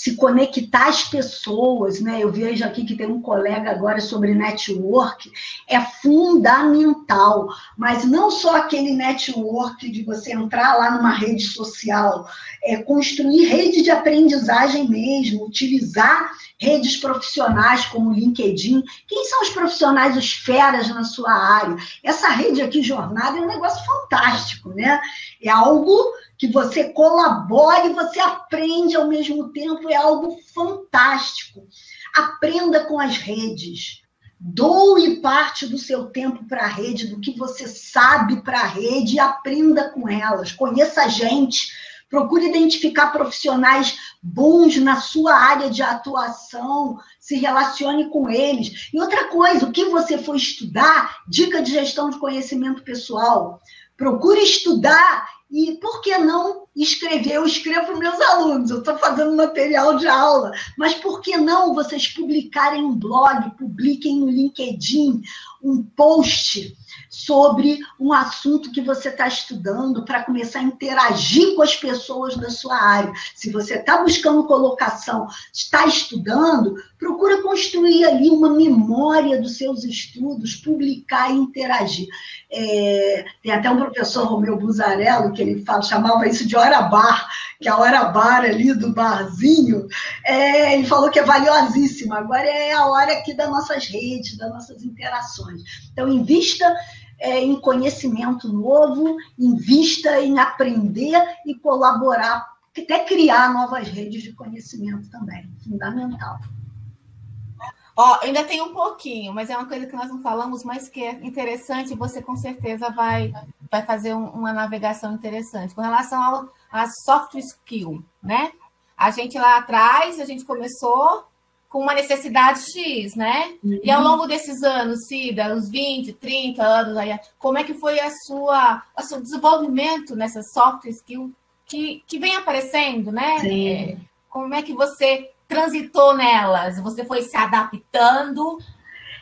se 0.01 0.17
conectar 0.17 0.89
às 0.89 1.05
pessoas, 1.05 2.01
né? 2.01 2.23
Eu 2.23 2.33
vejo 2.33 2.65
aqui 2.65 2.87
que 2.87 2.97
tem 2.97 3.07
um 3.07 3.21
colega 3.21 3.71
agora 3.71 4.01
sobre 4.01 4.35
network, 4.35 5.31
é 5.69 5.79
fundamental, 5.79 7.47
mas 7.77 8.07
não 8.07 8.31
só 8.31 8.57
aquele 8.57 8.93
network 8.93 9.91
de 9.91 10.03
você 10.03 10.33
entrar 10.33 10.79
lá 10.79 10.93
numa 10.93 11.11
rede 11.11 11.43
social, 11.43 12.27
é 12.65 12.83
construir 12.83 13.45
rede 13.45 13.83
de 13.83 13.91
aprendizagem 13.91 14.89
mesmo, 14.89 15.45
utilizar 15.45 16.31
redes 16.59 16.97
profissionais 16.97 17.85
como 17.85 18.09
o 18.09 18.15
LinkedIn. 18.15 18.83
Quem 19.07 19.27
são 19.27 19.43
os 19.43 19.51
profissionais, 19.51 20.17
os 20.17 20.33
feras 20.33 20.89
na 20.89 21.05
sua 21.05 21.31
área? 21.31 21.77
Essa 22.03 22.31
rede 22.31 22.63
aqui, 22.63 22.83
Jornada, 22.83 23.37
é 23.37 23.43
um 23.43 23.47
negócio 23.47 23.85
fantástico, 23.85 24.71
né? 24.71 24.99
É 25.43 25.51
algo 25.51 25.95
que 26.41 26.49
você 26.49 26.85
colabore 26.85 27.89
e 27.89 27.93
você 27.93 28.19
aprende 28.19 28.97
ao 28.97 29.07
mesmo 29.07 29.53
tempo, 29.53 29.91
é 29.91 29.95
algo 29.95 30.39
fantástico. 30.55 31.69
Aprenda 32.17 32.87
com 32.87 32.99
as 32.99 33.19
redes. 33.19 34.01
Doe 34.41 35.21
parte 35.21 35.67
do 35.67 35.77
seu 35.77 36.07
tempo 36.07 36.49
para 36.49 36.63
a 36.63 36.67
rede, 36.67 37.09
do 37.09 37.21
que 37.21 37.37
você 37.37 37.69
sabe 37.69 38.41
para 38.41 38.61
a 38.61 38.67
rede 38.67 39.17
e 39.17 39.21
aprenda 39.21 39.91
com 39.91 40.09
elas. 40.09 40.51
Conheça 40.51 41.07
gente, 41.11 41.71
procure 42.09 42.49
identificar 42.49 43.09
profissionais 43.09 43.99
bons 44.23 44.79
na 44.79 44.99
sua 44.99 45.35
área 45.35 45.69
de 45.69 45.83
atuação, 45.83 46.99
se 47.19 47.37
relacione 47.37 48.09
com 48.09 48.31
eles. 48.31 48.89
E 48.95 48.99
outra 48.99 49.29
coisa, 49.29 49.67
o 49.67 49.73
que 49.73 49.85
você 49.91 50.17
for 50.17 50.37
estudar, 50.37 51.19
dica 51.29 51.61
de 51.61 51.71
gestão 51.71 52.09
de 52.09 52.19
conhecimento 52.19 52.83
pessoal. 52.83 53.61
Procure 53.95 54.41
estudar 54.41 55.29
E 55.51 55.73
por 55.79 56.01
que 56.01 56.17
não 56.17 56.67
escrever? 56.77 57.33
Eu 57.35 57.45
escrevo 57.45 57.87
para 57.87 57.97
meus 57.97 58.21
alunos, 58.21 58.71
eu 58.71 58.79
estou 58.79 58.97
fazendo 58.99 59.35
material 59.35 59.97
de 59.97 60.07
aula, 60.07 60.53
mas 60.79 60.95
por 60.95 61.21
que 61.21 61.37
não 61.37 61.75
vocês 61.75 62.07
publicarem 62.07 62.85
um 62.85 62.97
blog, 62.97 63.51
publiquem 63.57 64.21
no 64.21 64.31
LinkedIn 64.31 65.23
um 65.63 65.83
post 65.83 66.77
sobre 67.09 67.81
um 67.99 68.13
assunto 68.13 68.71
que 68.73 68.81
você 68.81 69.09
está 69.09 69.27
estudando 69.27 70.05
para 70.05 70.23
começar 70.23 70.61
a 70.61 70.65
interagir 70.65 71.55
com 71.55 71.63
as 71.63 71.77
pessoas 71.77 72.37
da 72.37 72.51
sua 72.51 72.77
área. 72.77 73.13
Se 73.35 73.51
você 73.51 73.75
está 73.75 74.03
buscando 74.03 74.47
colocação, 74.47 75.27
está 75.53 75.87
estudando, 75.87 76.75
procura 76.99 77.43
construir 77.43 78.05
ali 78.05 78.31
uma 78.31 78.51
memória 78.51 79.41
dos 79.41 79.59
seus 79.59 79.85
estudos, 79.85 80.55
publicar 80.57 81.31
e 81.31 81.37
interagir. 81.37 82.09
É, 82.51 83.25
tem 83.43 83.53
até 83.53 83.71
um 83.71 83.79
professor, 83.79 84.27
Romeu 84.27 84.57
Buzarello, 84.57 85.33
que 85.33 85.40
ele 85.43 85.65
fala, 85.65 85.83
chamava 85.83 86.27
isso 86.27 86.47
de 86.47 86.57
hora 86.57 86.83
bar, 86.83 87.29
que 87.61 87.69
é 87.69 87.71
a 87.71 87.77
hora 87.77 88.05
bar 88.07 88.45
ali 88.45 88.75
do 88.75 88.93
barzinho, 88.93 89.87
é, 90.25 90.75
ele 90.75 90.87
falou 90.87 91.11
que 91.11 91.19
é 91.19 91.25
valiosíssima. 91.25 92.19
Agora 92.19 92.47
é 92.47 92.73
a 92.73 92.87
hora 92.87 93.13
aqui 93.13 93.35
das 93.35 93.49
nossas 93.51 93.87
redes, 93.87 94.37
das 94.37 94.51
nossas 94.51 94.83
interações. 94.83 95.63
Então, 95.93 96.09
invista 96.09 96.75
é, 97.19 97.39
em 97.39 97.61
conhecimento 97.61 98.51
novo, 98.53 99.17
invista 99.39 100.21
em 100.21 100.39
aprender 100.39 101.23
e 101.47 101.55
colaborar, 101.55 102.47
até 102.77 103.01
criar 103.01 103.53
novas 103.53 103.89
redes 103.89 104.23
de 104.23 104.33
conhecimento 104.33 105.11
também, 105.11 105.51
fundamental. 105.63 106.39
Ó, 108.03 108.19
ainda 108.23 108.43
tem 108.45 108.63
um 108.63 108.73
pouquinho, 108.73 109.31
mas 109.31 109.51
é 109.51 109.57
uma 109.57 109.69
coisa 109.69 109.85
que 109.85 109.95
nós 109.95 110.09
não 110.09 110.23
falamos, 110.23 110.65
mas 110.65 110.89
que 110.89 111.05
é 111.05 111.13
interessante, 111.23 111.95
você 111.95 112.23
com 112.23 112.35
certeza 112.35 112.89
vai, 112.89 113.31
vai 113.71 113.85
fazer 113.85 114.15
um, 114.15 114.25
uma 114.25 114.55
navegação 114.55 115.13
interessante. 115.13 115.75
Com 115.75 115.83
relação 115.83 116.23
ao, 116.23 116.49
a 116.73 116.87
soft 117.05 117.35
skill, 117.35 118.03
né? 118.23 118.53
A 118.97 119.11
gente 119.11 119.39
lá 119.39 119.59
atrás, 119.59 120.19
a 120.19 120.25
gente 120.25 120.47
começou 120.47 121.27
com 121.69 121.81
uma 121.83 121.93
necessidade 121.93 122.61
X, 122.73 123.15
né? 123.15 123.53
Uhum. 123.63 123.79
E 123.85 123.91
ao 123.91 124.03
longo 124.03 124.27
desses 124.27 124.63
anos, 124.63 125.07
Cida, 125.07 125.55
uns 125.55 125.69
20, 125.69 126.15
30 126.15 126.63
anos, 126.63 126.97
aí, 126.97 127.21
como 127.39 127.59
é 127.59 127.65
que 127.65 127.75
foi 127.75 128.01
a 128.01 128.11
sua, 128.27 128.83
o 128.99 129.03
seu 129.03 129.21
desenvolvimento 129.21 130.17
nessa 130.17 130.41
soft 130.55 130.87
skill 130.87 131.31
que, 131.67 132.03
que 132.07 132.19
vem 132.19 132.35
aparecendo, 132.35 133.13
né? 133.13 133.37
É, 133.45 133.99
como 134.31 134.55
é 134.55 134.63
que 134.63 134.73
você 134.73 135.31
transitou 135.51 136.17
nelas? 136.17 136.79
Você 136.79 137.05
foi 137.05 137.23
se 137.23 137.37
adaptando? 137.37 138.59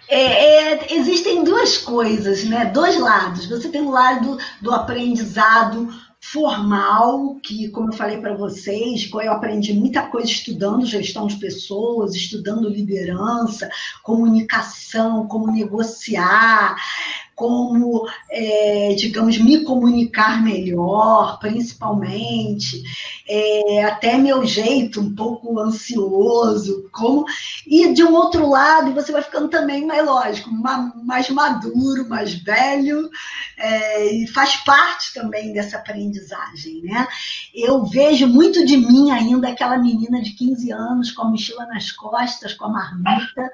É, 0.08 0.74
é, 0.74 0.94
existem 0.94 1.42
duas 1.42 1.78
coisas, 1.78 2.44
né? 2.44 2.66
Dois 2.66 3.00
lados. 3.00 3.46
Você 3.46 3.68
tem 3.68 3.80
o 3.80 3.90
lado 3.90 4.38
do 4.60 4.72
aprendizado 4.72 5.88
formal, 6.20 7.36
que, 7.36 7.68
como 7.70 7.88
eu 7.88 7.96
falei 7.96 8.18
para 8.18 8.34
vocês, 8.34 9.08
eu 9.10 9.32
aprendi 9.32 9.72
muita 9.72 10.02
coisa 10.02 10.28
estudando 10.28 10.84
gestão 10.84 11.26
de 11.26 11.36
pessoas, 11.36 12.14
estudando 12.14 12.68
liderança, 12.68 13.70
comunicação, 14.02 15.26
como 15.26 15.50
negociar, 15.50 16.76
como, 17.38 18.04
é, 18.28 18.96
digamos, 18.98 19.38
me 19.38 19.62
comunicar 19.62 20.42
melhor, 20.42 21.38
principalmente, 21.38 22.82
é, 23.28 23.84
até 23.84 24.18
meu 24.18 24.44
jeito 24.44 25.00
um 25.00 25.14
pouco 25.14 25.56
ansioso, 25.60 26.88
como 26.90 27.24
e 27.64 27.92
de 27.92 28.02
um 28.02 28.12
outro 28.12 28.50
lado 28.50 28.92
você 28.92 29.12
vai 29.12 29.22
ficando 29.22 29.46
também 29.46 29.86
mais 29.86 30.04
lógico, 30.04 30.50
mais 30.50 31.30
maduro, 31.30 32.08
mais 32.08 32.34
velho, 32.34 33.08
é, 33.56 34.14
e 34.16 34.26
faz 34.26 34.56
parte 34.56 35.14
também 35.14 35.52
dessa 35.52 35.76
aprendizagem, 35.76 36.82
né? 36.82 37.06
Eu 37.54 37.84
vejo 37.84 38.26
muito 38.26 38.66
de 38.66 38.76
mim 38.76 39.12
ainda 39.12 39.50
aquela 39.50 39.78
menina 39.78 40.20
de 40.20 40.32
15 40.32 40.72
anos 40.72 41.12
com 41.12 41.22
a 41.22 41.30
mochila 41.30 41.66
nas 41.66 41.92
costas, 41.92 42.52
com 42.54 42.64
a 42.64 42.68
marmita, 42.68 43.48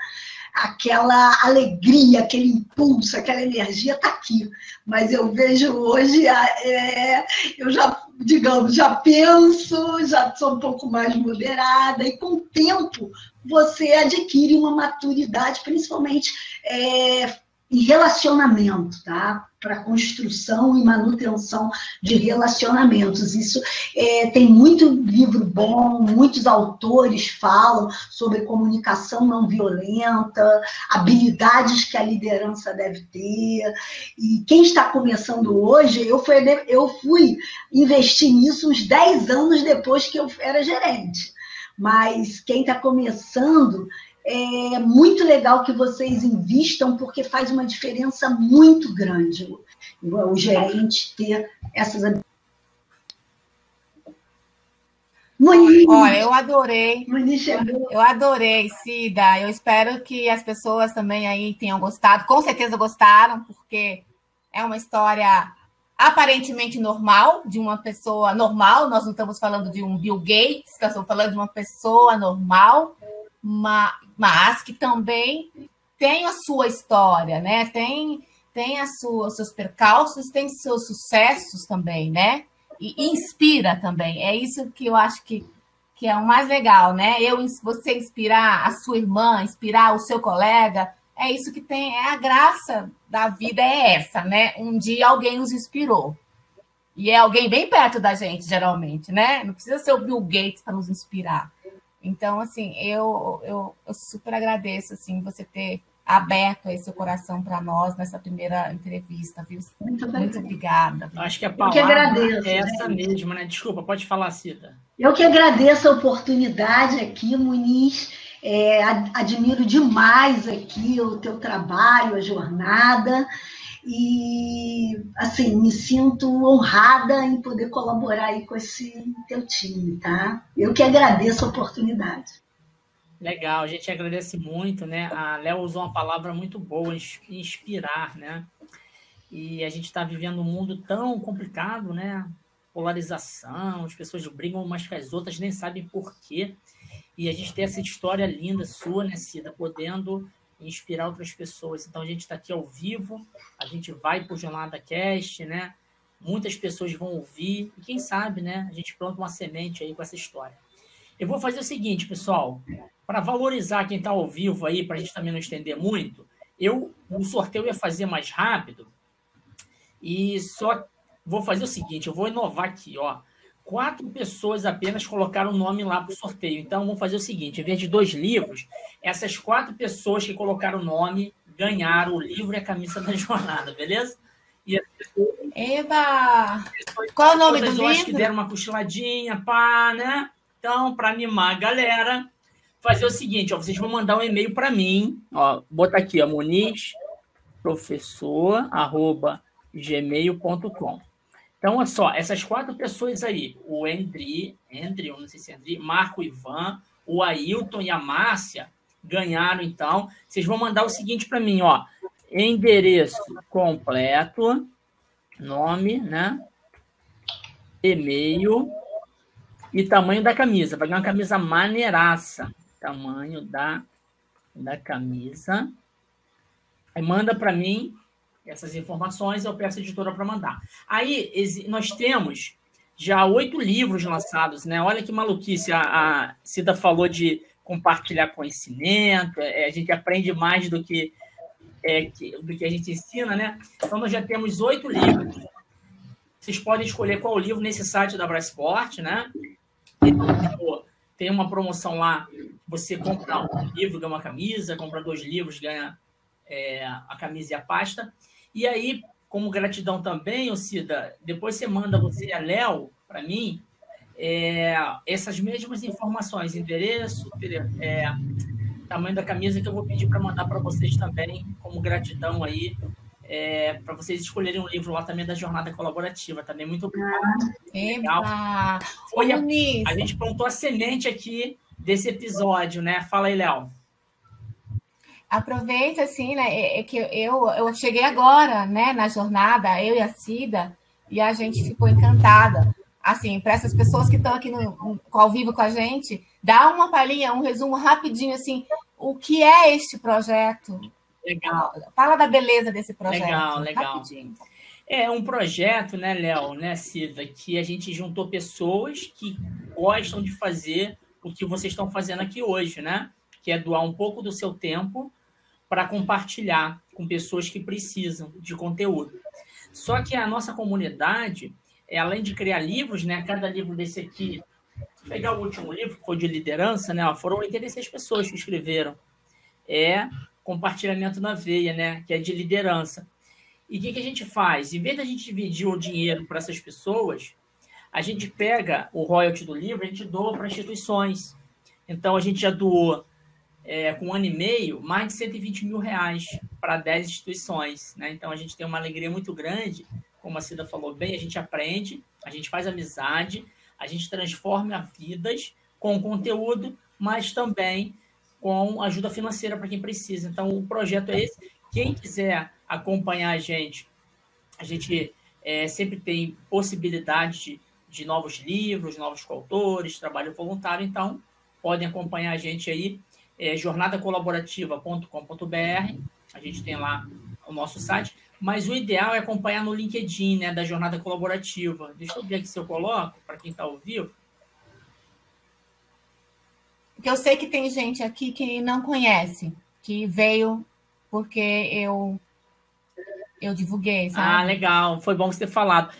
aquela 0.54 1.36
alegria, 1.42 2.20
aquele 2.20 2.52
impulso, 2.52 3.16
aquela 3.16 3.42
energia 3.42 3.94
está 3.94 4.08
aqui. 4.08 4.48
Mas 4.86 5.12
eu 5.12 5.32
vejo 5.32 5.72
hoje, 5.72 6.26
é, 6.28 7.26
eu 7.58 7.70
já, 7.70 8.00
digamos, 8.20 8.74
já 8.74 8.94
penso, 8.94 10.06
já 10.06 10.34
sou 10.36 10.54
um 10.54 10.60
pouco 10.60 10.88
mais 10.88 11.14
moderada, 11.16 12.04
e 12.04 12.16
com 12.18 12.34
o 12.34 12.40
tempo 12.40 13.10
você 13.44 13.92
adquire 13.92 14.54
uma 14.54 14.70
maturidade, 14.70 15.60
principalmente 15.64 16.32
é, 16.64 17.43
em 17.70 17.80
relacionamento, 17.80 19.02
tá? 19.02 19.46
Para 19.60 19.82
construção 19.82 20.76
e 20.76 20.84
manutenção 20.84 21.70
de 22.02 22.16
relacionamentos. 22.16 23.34
Isso 23.34 23.60
é, 23.96 24.30
tem 24.30 24.46
muito 24.46 24.88
livro 24.88 25.44
bom, 25.44 26.00
muitos 26.02 26.46
autores 26.46 27.28
falam 27.28 27.88
sobre 28.10 28.42
comunicação 28.42 29.26
não 29.26 29.48
violenta, 29.48 30.62
habilidades 30.90 31.84
que 31.84 31.96
a 31.96 32.02
liderança 32.02 32.74
deve 32.74 33.00
ter. 33.06 33.72
E 34.18 34.44
quem 34.46 34.62
está 34.62 34.84
começando 34.90 35.56
hoje, 35.56 36.06
eu 36.06 36.22
fui, 36.22 36.34
eu 36.68 36.88
fui 37.00 37.36
investir 37.72 38.32
nisso 38.32 38.70
uns 38.70 38.86
10 38.86 39.30
anos 39.30 39.62
depois 39.62 40.06
que 40.06 40.18
eu 40.18 40.30
era 40.38 40.62
gerente. 40.62 41.32
Mas 41.76 42.38
quem 42.38 42.60
está 42.60 42.76
começando 42.76 43.88
é 44.24 44.78
muito 44.78 45.22
legal 45.22 45.64
que 45.64 45.72
vocês 45.72 46.24
invistam, 46.24 46.96
porque 46.96 47.22
faz 47.22 47.50
uma 47.50 47.64
diferença 47.64 48.30
muito 48.30 48.94
grande 48.94 49.44
o, 50.02 50.30
o 50.30 50.36
gerente 50.36 51.14
ter 51.14 51.50
essas 51.74 52.02
Muniz. 55.38 55.84
Olha, 55.88 56.20
eu 56.20 56.32
adorei. 56.32 57.04
Eu 57.90 58.00
adorei, 58.00 58.70
Cida. 58.82 59.40
Eu 59.40 59.50
espero 59.50 60.00
que 60.00 60.30
as 60.30 60.42
pessoas 60.42 60.94
também 60.94 61.26
aí 61.26 61.52
tenham 61.54 61.78
gostado. 61.78 62.24
Com 62.24 62.40
certeza 62.40 62.76
gostaram, 62.76 63.40
porque 63.44 64.04
é 64.52 64.64
uma 64.64 64.76
história 64.76 65.52
aparentemente 65.98 66.78
normal, 66.78 67.42
de 67.44 67.58
uma 67.58 67.76
pessoa 67.76 68.32
normal. 68.34 68.88
Nós 68.88 69.04
não 69.04 69.10
estamos 69.10 69.38
falando 69.38 69.70
de 69.70 69.82
um 69.82 69.98
Bill 69.98 70.18
Gates, 70.18 70.72
estamos 70.72 71.06
falando 71.06 71.30
de 71.30 71.36
uma 71.36 71.48
pessoa 71.48 72.16
normal 72.16 72.96
mas 73.44 74.62
que 74.62 74.72
também 74.72 75.52
tem 75.98 76.24
a 76.24 76.32
sua 76.46 76.66
história, 76.66 77.40
né? 77.42 77.66
Tem, 77.66 78.26
tem 78.54 78.80
a 78.80 78.86
sua, 78.86 79.26
os 79.26 79.36
seus 79.36 79.52
percalços, 79.52 80.30
tem 80.30 80.48
seus 80.48 80.86
sucessos 80.86 81.66
também, 81.68 82.10
né? 82.10 82.44
E 82.80 83.10
inspira 83.10 83.76
também. 83.76 84.24
É 84.24 84.34
isso 84.34 84.70
que 84.70 84.86
eu 84.86 84.96
acho 84.96 85.22
que, 85.24 85.46
que 85.94 86.06
é 86.06 86.16
o 86.16 86.26
mais 86.26 86.48
legal, 86.48 86.94
né? 86.94 87.20
Eu, 87.20 87.36
você 87.62 87.98
inspirar 87.98 88.66
a 88.66 88.70
sua 88.72 88.96
irmã, 88.96 89.42
inspirar 89.42 89.94
o 89.94 90.00
seu 90.00 90.20
colega, 90.20 90.94
é 91.14 91.30
isso 91.30 91.52
que 91.52 91.60
tem, 91.60 91.94
é 91.94 92.12
a 92.12 92.16
graça 92.16 92.90
da 93.08 93.28
vida, 93.28 93.60
é 93.60 93.94
essa, 93.94 94.24
né? 94.24 94.54
Um 94.56 94.78
dia 94.78 95.08
alguém 95.08 95.38
nos 95.38 95.52
inspirou. 95.52 96.16
E 96.96 97.10
é 97.10 97.16
alguém 97.16 97.48
bem 97.48 97.68
perto 97.68 98.00
da 98.00 98.14
gente, 98.14 98.46
geralmente, 98.46 99.12
né? 99.12 99.44
Não 99.44 99.52
precisa 99.52 99.78
ser 99.78 99.92
o 99.92 100.04
Bill 100.04 100.20
Gates 100.20 100.62
para 100.62 100.74
nos 100.74 100.88
inspirar. 100.88 101.52
Então, 102.04 102.38
assim, 102.38 102.78
eu, 102.78 103.40
eu, 103.44 103.74
eu 103.86 103.94
super 103.94 104.34
agradeço 104.34 104.92
assim, 104.92 105.22
você 105.22 105.42
ter 105.42 105.80
aberto 106.04 106.68
aí 106.68 106.76
seu 106.76 106.92
coração 106.92 107.42
para 107.42 107.60
nós 107.62 107.96
nessa 107.96 108.18
primeira 108.18 108.70
entrevista, 108.72 109.44
viu? 109.48 109.58
Muito, 109.80 110.06
Muito 110.06 110.38
obrigada. 110.38 111.10
Acho 111.16 111.38
que 111.38 111.46
a 111.46 111.50
palavra 111.50 111.72
que 111.72 111.78
agradeço, 111.78 112.46
é 112.46 112.56
essa 112.58 112.88
né? 112.88 112.94
mesma, 112.94 113.34
né? 113.34 113.44
Desculpa, 113.46 113.82
pode 113.82 114.06
falar, 114.06 114.30
Cida. 114.30 114.76
Eu 114.98 115.14
que 115.14 115.24
agradeço 115.24 115.88
a 115.88 115.92
oportunidade 115.92 117.00
aqui, 117.00 117.36
Muniz. 117.36 118.12
É, 118.42 118.82
admiro 119.14 119.64
demais 119.64 120.46
aqui 120.46 121.00
o 121.00 121.16
teu 121.16 121.38
trabalho, 121.38 122.16
a 122.16 122.20
jornada. 122.20 123.26
E, 123.86 125.04
assim, 125.16 125.56
me 125.60 125.70
sinto 125.70 126.26
honrada 126.44 127.24
em 127.24 127.42
poder 127.42 127.68
colaborar 127.68 128.26
aí 128.26 128.46
com 128.46 128.56
esse 128.56 129.14
teu 129.28 129.46
time, 129.46 129.98
tá? 129.98 130.46
Eu 130.56 130.72
que 130.72 130.82
agradeço 130.82 131.44
a 131.44 131.48
oportunidade. 131.48 132.32
Legal, 133.20 133.62
a 133.62 133.66
gente 133.66 133.90
agradece 133.90 134.38
muito, 134.38 134.86
né? 134.86 135.06
A 135.12 135.36
Léo 135.36 135.58
usou 135.58 135.82
uma 135.82 135.92
palavra 135.92 136.32
muito 136.32 136.58
boa, 136.58 136.96
inspirar, 137.28 138.16
né? 138.16 138.46
E 139.30 139.64
a 139.64 139.68
gente 139.68 139.84
está 139.84 140.02
vivendo 140.02 140.40
um 140.40 140.44
mundo 140.44 140.78
tão 140.78 141.18
complicado, 141.20 141.92
né? 141.92 142.26
Polarização, 142.72 143.84
as 143.84 143.94
pessoas 143.94 144.26
brigam 144.26 144.64
umas 144.64 144.86
com 144.86 144.94
as 144.94 145.12
outras, 145.12 145.38
nem 145.38 145.52
sabem 145.52 145.86
por 145.86 146.14
quê. 146.20 146.54
E 147.16 147.28
a 147.28 147.32
gente 147.32 147.52
tem 147.54 147.64
essa 147.64 147.80
história 147.80 148.26
linda 148.26 148.64
sua, 148.64 149.04
né, 149.04 149.16
Cida, 149.16 149.52
podendo 149.52 150.28
inspirar 150.68 151.08
outras 151.08 151.32
pessoas. 151.32 151.86
Então 151.86 152.02
a 152.02 152.06
gente 152.06 152.20
está 152.20 152.34
aqui 152.34 152.52
ao 152.52 152.66
vivo, 152.66 153.26
a 153.58 153.66
gente 153.66 153.92
vai 153.92 154.24
por 154.24 154.36
Jornada 154.36 154.78
Cast, 154.78 155.44
né? 155.44 155.74
Muitas 156.20 156.56
pessoas 156.56 156.92
vão 156.94 157.08
ouvir 157.08 157.72
e 157.76 157.80
quem 157.80 157.98
sabe, 157.98 158.40
né? 158.40 158.66
A 158.70 158.72
gente 158.72 158.96
planta 158.96 159.18
uma 159.18 159.28
semente 159.28 159.82
aí 159.82 159.94
com 159.94 160.02
essa 160.02 160.14
história. 160.14 160.56
Eu 161.18 161.28
vou 161.28 161.38
fazer 161.38 161.60
o 161.60 161.64
seguinte, 161.64 162.06
pessoal, 162.06 162.60
para 163.06 163.20
valorizar 163.20 163.86
quem 163.86 163.98
está 163.98 164.10
ao 164.10 164.26
vivo 164.28 164.66
aí, 164.66 164.84
para 164.84 164.96
a 164.96 164.98
gente 164.98 165.14
também 165.14 165.32
não 165.32 165.38
estender 165.38 165.76
muito, 165.76 166.26
eu 166.58 166.92
o 167.10 167.24
sorteio 167.24 167.66
ia 167.66 167.74
fazer 167.74 168.06
mais 168.06 168.30
rápido 168.30 168.88
e 170.00 170.40
só 170.40 170.86
vou 171.24 171.42
fazer 171.42 171.64
o 171.64 171.68
seguinte, 171.68 172.08
eu 172.08 172.14
vou 172.14 172.28
inovar 172.28 172.66
aqui, 172.66 172.98
ó. 172.98 173.20
Quatro 173.64 174.06
pessoas 174.10 174.66
apenas 174.66 175.06
colocaram 175.06 175.50
o 175.50 175.56
nome 175.56 175.82
lá 175.82 176.02
para 176.02 176.12
o 176.12 176.16
sorteio. 176.16 176.60
Então, 176.60 176.84
vamos 176.84 176.98
fazer 176.98 177.16
o 177.16 177.20
seguinte: 177.20 177.62
em 177.62 177.64
vez 177.64 177.80
de 177.80 177.88
dois 177.88 178.10
livros, 178.10 178.68
essas 179.04 179.36
quatro 179.36 179.74
pessoas 179.74 180.24
que 180.24 180.32
colocaram 180.32 180.80
o 180.80 180.84
nome 180.84 181.34
ganharam 181.58 182.14
o 182.14 182.20
livro 182.20 182.54
e 182.54 182.56
a 182.56 182.64
camisa 182.64 183.02
da 183.02 183.12
jornada, 183.14 183.72
beleza? 183.74 184.16
E 184.66 184.78
as 184.78 184.84
pessoas, 184.96 185.34
Eba! 185.54 186.64
Qual 187.14 187.32
é 187.32 187.36
o 187.36 187.38
nome 187.38 187.60
do 187.60 187.70
livro? 187.70 188.04
Que 188.06 188.12
deram 188.14 188.32
uma 188.32 188.48
cochiladinha, 188.48 189.42
pá, 189.44 189.92
né? 189.94 190.30
Então, 190.58 190.96
para 190.96 191.10
animar 191.10 191.54
a 191.54 191.58
galera, 191.58 192.30
fazer 192.80 193.04
o 193.04 193.10
seguinte: 193.10 193.52
ó, 193.52 193.58
vocês 193.58 193.76
vão 193.76 193.90
mandar 193.90 194.16
um 194.16 194.22
e-mail 194.22 194.54
para 194.54 194.70
mim, 194.70 195.22
ó, 195.32 195.62
botar 195.70 195.98
aqui, 195.98 196.22
ó, 196.22 196.26
Muniz, 196.26 196.94
professor, 197.62 198.66
arroba 198.72 199.42
gmail.com. 199.72 201.00
Então, 201.58 201.76
olha 201.76 201.86
só, 201.86 202.10
essas 202.10 202.42
quatro 202.42 202.74
pessoas 202.74 203.22
aí, 203.22 203.56
o 203.64 203.84
Andri, 203.84 204.56
Andri, 204.72 205.08
não 205.08 205.28
sei 205.28 205.40
se 205.40 205.52
é 205.52 205.56
Andri, 205.56 205.78
Marco 205.78 206.22
Ivan, 206.22 206.80
o 207.06 207.22
Ailton 207.22 207.82
e 207.82 207.90
a 207.90 207.98
Márcia, 207.98 208.70
ganharam, 209.04 209.62
então. 209.62 210.08
Vocês 210.26 210.44
vão 210.44 210.58
mandar 210.58 210.84
o 210.84 210.88
seguinte 210.88 211.28
para 211.28 211.40
mim, 211.40 211.60
ó. 211.62 211.84
Endereço 212.30 213.22
completo, 213.48 214.66
nome, 215.38 216.00
né? 216.00 216.40
E-mail 217.82 218.70
e 219.72 219.84
tamanho 219.84 220.22
da 220.22 220.34
camisa. 220.34 220.76
Vai 220.76 220.88
ganhar 220.88 220.98
uma 220.98 221.04
camisa 221.04 221.38
maneiraça. 221.38 222.52
Tamanho 222.80 223.42
da, 223.42 223.82
da 224.54 224.76
camisa. 224.76 225.70
Aí 226.94 227.02
manda 227.02 227.34
para 227.34 227.52
mim 227.52 227.94
essas 228.46 228.74
informações, 228.74 229.44
eu 229.44 229.54
peço 229.54 229.78
a 229.78 229.82
editora 229.82 230.12
para 230.12 230.24
mandar. 230.24 230.60
Aí 230.86 231.32
nós 231.66 231.90
temos 231.90 232.56
já 232.96 233.24
oito 233.24 233.60
livros 233.60 234.04
lançados, 234.04 234.64
né? 234.64 234.80
Olha 234.82 235.02
que 235.02 235.10
maluquice. 235.10 235.72
A, 235.72 235.80
a 235.80 236.34
Cida 236.42 236.74
falou 236.74 237.08
de 237.08 237.42
compartilhar 237.64 238.28
conhecimento, 238.28 239.40
é, 239.40 239.64
a 239.64 239.70
gente 239.70 239.90
aprende 239.90 240.32
mais 240.32 240.68
do 240.68 240.84
que, 240.84 241.12
é, 241.82 242.04
que, 242.04 242.36
do 242.42 242.54
que 242.56 242.64
a 242.64 242.70
gente 242.70 242.92
ensina, 242.92 243.34
né? 243.34 243.58
Então 243.76 243.98
nós 243.98 244.12
já 244.12 244.22
temos 244.22 244.60
oito 244.60 244.88
livros. 244.88 245.34
Vocês 246.38 246.58
podem 246.58 246.86
escolher 246.86 247.20
qual 247.20 247.38
livro 247.38 247.62
nesse 247.62 247.84
site 247.84 248.18
da 248.18 248.26
Brasport, 248.26 248.98
né? 248.98 249.32
Tem 251.16 251.30
uma 251.30 251.48
promoção 251.48 251.98
lá, 251.98 252.28
você 252.68 252.98
compra 252.98 253.40
um 253.40 253.70
livro, 253.74 253.98
ganha 253.98 254.12
uma 254.12 254.20
camisa, 254.20 254.76
compra 254.76 255.02
dois 255.02 255.22
livros, 255.22 255.58
ganha 255.58 255.96
é, 256.46 256.84
a 256.84 257.16
camisa 257.18 257.52
e 257.52 257.56
a 257.56 257.62
pasta. 257.62 258.12
E 258.54 258.66
aí, 258.66 259.02
como 259.28 259.50
gratidão 259.50 260.02
também, 260.02 260.50
ô 260.50 260.56
Cida, 260.56 261.16
depois 261.24 261.54
você 261.54 261.66
manda 261.66 261.98
você 261.98 262.30
a 262.32 262.38
Léo 262.38 262.90
para 263.08 263.22
mim 263.22 263.62
é, 264.16 264.76
essas 265.06 265.40
mesmas 265.40 265.82
informações, 265.82 266.54
endereço, 266.54 267.30
é, 267.80 268.04
tamanho 268.88 269.14
da 269.14 269.22
camisa 269.22 269.60
que 269.60 269.68
eu 269.68 269.72
vou 269.72 269.84
pedir 269.84 270.06
para 270.06 270.20
mandar 270.20 270.46
para 270.46 270.58
vocês 270.58 270.96
também, 270.96 271.46
como 271.60 271.80
gratidão 271.80 272.44
aí, 272.44 272.76
é, 273.24 273.74
para 273.84 273.94
vocês 273.94 274.20
escolherem 274.20 274.60
um 274.60 274.68
livro 274.68 274.92
lá 274.92 275.02
também 275.02 275.24
da 275.24 275.34
jornada 275.34 275.72
colaborativa, 275.72 276.42
também 276.42 276.66
muito 276.66 276.90
legal. 277.72 278.22
Foi 279.10 279.32
a, 279.32 279.36
a 279.36 279.94
gente 279.94 280.16
plantou 280.16 280.46
a 280.46 280.50
semente 280.50 281.08
aqui 281.08 281.58
desse 281.78 282.08
episódio, 282.08 282.82
né? 282.82 283.02
Fala 283.02 283.28
aí, 283.28 283.34
Léo 283.34 283.70
aproveita 285.36 286.02
assim, 286.02 286.36
né? 286.36 286.46
É, 286.54 286.80
é, 286.80 286.82
que 286.82 286.96
eu, 286.96 287.48
eu 287.48 287.74
cheguei 287.74 288.04
agora, 288.04 288.66
né, 288.66 288.92
na 288.92 289.08
jornada, 289.08 289.82
eu 289.82 289.96
e 289.96 290.00
a 290.00 290.08
Cida, 290.08 290.76
e 291.10 291.20
a 291.20 291.32
gente 291.32 291.64
ficou 291.64 291.88
encantada. 291.88 292.74
Assim, 293.04 293.38
para 293.38 293.52
essas 293.52 293.74
pessoas 293.74 294.08
que 294.08 294.16
estão 294.16 294.32
aqui 294.32 294.50
no, 294.50 294.62
no, 294.62 295.00
ao 295.12 295.30
vivo 295.30 295.52
com 295.52 295.60
a 295.60 295.68
gente, 295.68 296.26
dá 296.42 296.70
uma 296.70 296.90
palhinha, 296.90 297.34
um 297.34 297.42
resumo 297.42 297.76
rapidinho, 297.76 298.34
assim, 298.34 298.64
o 298.96 299.14
que 299.14 299.42
é 299.42 299.74
este 299.74 299.98
projeto? 299.98 300.80
Legal. 301.22 301.74
Fala 301.94 302.16
da 302.16 302.26
beleza 302.26 302.72
desse 302.72 302.94
projeto. 302.94 303.24
Legal, 303.24 303.58
legal. 303.58 303.94
Rapidinho. 303.98 304.34
É 304.86 305.10
um 305.10 305.22
projeto, 305.22 305.98
né, 305.98 306.14
Léo, 306.14 306.54
né, 306.54 306.74
Cida, 306.76 307.26
que 307.26 307.58
a 307.58 307.62
gente 307.62 307.92
juntou 307.92 308.28
pessoas 308.28 309.12
que 309.14 309.36
gostam 309.74 310.22
de 310.22 310.30
fazer 310.32 310.98
o 311.22 311.30
que 311.32 311.44
vocês 311.44 311.72
estão 311.72 311.90
fazendo 311.90 312.20
aqui 312.20 312.42
hoje, 312.42 312.80
né? 312.80 313.10
Que 313.42 313.52
é 313.52 313.58
doar 313.58 313.82
um 313.82 313.92
pouco 313.92 314.22
do 314.22 314.32
seu 314.32 314.54
tempo 314.54 315.12
para 315.68 315.86
compartilhar 315.88 316.82
com 316.94 317.06
pessoas 317.06 317.50
que 317.50 317.60
precisam 317.60 318.32
de 318.36 318.54
conteúdo. 318.54 319.20
Só 319.72 320.02
que 320.02 320.14
a 320.14 320.26
nossa 320.26 320.54
comunidade, 320.54 321.54
além 321.98 322.22
de 322.22 322.34
criar 322.34 322.60
livros, 322.60 323.04
né, 323.04 323.22
cada 323.26 323.48
livro 323.48 323.74
desse 323.74 324.00
aqui, 324.00 324.42
vou 324.76 325.08
pegar 325.08 325.38
o 325.38 325.42
último 325.42 325.72
livro, 325.72 325.96
que 325.96 326.04
foi 326.04 326.16
de 326.16 326.26
liderança, 326.26 326.94
né, 326.94 327.02
foram 327.14 327.38
86 327.38 327.88
pessoas 327.88 328.28
que 328.28 328.36
escreveram. 328.36 328.96
É 329.68 330.08
compartilhamento 330.42 331.20
na 331.20 331.34
veia, 331.34 331.72
né, 331.72 332.04
que 332.06 332.12
é 332.12 332.18
de 332.18 332.32
liderança. 332.32 333.06
E 333.68 333.78
o 333.78 333.80
que, 333.80 333.92
que 333.92 333.98
a 333.98 334.02
gente 334.02 334.24
faz? 334.24 334.74
Em 334.74 334.80
vez 334.80 334.96
da 334.96 335.04
gente 335.04 335.24
dividir 335.24 335.66
o 335.66 335.78
dinheiro 335.78 336.26
para 336.26 336.38
essas 336.38 336.60
pessoas, 336.60 337.34
a 337.90 338.02
gente 338.02 338.28
pega 338.28 338.88
o 338.92 339.04
royalty 339.04 339.44
do 339.44 339.54
livro, 339.54 339.84
a 339.84 339.86
gente 339.86 340.04
doa 340.04 340.36
para 340.36 340.46
instituições. 340.46 341.36
Então, 341.88 342.16
a 342.16 342.20
gente 342.20 342.40
já 342.40 342.50
doou 342.50 343.06
é, 343.64 343.94
com 343.94 344.08
um 344.08 344.14
ano 344.14 344.26
e 344.26 344.36
meio, 344.36 344.82
mais 344.82 345.08
de 345.08 345.12
120 345.14 345.64
mil 345.64 345.78
reais 345.78 346.26
para 346.60 346.76
10 346.76 347.06
instituições. 347.06 347.94
Né? 347.96 348.12
Então, 348.12 348.30
a 348.30 348.36
gente 348.36 348.56
tem 348.56 348.66
uma 348.66 348.78
alegria 348.78 349.10
muito 349.10 349.32
grande, 349.32 349.86
como 350.24 350.38
a 350.38 350.40
Cida 350.40 350.66
falou 350.66 350.94
bem, 350.94 351.14
a 351.14 351.18
gente 351.18 351.38
aprende, 351.38 352.02
a 352.24 352.30
gente 352.30 352.48
faz 352.48 352.66
amizade, 352.66 353.44
a 353.78 353.86
gente 353.86 354.08
transforma 354.08 354.90
vidas 354.98 355.54
com 355.78 356.00
conteúdo, 356.00 356.78
mas 356.98 357.32
também 357.32 357.94
com 358.40 358.80
ajuda 358.80 359.10
financeira 359.10 359.54
para 359.54 359.68
quem 359.68 359.82
precisa. 359.82 360.30
Então, 360.30 360.48
o 360.48 360.66
projeto 360.66 361.10
é 361.10 361.20
esse. 361.20 361.52
Quem 361.70 361.92
quiser 361.92 362.50
acompanhar 362.66 363.32
a 363.32 363.38
gente, 363.38 363.86
a 364.58 364.64
gente 364.64 365.14
é, 365.44 365.68
sempre 365.68 366.00
tem 366.00 366.34
possibilidade 366.48 367.44
de, 367.44 367.60
de 367.90 368.06
novos 368.06 368.38
livros, 368.38 368.96
novos 368.96 369.22
coautores, 369.24 369.98
trabalho 369.98 370.32
voluntário, 370.32 370.86
então 370.86 371.20
podem 371.60 371.86
acompanhar 371.86 372.32
a 372.32 372.38
gente 372.38 372.70
aí 372.70 372.98
é 373.38 373.54
jornadacolaborativa.com.br. 373.56 375.98
A 376.32 376.40
gente 376.40 376.62
tem 376.62 376.76
lá 376.76 377.06
o 377.46 377.52
nosso 377.52 377.78
site. 377.78 378.16
Mas 378.40 378.68
o 378.68 378.74
ideal 378.74 379.14
é 379.14 379.18
acompanhar 379.18 379.64
no 379.64 379.72
LinkedIn, 379.72 380.38
né, 380.38 380.52
da 380.52 380.64
Jornada 380.64 380.98
Colaborativa. 380.98 381.94
Deixa 381.96 382.18
eu 382.18 382.22
ver 382.22 382.36
aqui 382.36 382.46
se 382.46 382.58
eu 382.58 382.66
coloco, 382.66 383.18
para 383.26 383.36
quem 383.36 383.50
está 383.50 383.64
ao 383.64 383.78
vivo. 383.78 384.10
Porque 386.94 387.08
eu 387.08 387.16
sei 387.16 387.36
que 387.36 387.46
tem 387.46 387.70
gente 387.70 388.02
aqui 388.02 388.32
que 388.32 388.60
não 388.60 388.82
conhece, 388.82 389.52
que 389.82 390.06
veio 390.06 390.64
porque 391.10 391.70
eu 391.72 392.18
eu 393.40 393.54
divulguei, 393.54 394.10
sabe? 394.10 394.26
Ah, 394.26 394.42
legal. 394.42 395.00
Foi 395.00 395.14
bom 395.14 395.30
você 395.30 395.40
ter 395.40 395.52
falado. 395.52 395.94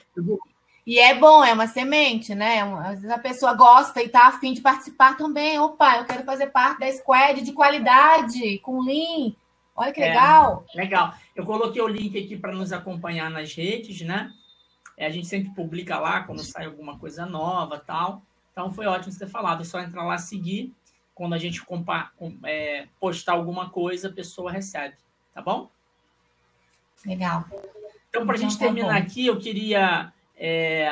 E 0.87 0.99
é 0.99 1.15
bom, 1.15 1.45
é 1.45 1.53
uma 1.53 1.67
semente, 1.67 2.35
né? 2.35 2.63
Às 2.63 3.01
vezes 3.01 3.11
a 3.11 3.19
pessoa 3.19 3.55
gosta 3.55 4.03
e 4.03 4.07
está 4.07 4.29
afim 4.29 4.53
de 4.53 4.61
participar 4.61 5.17
também. 5.17 5.59
Opa, 5.59 5.99
eu 5.99 6.05
quero 6.05 6.25
fazer 6.25 6.49
parte 6.49 6.81
da 6.81 6.93
squad 6.93 7.43
de 7.43 7.53
qualidade, 7.53 8.59
com 8.59 8.81
Lean. 8.81 9.35
Olha 9.77 9.93
que 9.93 10.01
legal. 10.01 10.65
É, 10.73 10.77
legal. 10.77 11.15
Eu 11.35 11.45
coloquei 11.45 11.83
o 11.83 11.89
link 11.89 12.17
aqui 12.17 12.37
para 12.37 12.53
nos 12.53 12.73
acompanhar 12.73 13.31
nas 13.31 13.55
redes, 13.55 14.01
né? 14.03 14.33
É, 14.97 15.07
a 15.07 15.11
gente 15.11 15.27
sempre 15.27 15.53
publica 15.55 15.99
lá 15.99 16.23
quando 16.23 16.43
sai 16.45 16.67
alguma 16.67 16.99
coisa 16.99 17.27
nova 17.27 17.79
tal. 17.79 18.23
Então 18.53 18.73
foi 18.73 18.87
ótimo 18.87 19.13
você 19.13 19.19
ter 19.19 19.31
falado. 19.31 19.63
É 19.63 19.65
só 19.65 19.81
entrar 19.81 20.05
lá 20.05 20.17
seguir. 20.17 20.73
Quando 21.15 21.35
a 21.35 21.39
gente 21.39 21.63
compa 21.63 22.13
é, 22.45 22.87
postar 23.01 23.33
alguma 23.33 23.71
coisa, 23.71 24.09
a 24.09 24.13
pessoa 24.13 24.51
recebe. 24.51 24.97
Tá 25.33 25.43
bom? 25.43 25.69
Legal. 27.05 27.45
Então, 28.09 28.25
para 28.25 28.37
a 28.37 28.39
então, 28.39 28.49
gente 28.49 28.59
tá 28.59 28.65
terminar 28.67 29.01
bom. 29.01 29.07
aqui, 29.07 29.27
eu 29.27 29.39
queria 29.39 30.13
é... 30.37 30.89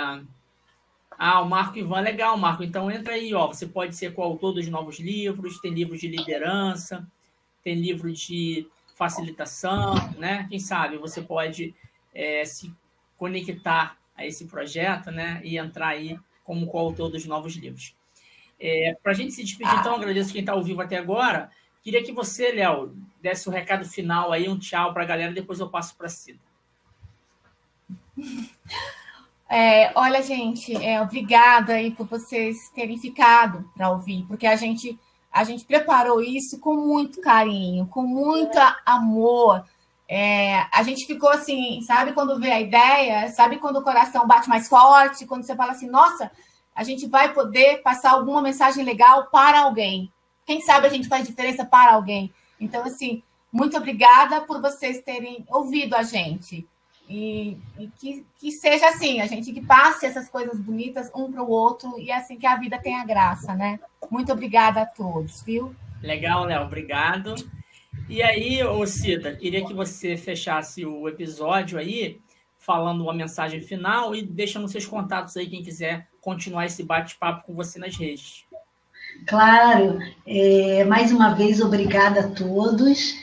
Ah, 1.19 1.41
o 1.41 1.49
Marco 1.49 1.79
Ivan, 1.79 2.01
legal, 2.01 2.37
Marco. 2.37 2.65
Então 2.65 2.91
entra 2.91 3.15
aí, 3.15 3.33
ó. 3.33 3.47
Você 3.47 3.67
pode 3.67 3.95
ser 3.95 4.13
coautor 4.13 4.53
dos 4.53 4.67
novos 4.69 4.99
livros, 4.99 5.61
tem 5.61 5.73
livros 5.73 6.01
de 6.01 6.09
liderança, 6.09 7.07
tem 7.63 7.75
livro 7.75 8.13
de 8.13 8.67
facilitação, 8.95 9.95
né? 10.19 10.47
Quem 10.49 10.59
sabe 10.59 10.97
você 10.97 11.23
pode 11.23 11.75
é, 12.15 12.45
se 12.45 12.73
conectar 13.17 13.97
a 14.17 14.27
esse 14.27 14.47
projeto, 14.47 15.11
né? 15.11 15.41
E 15.45 15.59
entrar 15.59 15.89
aí 15.89 16.19
como 16.45 16.67
coautor 16.67 17.11
dos 17.11 17.25
novos 17.25 17.55
livros. 17.55 17.95
É, 18.61 18.97
Para 19.03 19.13
a 19.13 19.15
gente 19.15 19.33
se 19.33 19.43
despedir, 19.43 19.75
então, 19.79 19.97
agradeço 19.97 20.33
quem 20.33 20.41
está 20.41 20.53
ao 20.53 20.63
vivo 20.63 20.81
até 20.81 20.97
agora. 20.97 21.51
Queria 21.83 22.03
que 22.03 22.13
você, 22.13 22.53
Léo, 22.53 22.95
desse 23.21 23.49
o 23.49 23.51
um 23.51 23.55
recado 23.55 23.85
final 23.85 24.31
aí, 24.31 24.49
um 24.49 24.59
tchau 24.59 24.93
para 24.93 25.03
a 25.03 25.07
galera, 25.07 25.33
depois 25.33 25.59
eu 25.59 25.69
passo 25.69 25.97
para 25.97 26.07
a 26.07 26.11
Cida. 26.11 26.39
É, 29.55 29.93
olha, 29.95 30.23
gente, 30.23 30.75
é, 30.75 30.99
obrigada 31.03 31.75
aí 31.75 31.91
por 31.91 32.07
vocês 32.07 32.71
terem 32.71 32.97
ficado 32.97 33.71
para 33.77 33.91
ouvir, 33.91 34.25
porque 34.27 34.47
a 34.47 34.57
gente 34.57 34.99
a 35.33 35.45
gente 35.45 35.65
preparou 35.65 36.21
isso 36.21 36.61
com 36.61 36.75
muito 36.75 37.21
carinho, 37.21 37.87
com 37.87 38.03
muito 38.03 38.59
amor. 38.85 39.65
É, 40.07 40.67
a 40.71 40.83
gente 40.83 41.07
ficou 41.07 41.31
assim, 41.31 41.81
sabe 41.87 42.13
quando 42.13 42.39
vê 42.39 42.51
a 42.51 42.61
ideia, 42.61 43.29
sabe 43.31 43.57
quando 43.57 43.79
o 43.79 43.83
coração 43.83 44.27
bate 44.27 44.49
mais 44.49 44.69
forte, 44.69 45.25
quando 45.25 45.45
você 45.45 45.57
fala 45.57 45.73
assim, 45.73 45.89
nossa, 45.89 46.31
a 46.75 46.85
gente 46.85 47.07
vai 47.07 47.33
poder 47.33 47.81
passar 47.83 48.11
alguma 48.13 48.43
mensagem 48.43 48.85
legal 48.85 49.29
para 49.31 49.61
alguém. 49.61 50.13
Quem 50.45 50.61
sabe 50.61 50.87
a 50.87 50.91
gente 50.91 51.09
faz 51.09 51.27
diferença 51.27 51.65
para 51.65 51.95
alguém. 51.95 52.33
Então, 52.61 52.85
assim, 52.85 53.23
muito 53.51 53.77
obrigada 53.77 54.43
por 54.43 54.61
vocês 54.61 55.03
terem 55.03 55.47
ouvido 55.49 55.95
a 55.95 56.03
gente. 56.03 56.67
E, 57.09 57.59
e 57.79 57.89
que, 57.99 58.25
que, 58.39 58.51
seja 58.51 58.89
assim, 58.89 59.21
a 59.21 59.27
gente 59.27 59.53
que 59.53 59.61
passe 59.61 60.07
essas 60.07 60.29
coisas 60.29 60.59
bonitas 60.59 61.11
um 61.15 61.31
para 61.31 61.43
o 61.43 61.51
outro 61.51 61.99
e 61.99 62.11
assim 62.11 62.39
que 62.39 62.47
a 62.47 62.57
vida 62.57 62.79
tenha 62.79 63.05
graça, 63.05 63.55
né? 63.55 63.79
Muito 64.11 64.33
obrigada 64.33 64.83
a 64.83 64.87
todos, 64.87 65.43
viu? 65.43 65.75
Legal, 66.03 66.45
Léo, 66.45 66.63
obrigado. 66.63 67.35
E 68.09 68.23
aí, 68.23 68.63
ô 68.65 68.87
Cida, 68.87 69.35
queria 69.37 69.65
que 69.65 69.75
você 69.75 70.17
fechasse 70.17 70.85
o 70.85 71.09
episódio 71.09 71.79
aí, 71.79 72.21
falando 72.59 73.03
uma 73.03 73.15
mensagem 73.15 73.61
final 73.61 74.15
e 74.15 74.23
deixando 74.23 74.69
seus 74.69 74.87
contatos 74.87 75.37
aí, 75.37 75.49
quem 75.49 75.63
quiser 75.63 76.09
continuar 76.21 76.67
esse 76.67 76.83
bate-papo 76.83 77.47
com 77.47 77.55
você 77.55 77.79
nas 77.79 77.97
redes. 77.97 78.45
Claro, 79.27 79.99
é, 80.27 80.85
mais 80.85 81.13
uma 81.13 81.35
vez, 81.35 81.61
obrigada 81.61 82.21
a 82.21 82.31
todos. 82.31 83.15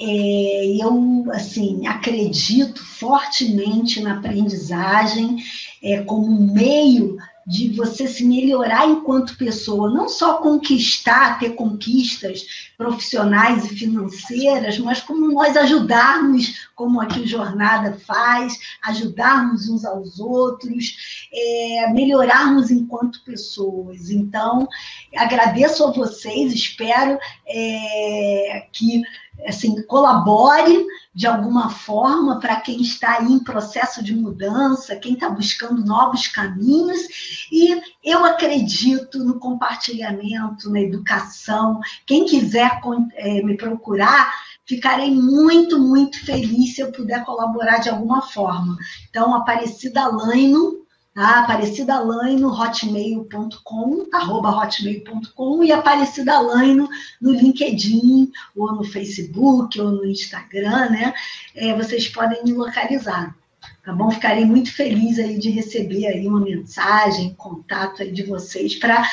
É, 0.00 0.76
eu, 0.80 1.24
assim, 1.32 1.86
acredito 1.86 2.84
fortemente 2.84 4.00
na 4.00 4.14
aprendizagem 4.14 5.36
é, 5.82 6.02
como 6.02 6.26
um 6.26 6.52
meio 6.52 7.16
de 7.46 7.70
você 7.74 8.08
se 8.08 8.24
melhorar 8.24 8.88
enquanto 8.88 9.36
pessoa, 9.36 9.90
não 9.90 10.08
só 10.08 10.38
conquistar, 10.38 11.38
ter 11.38 11.50
conquistas 11.50 12.70
profissionais 12.76 13.66
e 13.66 13.76
financeiras, 13.76 14.78
mas 14.78 15.00
como 15.00 15.30
nós 15.30 15.56
ajudarmos, 15.56 16.68
como 16.74 17.00
aqui 17.00 17.20
o 17.20 17.26
Jornada 17.26 17.98
faz, 17.98 18.58
ajudarmos 18.82 19.68
uns 19.68 19.84
aos 19.84 20.18
outros, 20.18 21.28
é, 21.32 21.92
melhorarmos 21.92 22.70
enquanto 22.70 23.22
pessoas. 23.24 24.08
Então, 24.10 24.66
agradeço 25.14 25.84
a 25.84 25.92
vocês, 25.92 26.52
espero 26.52 27.18
é, 27.46 28.66
que 28.72 29.02
assim, 29.46 29.82
colabore 29.82 30.86
de 31.14 31.26
alguma 31.26 31.70
forma 31.70 32.40
para 32.40 32.56
quem 32.56 32.80
está 32.80 33.22
em 33.22 33.38
processo 33.38 34.02
de 34.02 34.14
mudança, 34.14 34.96
quem 34.96 35.14
está 35.14 35.28
buscando 35.28 35.84
novos 35.84 36.26
caminhos. 36.26 37.46
E 37.52 37.80
eu 38.02 38.24
acredito 38.24 39.18
no 39.24 39.38
compartilhamento, 39.38 40.70
na 40.70 40.80
educação. 40.80 41.80
Quem 42.06 42.24
quiser 42.24 42.80
é, 43.14 43.42
me 43.42 43.56
procurar, 43.56 44.32
ficarei 44.66 45.10
muito, 45.10 45.78
muito 45.78 46.24
feliz 46.24 46.74
se 46.74 46.80
eu 46.80 46.90
puder 46.90 47.24
colaborar 47.24 47.78
de 47.78 47.90
alguma 47.90 48.22
forma. 48.22 48.76
Então, 49.08 49.34
Aparecida 49.34 50.08
Laino, 50.08 50.83
tá? 51.14 51.40
Aparecida 51.40 52.04
no 52.04 52.52
hotmail.com, 52.52 54.08
arroba 54.12 54.50
hotmail.com 54.50 55.64
e 55.64 55.72
Aparecida 55.72 56.40
Laino 56.40 56.88
no 57.20 57.30
LinkedIn, 57.30 58.30
ou 58.56 58.72
no 58.72 58.84
Facebook, 58.84 59.80
ou 59.80 59.92
no 59.92 60.04
Instagram, 60.04 60.90
né? 60.90 61.14
É, 61.54 61.72
vocês 61.74 62.08
podem 62.08 62.42
me 62.42 62.52
localizar. 62.52 63.34
Tá 63.82 63.92
bom? 63.92 64.10
Ficarei 64.10 64.44
muito 64.44 64.74
feliz 64.74 65.18
aí 65.18 65.38
de 65.38 65.50
receber 65.50 66.06
aí 66.06 66.26
uma 66.26 66.40
mensagem, 66.40 67.34
contato 67.34 68.02
aí 68.02 68.10
de 68.10 68.22
vocês 68.22 68.74
para 68.74 69.06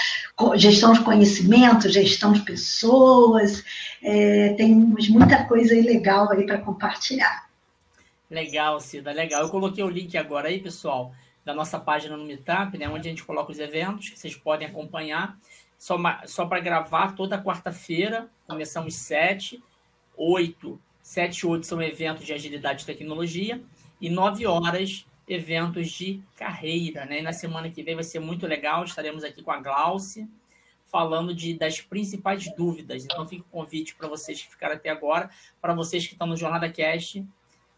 gestão 0.56 0.94
de 0.94 1.02
conhecimento, 1.02 1.90
gestão 1.90 2.34
de 2.34 2.42
pessoas. 2.42 3.64
É, 4.02 4.54
temos 4.54 5.08
muita 5.10 5.44
coisa 5.46 5.74
aí 5.74 5.82
legal 5.82 6.32
aí 6.32 6.46
para 6.46 6.58
compartilhar. 6.58 7.50
Legal, 8.30 8.80
Cida, 8.80 9.12
legal. 9.12 9.42
Eu 9.42 9.50
coloquei 9.50 9.84
o 9.84 9.90
link 9.90 10.18
agora 10.18 10.48
aí, 10.48 10.60
pessoal 10.60 11.14
da 11.44 11.54
nossa 11.54 11.80
página 11.80 12.16
no 12.16 12.26
Meetup, 12.26 12.78
né, 12.78 12.88
onde 12.88 13.08
a 13.08 13.12
gente 13.12 13.24
coloca 13.24 13.52
os 13.52 13.60
eventos 13.60 14.10
que 14.10 14.20
vocês 14.20 14.36
podem 14.36 14.68
acompanhar. 14.68 15.38
Só, 15.78 15.98
só 16.26 16.46
para 16.46 16.60
gravar 16.60 17.16
toda 17.16 17.42
quarta-feira, 17.42 18.30
começamos 18.48 18.96
7, 18.96 19.62
8, 20.16 20.80
7 21.02 21.40
e 21.40 21.48
8 21.48 21.66
são 21.66 21.82
eventos 21.82 22.26
de 22.26 22.34
agilidade 22.34 22.84
e 22.84 22.86
tecnologia, 22.86 23.62
e 24.00 24.10
9 24.10 24.46
horas, 24.46 25.06
eventos 25.28 25.90
de 25.90 26.22
carreira. 26.36 27.06
Né? 27.06 27.20
E 27.20 27.22
na 27.22 27.34
semana 27.34 27.70
que 27.70 27.82
vem 27.82 27.96
vai 27.96 28.04
ser 28.04 28.20
muito 28.20 28.46
legal, 28.46 28.84
estaremos 28.84 29.24
aqui 29.24 29.42
com 29.42 29.52
a 29.52 29.60
Glauce, 29.60 30.30
falando 30.86 31.34
de, 31.34 31.54
das 31.54 31.82
principais 31.82 32.54
dúvidas. 32.56 33.06
Então 33.06 33.28
fica 33.28 33.44
o 33.44 33.52
convite 33.52 33.96
para 33.96 34.08
vocês 34.08 34.42
que 34.42 34.50
ficaram 34.50 34.76
até 34.76 34.90
agora, 34.90 35.30
para 35.60 35.74
vocês 35.74 36.06
que 36.06 36.14
estão 36.14 36.28
no 36.28 36.38
Jornada 36.38 36.70
Cast, 36.70 37.26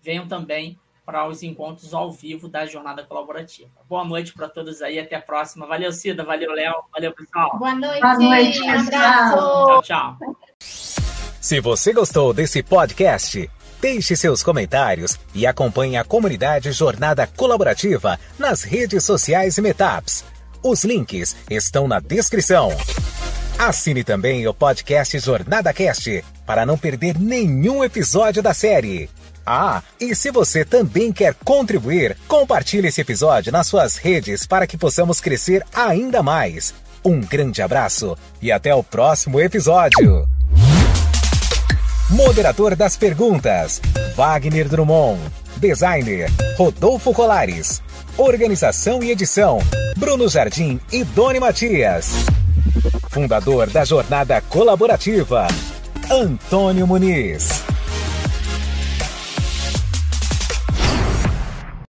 venham 0.01 0.27
também 0.27 0.77
para 1.05 1.27
os 1.27 1.43
encontros 1.43 1.93
ao 1.93 2.11
vivo 2.11 2.47
da 2.47 2.65
jornada 2.65 3.03
colaborativa. 3.03 3.69
Boa 3.87 4.05
noite 4.05 4.33
para 4.33 4.47
todos 4.47 4.81
aí, 4.81 4.99
até 4.99 5.15
a 5.15 5.21
próxima. 5.21 5.67
Valeu, 5.67 5.91
Cida, 5.91 6.23
valeu, 6.23 6.51
Léo, 6.51 6.73
valeu, 6.91 7.11
pessoal. 7.13 7.57
Boa 7.57 7.75
noite, 7.75 8.01
Boa 8.01 8.17
noite 8.17 8.61
um 8.61 8.79
abraço. 8.79 9.35
Tchau, 9.35 9.81
tchau. 9.81 10.17
Se 10.59 11.59
você 11.59 11.91
gostou 11.91 12.33
desse 12.33 12.63
podcast, 12.63 13.49
deixe 13.81 14.15
seus 14.15 14.41
comentários 14.41 15.19
e 15.35 15.45
acompanhe 15.45 15.97
a 15.97 16.05
comunidade 16.05 16.71
Jornada 16.71 17.27
Colaborativa 17.27 18.17
nas 18.39 18.63
redes 18.63 19.03
sociais 19.03 19.57
e 19.57 19.61
Metaps. 19.61 20.23
Os 20.63 20.85
links 20.85 21.35
estão 21.49 21.85
na 21.85 21.99
descrição. 21.99 22.69
Assine 23.59 24.03
também 24.03 24.47
o 24.47 24.53
podcast 24.53 25.19
Jornada 25.19 25.73
Cast 25.73 26.23
para 26.45 26.65
não 26.65 26.77
perder 26.77 27.19
nenhum 27.19 27.83
episódio 27.83 28.41
da 28.41 28.53
série. 28.53 29.09
Ah, 29.45 29.81
e 29.99 30.15
se 30.15 30.31
você 30.31 30.63
também 30.63 31.11
quer 31.11 31.35
contribuir, 31.43 32.17
compartilhe 32.27 32.87
esse 32.87 33.01
episódio 33.01 33.51
nas 33.51 33.67
suas 33.67 33.97
redes 33.97 34.45
para 34.45 34.65
que 34.65 34.77
possamos 34.77 35.19
crescer 35.19 35.63
ainda 35.73 36.23
mais. 36.23 36.73
Um 37.03 37.19
grande 37.19 37.61
abraço 37.61 38.17
e 38.41 38.51
até 38.51 38.73
o 38.73 38.81
próximo 38.81 39.39
episódio. 39.41 40.27
Moderador 42.09 42.75
das 42.75 42.95
perguntas: 42.95 43.81
Wagner 44.15 44.69
Drummond. 44.69 45.19
Designer: 45.57 46.31
Rodolfo 46.57 47.13
Colares. 47.13 47.81
Organização 48.17 49.03
e 49.03 49.11
edição: 49.11 49.59
Bruno 49.97 50.29
Jardim 50.29 50.79
e 50.91 51.03
Doni 51.03 51.39
Matias. 51.39 52.13
Fundador 53.09 53.69
da 53.69 53.83
Jornada 53.83 54.39
Colaborativa: 54.41 55.47
Antônio 56.09 56.87
Muniz. 56.87 57.63